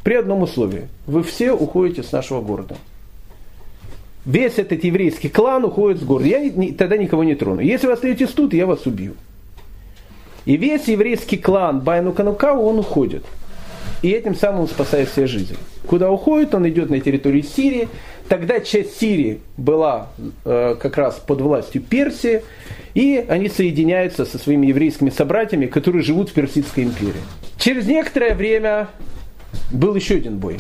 при 0.03 0.15
одном 0.15 0.43
условии. 0.43 0.89
Вы 1.07 1.23
все 1.23 1.53
уходите 1.53 2.03
с 2.03 2.13
нашего 2.13 2.41
города. 2.41 2.77
Весь 4.25 4.59
этот 4.59 4.83
еврейский 4.85 5.29
клан 5.29 5.65
уходит 5.65 6.01
с 6.01 6.05
города. 6.05 6.29
Я 6.29 6.41
не, 6.41 6.73
тогда 6.73 6.97
никого 6.97 7.25
не 7.25 7.35
трону. 7.35 7.61
Если 7.61 7.87
вы 7.87 7.95
остаетесь 7.95 8.31
тут, 8.31 8.55
я 8.55 8.67
вас 8.67 8.87
убью. 8.87 9.15
И 10.45 10.57
весь 10.57 10.89
еврейский 10.89 11.37
клан 11.37 11.81
Байну 11.81 12.13
Канукау, 12.13 12.63
он 12.63 12.79
уходит. 12.79 13.25
И 14.03 14.11
этим 14.11 14.35
самым 14.35 14.67
спасает 14.67 15.09
все 15.09 15.27
жизни. 15.27 15.57
Куда 15.87 16.11
уходит? 16.11 16.55
Он 16.55 16.69
идет 16.69 16.91
на 16.91 16.99
территорию 17.01 17.45
Сирии. 17.45 17.89
Тогда 18.29 18.59
часть 18.61 18.99
Сирии 18.99 19.41
была 19.57 20.09
э, 20.45 20.77
как 20.81 20.97
раз 20.97 21.23
под 21.25 21.41
властью 21.41 21.83
Персии. 21.83 22.43
И 22.95 23.25
они 23.29 23.49
соединяются 23.49 24.25
со 24.25 24.39
своими 24.39 24.67
еврейскими 24.67 25.11
собратьями, 25.11 25.67
которые 25.67 26.03
живут 26.03 26.31
в 26.31 26.33
Персидской 26.33 26.85
империи. 26.85 27.23
Через 27.63 27.87
некоторое 27.87 28.35
время 28.35 28.89
был 29.71 29.95
еще 29.95 30.17
один 30.17 30.39
бой. 30.39 30.59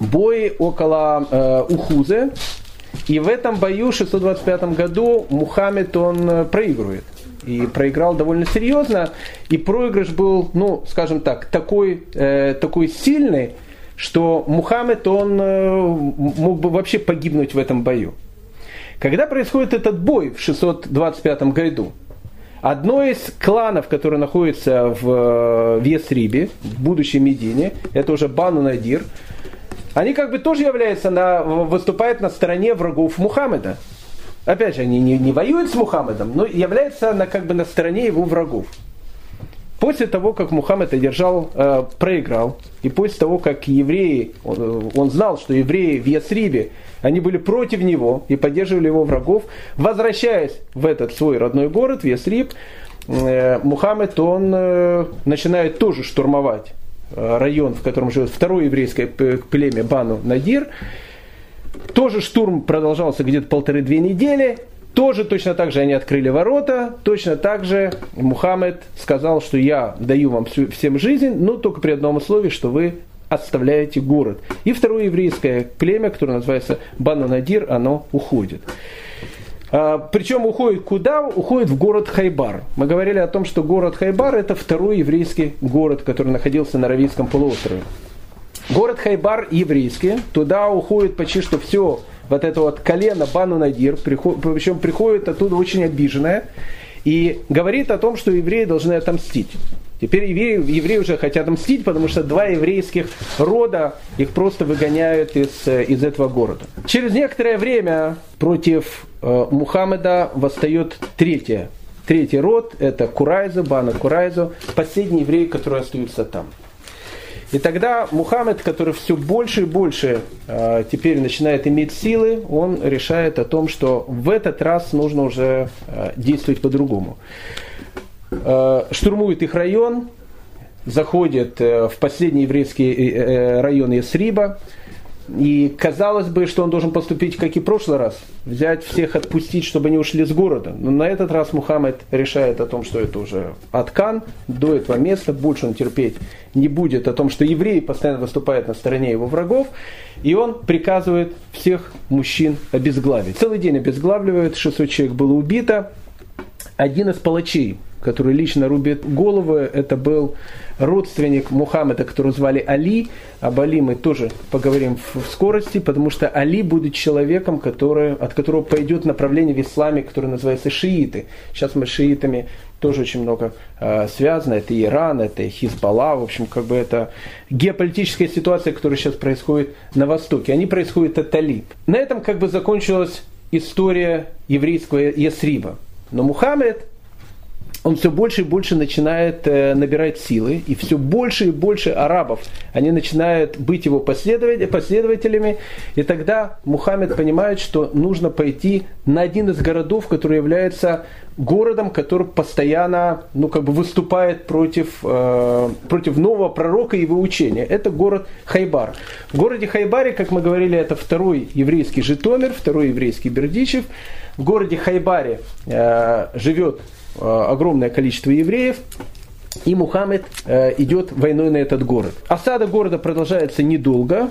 Бой 0.00 0.52
около 0.58 1.24
э, 1.30 1.62
Ухузы. 1.72 2.32
И 3.06 3.20
в 3.20 3.28
этом 3.28 3.54
бою 3.58 3.92
в 3.92 3.94
625 3.94 4.74
году 4.74 5.24
Мухаммед 5.30 5.96
он 5.96 6.28
э, 6.28 6.44
проигрывает. 6.46 7.04
И 7.46 7.68
проиграл 7.72 8.14
довольно 8.14 8.44
серьезно. 8.44 9.10
И 9.50 9.56
проигрыш 9.56 10.08
был, 10.08 10.50
ну, 10.52 10.82
скажем 10.88 11.20
так, 11.20 11.44
такой, 11.44 12.02
э, 12.14 12.54
такой 12.60 12.88
сильный, 12.88 13.52
что 13.94 14.44
Мухаммед 14.48 15.06
он 15.06 15.40
э, 15.40 15.70
мог 15.76 16.58
бы 16.58 16.70
вообще 16.70 16.98
погибнуть 16.98 17.54
в 17.54 17.58
этом 17.58 17.84
бою. 17.84 18.14
Когда 18.98 19.28
происходит 19.28 19.72
этот 19.72 20.00
бой 20.00 20.30
в 20.30 20.40
625 20.40 21.42
году, 21.52 21.92
Одно 22.64 23.02
из 23.02 23.30
кланов, 23.38 23.88
который 23.88 24.18
находится 24.18 24.86
в 24.86 25.04
э, 25.04 25.80
Весрибе, 25.82 26.48
в 26.62 26.82
будущей 26.82 27.18
Медине, 27.18 27.74
это 27.92 28.10
уже 28.10 28.26
Бану 28.26 28.62
Надир, 28.62 29.02
они 29.92 30.14
как 30.14 30.30
бы 30.30 30.38
тоже 30.38 30.62
являются 30.62 31.10
на, 31.10 31.42
выступают 31.42 32.22
на 32.22 32.30
стороне 32.30 32.72
врагов 32.72 33.18
Мухаммеда. 33.18 33.76
Опять 34.46 34.76
же, 34.76 34.80
они 34.80 34.98
не, 34.98 35.18
не 35.18 35.32
воюют 35.32 35.72
с 35.72 35.74
Мухаммедом, 35.74 36.32
но 36.34 36.46
являются 36.46 37.12
на, 37.12 37.26
как 37.26 37.44
бы 37.44 37.52
на 37.52 37.66
стороне 37.66 38.06
его 38.06 38.22
врагов. 38.22 38.64
После 39.84 40.06
того, 40.06 40.32
как 40.32 40.50
Мухаммед 40.50 40.94
одержал, 40.94 41.50
э, 41.52 41.84
проиграл, 41.98 42.56
и 42.82 42.88
после 42.88 43.18
того, 43.18 43.36
как 43.36 43.68
евреи, 43.68 44.32
он, 44.42 44.90
он 44.94 45.10
знал, 45.10 45.36
что 45.36 45.52
евреи 45.52 45.98
в 45.98 46.06
Ясрибе, 46.06 46.70
они 47.02 47.20
были 47.20 47.36
против 47.36 47.82
него 47.82 48.24
и 48.28 48.36
поддерживали 48.36 48.86
его 48.86 49.04
врагов, 49.04 49.42
возвращаясь 49.76 50.58
в 50.72 50.86
этот 50.86 51.12
свой 51.12 51.36
родной 51.36 51.68
город, 51.68 52.00
в 52.00 52.06
Ясриб, 52.06 52.54
э, 53.08 53.58
Мухаммед, 53.62 54.18
он 54.18 54.54
э, 54.54 55.04
начинает 55.26 55.78
тоже 55.78 56.02
штурмовать 56.02 56.72
э, 57.10 57.36
район, 57.36 57.74
в 57.74 57.82
котором 57.82 58.10
живет 58.10 58.30
второе 58.30 58.64
еврейское 58.64 59.06
племя 59.06 59.84
Бану 59.84 60.18
Надир. 60.24 60.68
Тоже 61.92 62.22
штурм 62.22 62.62
продолжался 62.62 63.22
где-то 63.22 63.48
полторы-две 63.48 63.98
недели. 63.98 64.60
Тоже 64.94 65.24
точно 65.24 65.54
так 65.54 65.72
же 65.72 65.80
они 65.80 65.92
открыли 65.92 66.28
ворота, 66.28 66.94
точно 67.02 67.36
так 67.36 67.64
же 67.64 67.92
Мухаммед 68.14 68.82
сказал, 68.96 69.42
что 69.42 69.58
я 69.58 69.96
даю 69.98 70.30
вам 70.30 70.46
всем 70.46 70.98
жизнь, 70.98 71.34
но 71.34 71.56
только 71.56 71.80
при 71.80 71.92
одном 71.92 72.16
условии, 72.16 72.48
что 72.48 72.70
вы 72.70 72.94
оставляете 73.28 74.00
город. 74.00 74.38
И 74.62 74.72
второе 74.72 75.04
еврейское 75.04 75.68
племя, 75.78 76.10
которое 76.10 76.34
называется 76.34 76.78
Бану 76.98 77.26
Надир, 77.26 77.66
оно 77.70 78.06
уходит. 78.12 78.60
А, 79.72 79.98
причем 79.98 80.46
уходит 80.46 80.84
куда? 80.84 81.26
Уходит 81.26 81.70
в 81.70 81.76
город 81.76 82.08
Хайбар. 82.08 82.62
Мы 82.76 82.86
говорили 82.86 83.18
о 83.18 83.26
том, 83.26 83.44
что 83.44 83.64
город 83.64 83.96
Хайбар 83.96 84.36
это 84.36 84.54
второй 84.54 84.98
еврейский 84.98 85.54
город, 85.60 86.02
который 86.02 86.28
находился 86.28 86.78
на 86.78 86.86
Равийском 86.86 87.26
полуострове. 87.26 87.82
Город 88.70 89.00
Хайбар 89.00 89.48
еврейский, 89.50 90.18
туда 90.32 90.70
уходит 90.70 91.16
почти 91.16 91.40
что 91.40 91.58
все 91.58 92.00
вот 92.28 92.44
это 92.44 92.60
вот 92.60 92.80
колено 92.80 93.26
Бану 93.26 93.58
Надир, 93.58 93.96
причем 93.96 94.78
приходит 94.78 95.28
оттуда 95.28 95.56
очень 95.56 95.84
обиженное, 95.84 96.44
и 97.04 97.42
говорит 97.48 97.90
о 97.90 97.98
том, 97.98 98.16
что 98.16 98.30
евреи 98.30 98.64
должны 98.64 98.94
отомстить. 98.94 99.50
Теперь 100.00 100.24
евреи, 100.24 100.54
евреи 100.70 100.98
уже 100.98 101.16
хотят 101.16 101.46
мстить, 101.48 101.84
потому 101.84 102.08
что 102.08 102.22
два 102.22 102.46
еврейских 102.46 103.06
рода 103.38 103.94
их 104.18 104.30
просто 104.30 104.64
выгоняют 104.64 105.36
из, 105.36 105.66
из 105.66 106.02
этого 106.02 106.28
города. 106.28 106.64
Через 106.86 107.12
некоторое 107.12 107.58
время 107.58 108.16
против 108.38 109.06
э, 109.22 109.46
Мухаммеда 109.50 110.30
восстает 110.34 110.98
третье. 111.16 111.70
Третий 112.06 112.38
род– 112.38 112.74
это 112.80 113.06
Курайза, 113.06 113.62
Бана 113.62 113.92
Курайза, 113.92 114.52
последние 114.74 115.22
евреи, 115.22 115.46
которые 115.46 115.82
остаются 115.82 116.24
там. 116.24 116.46
И 117.54 117.60
тогда 117.60 118.08
Мухаммед, 118.10 118.62
который 118.62 118.92
все 118.92 119.16
больше 119.16 119.62
и 119.62 119.64
больше 119.64 120.22
э, 120.48 120.82
теперь 120.90 121.20
начинает 121.20 121.68
иметь 121.68 121.92
силы, 121.92 122.42
он 122.48 122.82
решает 122.82 123.38
о 123.38 123.44
том, 123.44 123.68
что 123.68 124.04
в 124.08 124.28
этот 124.28 124.60
раз 124.60 124.92
нужно 124.92 125.22
уже 125.22 125.68
э, 125.86 126.10
действовать 126.16 126.60
по-другому. 126.60 127.16
Э, 128.32 128.86
штурмует 128.90 129.44
их 129.44 129.54
район, 129.54 130.08
заходит 130.84 131.60
э, 131.60 131.88
в 131.88 131.96
последний 131.98 132.42
еврейский 132.42 132.92
э, 132.92 133.60
район 133.60 133.92
Ясриба, 133.92 134.58
и 135.28 135.74
казалось 135.78 136.26
бы, 136.26 136.46
что 136.46 136.64
он 136.64 136.70
должен 136.70 136.90
поступить, 136.90 137.36
как 137.36 137.56
и 137.56 137.60
в 137.60 137.64
прошлый 137.64 137.98
раз, 137.98 138.18
взять 138.44 138.84
всех, 138.84 139.16
отпустить, 139.16 139.64
чтобы 139.64 139.88
они 139.88 139.98
ушли 139.98 140.24
с 140.24 140.32
города. 140.32 140.74
Но 140.78 140.90
на 140.90 141.04
этот 141.04 141.30
раз 141.30 141.52
Мухаммед 141.52 142.02
решает 142.10 142.60
о 142.60 142.66
том, 142.66 142.84
что 142.84 143.00
это 143.00 143.18
уже 143.18 143.54
откан, 143.72 144.22
до 144.48 144.74
этого 144.74 144.96
места, 144.96 145.32
больше 145.32 145.66
он 145.66 145.74
терпеть 145.74 146.16
не 146.54 146.68
будет, 146.68 147.08
о 147.08 147.12
том, 147.12 147.30
что 147.30 147.44
евреи 147.44 147.80
постоянно 147.80 148.20
выступают 148.20 148.68
на 148.68 148.74
стороне 148.74 149.10
его 149.10 149.26
врагов, 149.26 149.68
и 150.22 150.34
он 150.34 150.60
приказывает 150.60 151.32
всех 151.52 151.92
мужчин 152.10 152.56
обезглавить. 152.70 153.38
Целый 153.38 153.58
день 153.58 153.78
обезглавливает, 153.78 154.56
600 154.56 154.88
человек 154.88 155.16
было 155.16 155.32
убито. 155.32 155.92
Один 156.76 157.08
из 157.08 157.16
палачей, 157.16 157.78
который 158.04 158.34
лично 158.34 158.68
рубит 158.68 159.04
головы, 159.04 159.68
это 159.72 159.96
был 159.96 160.34
родственник 160.78 161.50
Мухаммеда, 161.50 162.04
которого 162.04 162.32
звали 162.32 162.62
Али. 162.64 163.08
Об 163.40 163.60
Али 163.60 163.80
мы 163.80 163.94
тоже 163.94 164.30
поговорим 164.50 164.98
в, 165.14 165.20
скорости, 165.26 165.78
потому 165.78 166.10
что 166.10 166.28
Али 166.28 166.62
будет 166.62 166.94
человеком, 166.94 167.58
который, 167.58 168.12
от 168.12 168.34
которого 168.34 168.62
пойдет 168.62 169.04
направление 169.04 169.54
в 169.54 169.60
исламе, 169.60 170.02
которое 170.02 170.28
называется 170.28 170.70
шииты. 170.70 171.26
Сейчас 171.52 171.74
мы 171.74 171.86
с 171.86 171.90
шиитами 171.90 172.48
тоже 172.80 173.00
очень 173.02 173.22
много 173.22 173.54
э, 173.80 174.08
связано. 174.08 174.54
Это 174.54 174.80
Иран, 174.80 175.22
это 175.22 175.48
Хизбалла. 175.48 176.16
В 176.16 176.22
общем, 176.22 176.46
как 176.46 176.64
бы 176.64 176.76
это 176.76 177.10
геополитическая 177.48 178.28
ситуация, 178.28 178.74
которая 178.74 178.98
сейчас 178.98 179.14
происходит 179.14 179.74
на 179.94 180.06
Востоке. 180.06 180.52
Они 180.52 180.66
происходят 180.66 181.18
от 181.18 181.34
Али. 181.34 181.64
На 181.86 181.96
этом 181.96 182.20
как 182.20 182.38
бы 182.38 182.48
закончилась 182.48 183.22
история 183.50 184.26
еврейского 184.48 184.98
Ясриба. 184.98 185.78
Но 186.10 186.22
Мухаммед 186.22 186.86
он 187.84 187.96
все 187.96 188.10
больше 188.10 188.40
и 188.40 188.44
больше 188.44 188.74
начинает 188.74 189.46
э, 189.46 189.74
набирать 189.74 190.18
силы, 190.18 190.62
и 190.66 190.74
все 190.74 190.96
больше 190.96 191.46
и 191.46 191.50
больше 191.50 191.90
арабов, 191.90 192.40
они 192.72 192.90
начинают 192.90 193.58
быть 193.58 193.84
его 193.84 194.00
последователями, 194.00 195.58
и 195.94 196.02
тогда 196.02 196.58
Мухаммед 196.64 197.14
понимает, 197.14 197.60
что 197.60 197.90
нужно 197.92 198.30
пойти 198.30 198.84
на 199.04 199.20
один 199.20 199.50
из 199.50 199.58
городов, 199.58 200.08
который 200.08 200.38
является 200.38 201.04
городом, 201.36 201.90
который 201.90 202.26
постоянно 202.26 203.24
ну, 203.34 203.48
как 203.48 203.64
бы 203.64 203.72
выступает 203.72 204.46
против, 204.46 205.00
э, 205.02 205.68
против 205.88 206.16
нового 206.16 206.48
пророка 206.48 206.96
и 206.96 207.02
его 207.02 207.20
учения. 207.20 207.64
Это 207.64 207.90
город 207.90 208.28
Хайбар. 208.46 208.94
В 209.30 209.36
городе 209.36 209.66
Хайбаре, 209.66 210.12
как 210.12 210.30
мы 210.30 210.40
говорили, 210.40 210.78
это 210.78 210.96
второй 210.96 211.50
еврейский 211.52 212.00
Житомир, 212.00 212.52
второй 212.52 212.88
еврейский 212.88 213.28
Бердичев. 213.28 213.84
В 214.38 214.44
городе 214.44 214.76
Хайбаре 214.76 215.40
э, 215.66 216.28
живет 216.34 216.80
огромное 217.20 217.90
количество 217.90 218.30
евреев, 218.30 218.76
и 219.64 219.74
Мухаммед 219.74 220.24
э, 220.46 220.74
идет 220.78 221.12
войной 221.12 221.50
на 221.50 221.58
этот 221.58 221.84
город. 221.84 222.14
Осада 222.28 222.66
города 222.66 222.98
продолжается 222.98 223.62
недолго. 223.62 224.30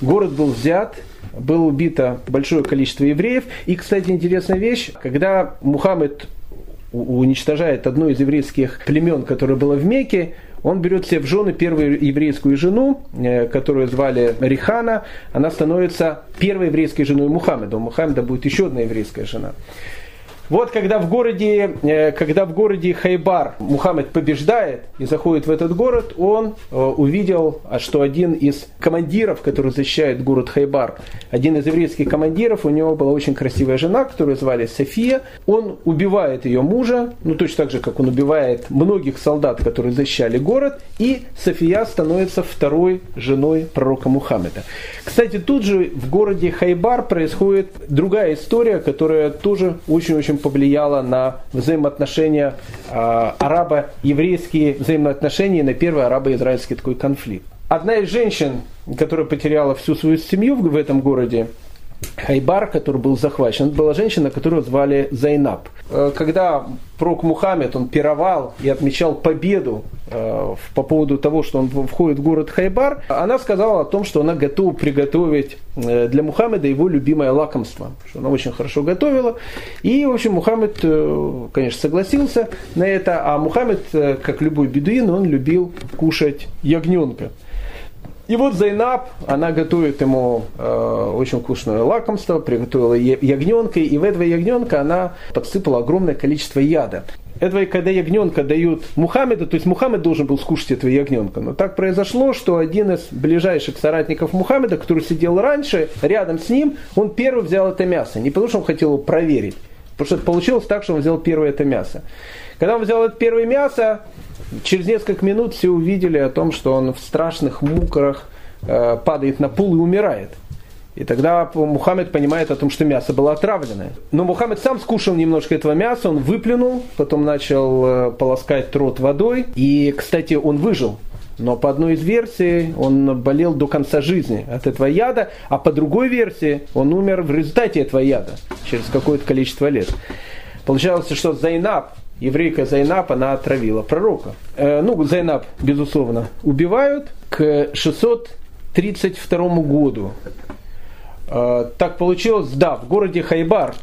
Город 0.00 0.32
был 0.32 0.46
взят, 0.46 0.96
было 1.38 1.62
убито 1.62 2.20
большое 2.28 2.62
количество 2.62 3.04
евреев. 3.04 3.44
И, 3.66 3.76
кстати, 3.76 4.10
интересная 4.10 4.58
вещь, 4.58 4.90
когда 5.02 5.54
Мухаммед 5.60 6.26
уничтожает 6.92 7.86
одно 7.86 8.08
из 8.08 8.20
еврейских 8.20 8.80
племен, 8.86 9.22
которое 9.22 9.56
было 9.56 9.74
в 9.74 9.84
Мекке, 9.84 10.34
он 10.62 10.80
берет 10.80 11.06
себе 11.06 11.20
в 11.20 11.26
жены 11.26 11.52
первую 11.52 12.02
еврейскую 12.02 12.56
жену, 12.56 13.02
э, 13.16 13.46
которую 13.46 13.88
звали 13.88 14.34
Рихана. 14.40 15.04
Она 15.32 15.50
становится 15.50 16.22
первой 16.38 16.66
еврейской 16.66 17.04
женой 17.04 17.28
Мухаммеда. 17.28 17.76
У 17.76 17.80
Мухаммеда 17.80 18.22
будет 18.22 18.44
еще 18.44 18.66
одна 18.66 18.80
еврейская 18.80 19.26
жена. 19.26 19.52
Вот 20.48 20.70
когда 20.70 21.00
в 21.00 21.08
городе, 21.08 21.74
э, 21.82 22.12
когда 22.12 22.44
в 22.44 22.52
городе 22.52 22.94
Хайбар 22.94 23.56
Мухаммед 23.58 24.10
побеждает 24.10 24.82
и 24.98 25.04
заходит 25.04 25.46
в 25.46 25.50
этот 25.50 25.74
город, 25.74 26.14
он 26.16 26.54
э, 26.70 26.76
увидел, 26.76 27.60
а 27.68 27.80
что 27.80 28.00
один 28.00 28.32
из 28.32 28.68
командиров, 28.78 29.42
который 29.42 29.72
защищает 29.72 30.22
город 30.22 30.48
Хайбар, 30.48 30.98
один 31.30 31.56
из 31.56 31.66
еврейских 31.66 32.08
командиров, 32.08 32.64
у 32.64 32.70
него 32.70 32.94
была 32.94 33.10
очень 33.10 33.34
красивая 33.34 33.76
жена, 33.76 34.04
которую 34.04 34.36
звали 34.36 34.66
София. 34.66 35.22
Он 35.46 35.78
убивает 35.84 36.44
ее 36.44 36.62
мужа, 36.62 37.14
ну 37.24 37.34
точно 37.34 37.64
так 37.64 37.72
же, 37.72 37.80
как 37.80 37.98
он 37.98 38.08
убивает 38.08 38.70
многих 38.70 39.18
солдат, 39.18 39.62
которые 39.62 39.92
защищали 39.92 40.38
город, 40.38 40.80
и 41.00 41.22
София 41.36 41.84
становится 41.84 42.44
второй 42.44 43.00
женой 43.16 43.66
пророка 43.72 44.08
Мухаммеда. 44.08 44.62
Кстати, 45.04 45.38
тут 45.38 45.64
же 45.64 45.90
в 45.94 46.08
городе 46.08 46.52
Хайбар 46.52 47.06
происходит 47.06 47.72
другая 47.88 48.34
история, 48.34 48.78
которая 48.78 49.30
тоже 49.30 49.78
очень-очень 49.88 50.35
очень 50.36 50.42
повлияло 50.42 51.02
на 51.02 51.40
взаимоотношения 51.52 52.54
э, 52.90 53.32
арабо-еврейские 53.38 54.74
взаимоотношения, 54.74 55.62
на 55.62 55.74
первый 55.74 56.04
арабо-израильский 56.06 56.74
такой 56.74 56.94
конфликт. 56.94 57.46
Одна 57.68 57.96
из 57.96 58.10
женщин, 58.10 58.62
которая 58.96 59.26
потеряла 59.26 59.74
всю 59.74 59.94
свою 59.94 60.18
семью 60.18 60.56
в 60.56 60.76
этом 60.76 61.00
городе, 61.00 61.48
Хайбар, 62.16 62.66
который 62.66 63.00
был 63.00 63.16
захвачен, 63.16 63.70
была 63.70 63.94
женщина, 63.94 64.30
которую 64.30 64.62
звали 64.62 65.08
Зайнаб. 65.10 65.68
Э, 65.90 66.12
когда 66.14 66.66
пророк 66.98 67.22
Мухаммед, 67.22 67.76
он 67.76 67.88
пировал 67.88 68.54
и 68.60 68.68
отмечал 68.68 69.14
победу 69.14 69.84
э, 70.08 70.54
по 70.74 70.82
поводу 70.82 71.18
того, 71.18 71.42
что 71.42 71.58
он 71.58 71.68
входит 71.68 72.18
в 72.18 72.22
город 72.22 72.50
Хайбар, 72.50 73.02
она 73.08 73.38
сказала 73.38 73.82
о 73.82 73.84
том, 73.84 74.04
что 74.04 74.22
она 74.22 74.34
готова 74.34 74.72
приготовить 74.72 75.58
э, 75.76 76.08
для 76.08 76.22
Мухаммеда 76.22 76.66
его 76.66 76.88
любимое 76.88 77.32
лакомство, 77.32 77.92
что 78.08 78.18
она 78.18 78.30
очень 78.30 78.52
хорошо 78.52 78.82
готовила. 78.82 79.36
И, 79.82 80.04
в 80.06 80.10
общем, 80.10 80.32
Мухаммед, 80.32 80.78
конечно, 81.52 81.80
согласился 81.80 82.48
на 82.74 82.84
это, 82.84 83.22
а 83.24 83.38
Мухаммед, 83.38 83.84
как 84.22 84.40
любой 84.40 84.68
бедуин, 84.68 85.10
он 85.10 85.24
любил 85.24 85.72
кушать 85.96 86.48
ягненка. 86.62 87.30
И 88.28 88.34
вот 88.34 88.54
Зайнаб, 88.54 89.08
она 89.26 89.52
готовит 89.52 90.00
ему 90.00 90.46
э, 90.58 91.12
очень 91.14 91.40
вкусное 91.40 91.82
лакомство, 91.82 92.40
приготовила 92.40 92.94
ягненка, 92.94 93.78
и 93.78 93.98
в 93.98 94.02
этого 94.02 94.22
ягненка 94.22 94.80
она 94.80 95.14
подсыпала 95.32 95.78
огромное 95.78 96.14
количество 96.14 96.58
яда. 96.58 97.04
Этого, 97.38 97.66
когда 97.66 97.90
ягненка 97.90 98.42
дают 98.42 98.82
Мухаммеду, 98.96 99.46
то 99.46 99.54
есть 99.54 99.66
Мухаммед 99.66 100.02
должен 100.02 100.26
был 100.26 100.38
скушать 100.38 100.72
этого 100.72 100.90
ягненка. 100.90 101.40
Но 101.40 101.52
так 101.54 101.76
произошло, 101.76 102.32
что 102.32 102.56
один 102.56 102.90
из 102.90 103.06
ближайших 103.10 103.76
соратников 103.78 104.32
Мухаммеда, 104.32 104.78
который 104.78 105.02
сидел 105.02 105.38
раньше, 105.40 105.90
рядом 106.02 106.38
с 106.38 106.48
ним, 106.48 106.78
он 106.96 107.10
первый 107.10 107.44
взял 107.44 107.68
это 107.68 107.84
мясо. 107.84 108.18
Не 108.18 108.30
потому, 108.30 108.48
что 108.48 108.58
он 108.58 108.64
хотел 108.64 108.94
его 108.94 108.98
проверить, 108.98 109.56
потому 109.96 110.06
что 110.18 110.26
получилось 110.26 110.66
так, 110.66 110.82
что 110.82 110.94
он 110.94 111.00
взял 111.00 111.18
первое 111.18 111.50
это 111.50 111.64
мясо. 111.64 112.02
Когда 112.58 112.76
он 112.76 112.82
взял 112.82 113.04
это 113.04 113.16
первое 113.16 113.46
мясо, 113.46 114.02
Через 114.62 114.86
несколько 114.86 115.24
минут 115.24 115.54
все 115.54 115.68
увидели 115.68 116.18
о 116.18 116.28
том, 116.28 116.52
что 116.52 116.74
он 116.74 116.92
в 116.92 117.00
страшных 117.00 117.62
муках 117.62 118.28
э, 118.62 118.96
падает 119.04 119.40
на 119.40 119.48
пол 119.48 119.74
и 119.74 119.78
умирает. 119.78 120.30
И 120.94 121.04
тогда 121.04 121.50
Мухаммед 121.52 122.10
понимает 122.10 122.50
о 122.50 122.56
том, 122.56 122.70
что 122.70 122.84
мясо 122.84 123.12
было 123.12 123.32
отравленное. 123.32 123.90
Но 124.12 124.24
Мухаммед 124.24 124.60
сам 124.60 124.80
скушал 124.80 125.14
немножко 125.14 125.54
этого 125.54 125.72
мяса, 125.72 126.08
он 126.08 126.18
выплюнул, 126.18 126.84
потом 126.96 127.24
начал 127.24 127.86
э, 127.86 128.10
полоскать 128.12 128.74
рот 128.74 129.00
водой. 129.00 129.46
И, 129.56 129.92
кстати, 129.96 130.34
он 130.34 130.58
выжил. 130.58 130.98
Но 131.38 131.56
по 131.56 131.68
одной 131.68 131.94
из 131.94 132.02
версий 132.02 132.72
он 132.78 133.20
болел 133.20 133.52
до 133.52 133.66
конца 133.66 134.00
жизни 134.00 134.46
от 134.48 134.66
этого 134.66 134.86
яда, 134.86 135.30
а 135.50 135.58
по 135.58 135.70
другой 135.70 136.08
версии 136.08 136.62
он 136.72 136.94
умер 136.94 137.22
в 137.22 137.30
результате 137.30 137.80
этого 137.80 138.00
яда 138.00 138.36
через 138.64 138.84
какое-то 138.86 139.26
количество 139.26 139.66
лет. 139.66 139.88
Получалось, 140.64 141.10
что 141.10 141.34
Зайнаб, 141.34 141.90
еврейка 142.20 142.66
Зайнаб, 142.66 143.12
она 143.12 143.32
отравила 143.32 143.82
пророка. 143.82 144.34
Э, 144.56 144.80
ну, 144.82 145.02
Зайнаб, 145.04 145.44
безусловно, 145.60 146.28
убивают 146.42 147.08
к 147.28 147.70
632 147.74 149.48
году. 149.62 150.12
Э, 151.28 151.70
так 151.76 151.98
получилось, 151.98 152.50
да, 152.50 152.76
в 152.76 152.88
городе 152.88 153.22
Хайбар, 153.22 153.74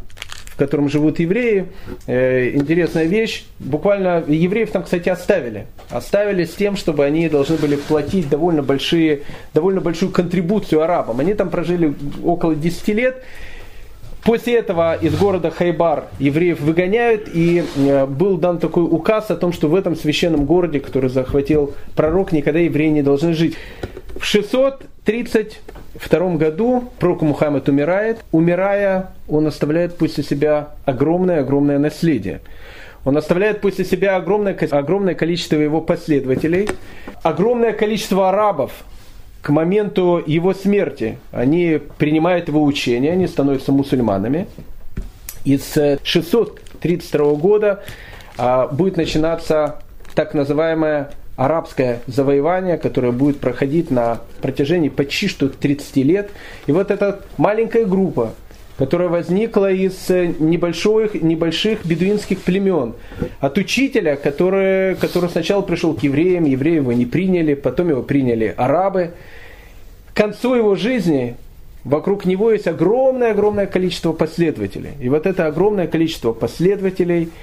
в 0.46 0.58
котором 0.58 0.90
живут 0.90 1.20
евреи. 1.20 1.68
Э, 2.08 2.52
интересная 2.54 3.06
вещь. 3.06 3.46
Буквально 3.60 4.24
евреев 4.28 4.72
там, 4.72 4.84
кстати, 4.84 5.10
оставили. 5.10 5.68
Оставили 5.90 6.46
с 6.46 6.54
тем, 6.54 6.76
чтобы 6.76 7.06
они 7.06 7.30
должны 7.30 7.58
были 7.58 7.76
платить 7.76 8.30
довольно, 8.30 8.64
большие, 8.64 9.22
довольно 9.54 9.82
большую 9.82 10.12
контрибуцию 10.12 10.82
арабам. 10.82 11.20
Они 11.20 11.34
там 11.34 11.50
прожили 11.50 11.94
около 12.24 12.56
10 12.56 12.88
лет. 12.90 13.24
После 14.24 14.56
этого 14.56 14.96
из 14.96 15.16
города 15.18 15.52
Хайбар 15.52 16.06
евреев 16.18 16.62
выгоняют, 16.62 17.28
и 17.34 17.66
э, 17.76 18.06
был 18.06 18.38
дан 18.38 18.58
такой 18.58 18.84
указ 18.84 19.30
о 19.32 19.36
том, 19.36 19.52
что 19.52 19.68
в 19.68 19.76
этом 19.76 19.98
священном 19.98 20.46
городе, 20.46 20.80
который 20.80 21.10
захватил 21.10 21.74
пророк, 21.94 22.32
никогда 22.32 22.60
евреи 22.60 22.90
не 22.90 23.02
должны 23.02 23.34
жить. 23.34 23.58
В 24.18 24.24
632 24.24 26.36
году 26.36 26.86
пророк 27.00 27.22
Мухаммед 27.22 27.68
умирает. 27.68 28.24
Умирая, 28.32 29.10
он 29.28 29.46
оставляет 29.46 29.98
после 29.98 30.24
себя 30.24 30.70
огромное-огромное 30.86 31.78
наследие. 31.78 32.40
Он 33.04 33.18
оставляет 33.18 33.60
после 33.60 33.84
себя 33.84 34.16
огромное, 34.16 34.58
огромное 34.72 35.16
количество 35.16 35.58
его 35.58 35.82
последователей, 35.82 36.70
огромное 37.24 37.74
количество 37.74 38.30
арабов, 38.30 38.86
к 39.44 39.50
моменту 39.50 40.24
его 40.26 40.54
смерти 40.54 41.20
они 41.34 41.80
принимают 41.98 42.48
его 42.48 42.64
учение, 42.64 43.12
они 43.12 43.28
становятся 43.28 43.74
мусульманами. 43.74 44.48
И 45.44 45.58
с 45.58 46.00
632 46.02 47.34
года 47.34 47.84
а, 48.38 48.68
будет 48.68 48.96
начинаться 48.96 49.82
так 50.16 50.34
называемое 50.34 51.12
арабское 51.36 52.00
завоевание, 52.08 52.78
которое 52.78 53.12
будет 53.12 53.42
проходить 53.42 53.92
на 53.92 54.22
протяжении 54.42 54.88
почти 54.88 55.28
что 55.28 55.50
30 55.50 55.96
лет. 55.98 56.32
И 56.66 56.72
вот 56.72 56.90
эта 56.90 57.20
маленькая 57.36 57.84
группа, 57.84 58.34
которая 58.84 59.08
возникла 59.08 59.72
из 59.72 60.10
небольших, 60.10 61.14
небольших 61.14 61.86
бедуинских 61.86 62.40
племен. 62.40 62.96
От 63.40 63.58
учителя, 63.58 64.18
который, 64.18 64.96
который 64.96 65.30
сначала 65.30 65.62
пришел 65.62 65.94
к 65.94 66.04
евреям, 66.04 66.44
евреи 66.44 66.76
его 66.76 66.92
не 66.92 67.06
приняли, 67.06 67.54
потом 67.54 67.88
его 67.88 68.02
приняли 68.02 68.54
арабы. 68.58 69.14
К 70.14 70.18
концу 70.18 70.56
его 70.56 70.76
жизни 70.76 71.38
вокруг 71.86 72.26
него 72.26 72.52
есть 72.52 72.68
огромное-огромное 72.68 73.68
количество 73.68 74.12
последователей. 74.12 74.92
И 75.00 75.08
вот 75.08 75.28
это 75.28 75.46
огромное 75.48 75.88
количество 75.88 76.34
последователей– 76.34 77.30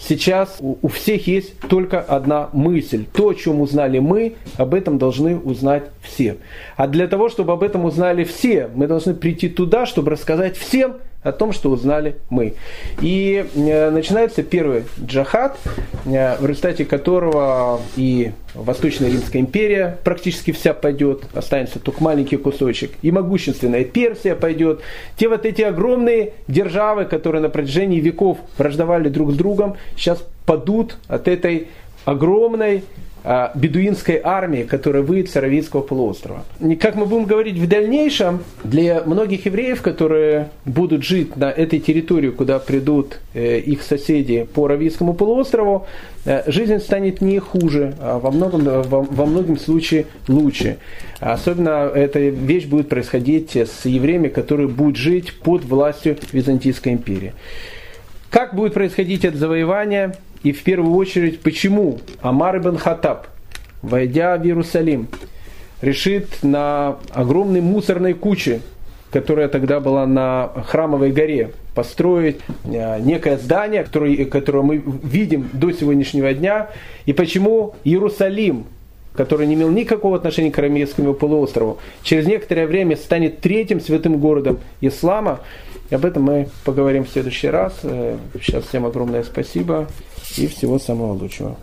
Сейчас 0.00 0.58
у 0.60 0.88
всех 0.88 1.26
есть 1.26 1.58
только 1.60 2.00
одна 2.00 2.48
мысль. 2.52 3.04
То, 3.12 3.28
о 3.28 3.34
чем 3.34 3.60
узнали 3.60 3.98
мы, 3.98 4.34
об 4.56 4.74
этом 4.74 4.98
должны 4.98 5.36
узнать 5.36 5.84
все. 6.00 6.38
А 6.76 6.86
для 6.88 7.06
того, 7.06 7.28
чтобы 7.28 7.52
об 7.52 7.62
этом 7.62 7.84
узнали 7.84 8.24
все, 8.24 8.70
мы 8.74 8.86
должны 8.86 9.14
прийти 9.14 9.48
туда, 9.48 9.84
чтобы 9.84 10.10
рассказать 10.10 10.56
всем, 10.56 10.96
о 11.22 11.32
том, 11.32 11.52
что 11.52 11.70
узнали 11.70 12.16
мы. 12.30 12.54
И 13.02 13.44
э, 13.54 13.90
начинается 13.90 14.42
первый 14.42 14.84
джахад, 14.98 15.58
э, 16.06 16.36
в 16.38 16.46
результате 16.46 16.84
которого 16.84 17.80
и 17.96 18.32
Восточная 18.54 19.10
Римская 19.10 19.42
империя 19.42 19.98
практически 20.02 20.50
вся 20.50 20.72
пойдет, 20.72 21.24
останется 21.34 21.78
только 21.78 22.02
маленький 22.02 22.36
кусочек, 22.36 22.92
и 23.02 23.10
могущественная 23.10 23.84
Персия 23.84 24.34
пойдет. 24.34 24.80
Те 25.16 25.28
вот 25.28 25.44
эти 25.44 25.62
огромные 25.62 26.32
державы, 26.48 27.04
которые 27.04 27.42
на 27.42 27.50
протяжении 27.50 28.00
веков 28.00 28.38
враждовали 28.56 29.08
друг 29.08 29.32
с 29.32 29.34
другом, 29.34 29.76
сейчас 29.96 30.24
падут 30.46 30.96
от 31.06 31.28
этой 31.28 31.68
огромной 32.06 32.82
бедуинской 33.54 34.20
армии, 34.22 34.62
которая 34.62 35.02
выйдет 35.02 35.30
с 35.30 35.36
Аравийского 35.36 35.82
полуострова. 35.82 36.44
И 36.60 36.76
как 36.76 36.94
мы 36.94 37.06
будем 37.06 37.24
говорить 37.24 37.58
в 37.58 37.68
дальнейшем, 37.68 38.44
для 38.64 39.02
многих 39.04 39.46
евреев, 39.46 39.82
которые 39.82 40.50
будут 40.64 41.04
жить 41.04 41.36
на 41.36 41.50
этой 41.50 41.80
территории, 41.80 42.30
куда 42.30 42.58
придут 42.58 43.18
э, 43.34 43.58
их 43.58 43.82
соседи 43.82 44.46
по 44.54 44.64
Аравийскому 44.64 45.14
полуострову, 45.14 45.86
э, 46.24 46.50
жизнь 46.50 46.78
станет 46.78 47.20
не 47.20 47.38
хуже, 47.38 47.94
а 48.00 48.18
во 48.18 48.30
многом, 48.30 48.64
во, 48.64 49.02
во 49.02 49.26
многом 49.26 49.58
случае 49.58 50.06
лучше. 50.28 50.78
Особенно 51.20 51.90
эта 51.94 52.18
вещь 52.20 52.66
будет 52.66 52.88
происходить 52.88 53.54
с 53.54 53.84
евреями, 53.84 54.28
которые 54.28 54.68
будут 54.68 54.96
жить 54.96 55.34
под 55.34 55.64
властью 55.64 56.16
Византийской 56.32 56.92
империи. 56.92 57.34
Как 58.30 58.54
будет 58.54 58.74
происходить 58.74 59.24
это 59.24 59.36
завоевание? 59.36 60.14
И 60.42 60.52
в 60.52 60.62
первую 60.62 60.94
очередь, 60.96 61.40
почему 61.40 61.98
Амар 62.22 62.58
ибн 62.58 62.76
Хатаб, 62.76 63.26
войдя 63.82 64.36
в 64.36 64.44
Иерусалим, 64.44 65.08
решит 65.82 66.42
на 66.42 66.96
огромной 67.12 67.60
мусорной 67.60 68.14
куче, 68.14 68.60
которая 69.10 69.48
тогда 69.48 69.80
была 69.80 70.06
на 70.06 70.50
Храмовой 70.66 71.10
горе, 71.10 71.52
построить 71.74 72.38
э, 72.64 73.00
некое 73.00 73.36
здание, 73.38 73.84
которое, 73.84 74.24
которое 74.24 74.62
мы 74.62 74.82
видим 75.02 75.48
до 75.52 75.72
сегодняшнего 75.72 76.32
дня, 76.32 76.70
и 77.06 77.12
почему 77.12 77.74
Иерусалим 77.84 78.66
который 79.12 79.46
не 79.46 79.54
имел 79.54 79.70
никакого 79.70 80.16
отношения 80.16 80.50
к 80.50 80.58
Арамейскому 80.58 81.14
полуострову, 81.14 81.78
через 82.02 82.26
некоторое 82.26 82.66
время 82.66 82.96
станет 82.96 83.40
третьим 83.40 83.80
святым 83.80 84.18
городом 84.18 84.60
ислама. 84.80 85.40
И 85.90 85.94
об 85.94 86.04
этом 86.04 86.22
мы 86.22 86.48
поговорим 86.64 87.04
в 87.04 87.08
следующий 87.10 87.48
раз. 87.48 87.74
Э, 87.82 88.16
сейчас 88.40 88.64
всем 88.64 88.86
огромное 88.86 89.24
спасибо 89.24 89.88
и 90.36 90.46
всего 90.46 90.78
самого 90.78 91.12
лучшего. 91.12 91.56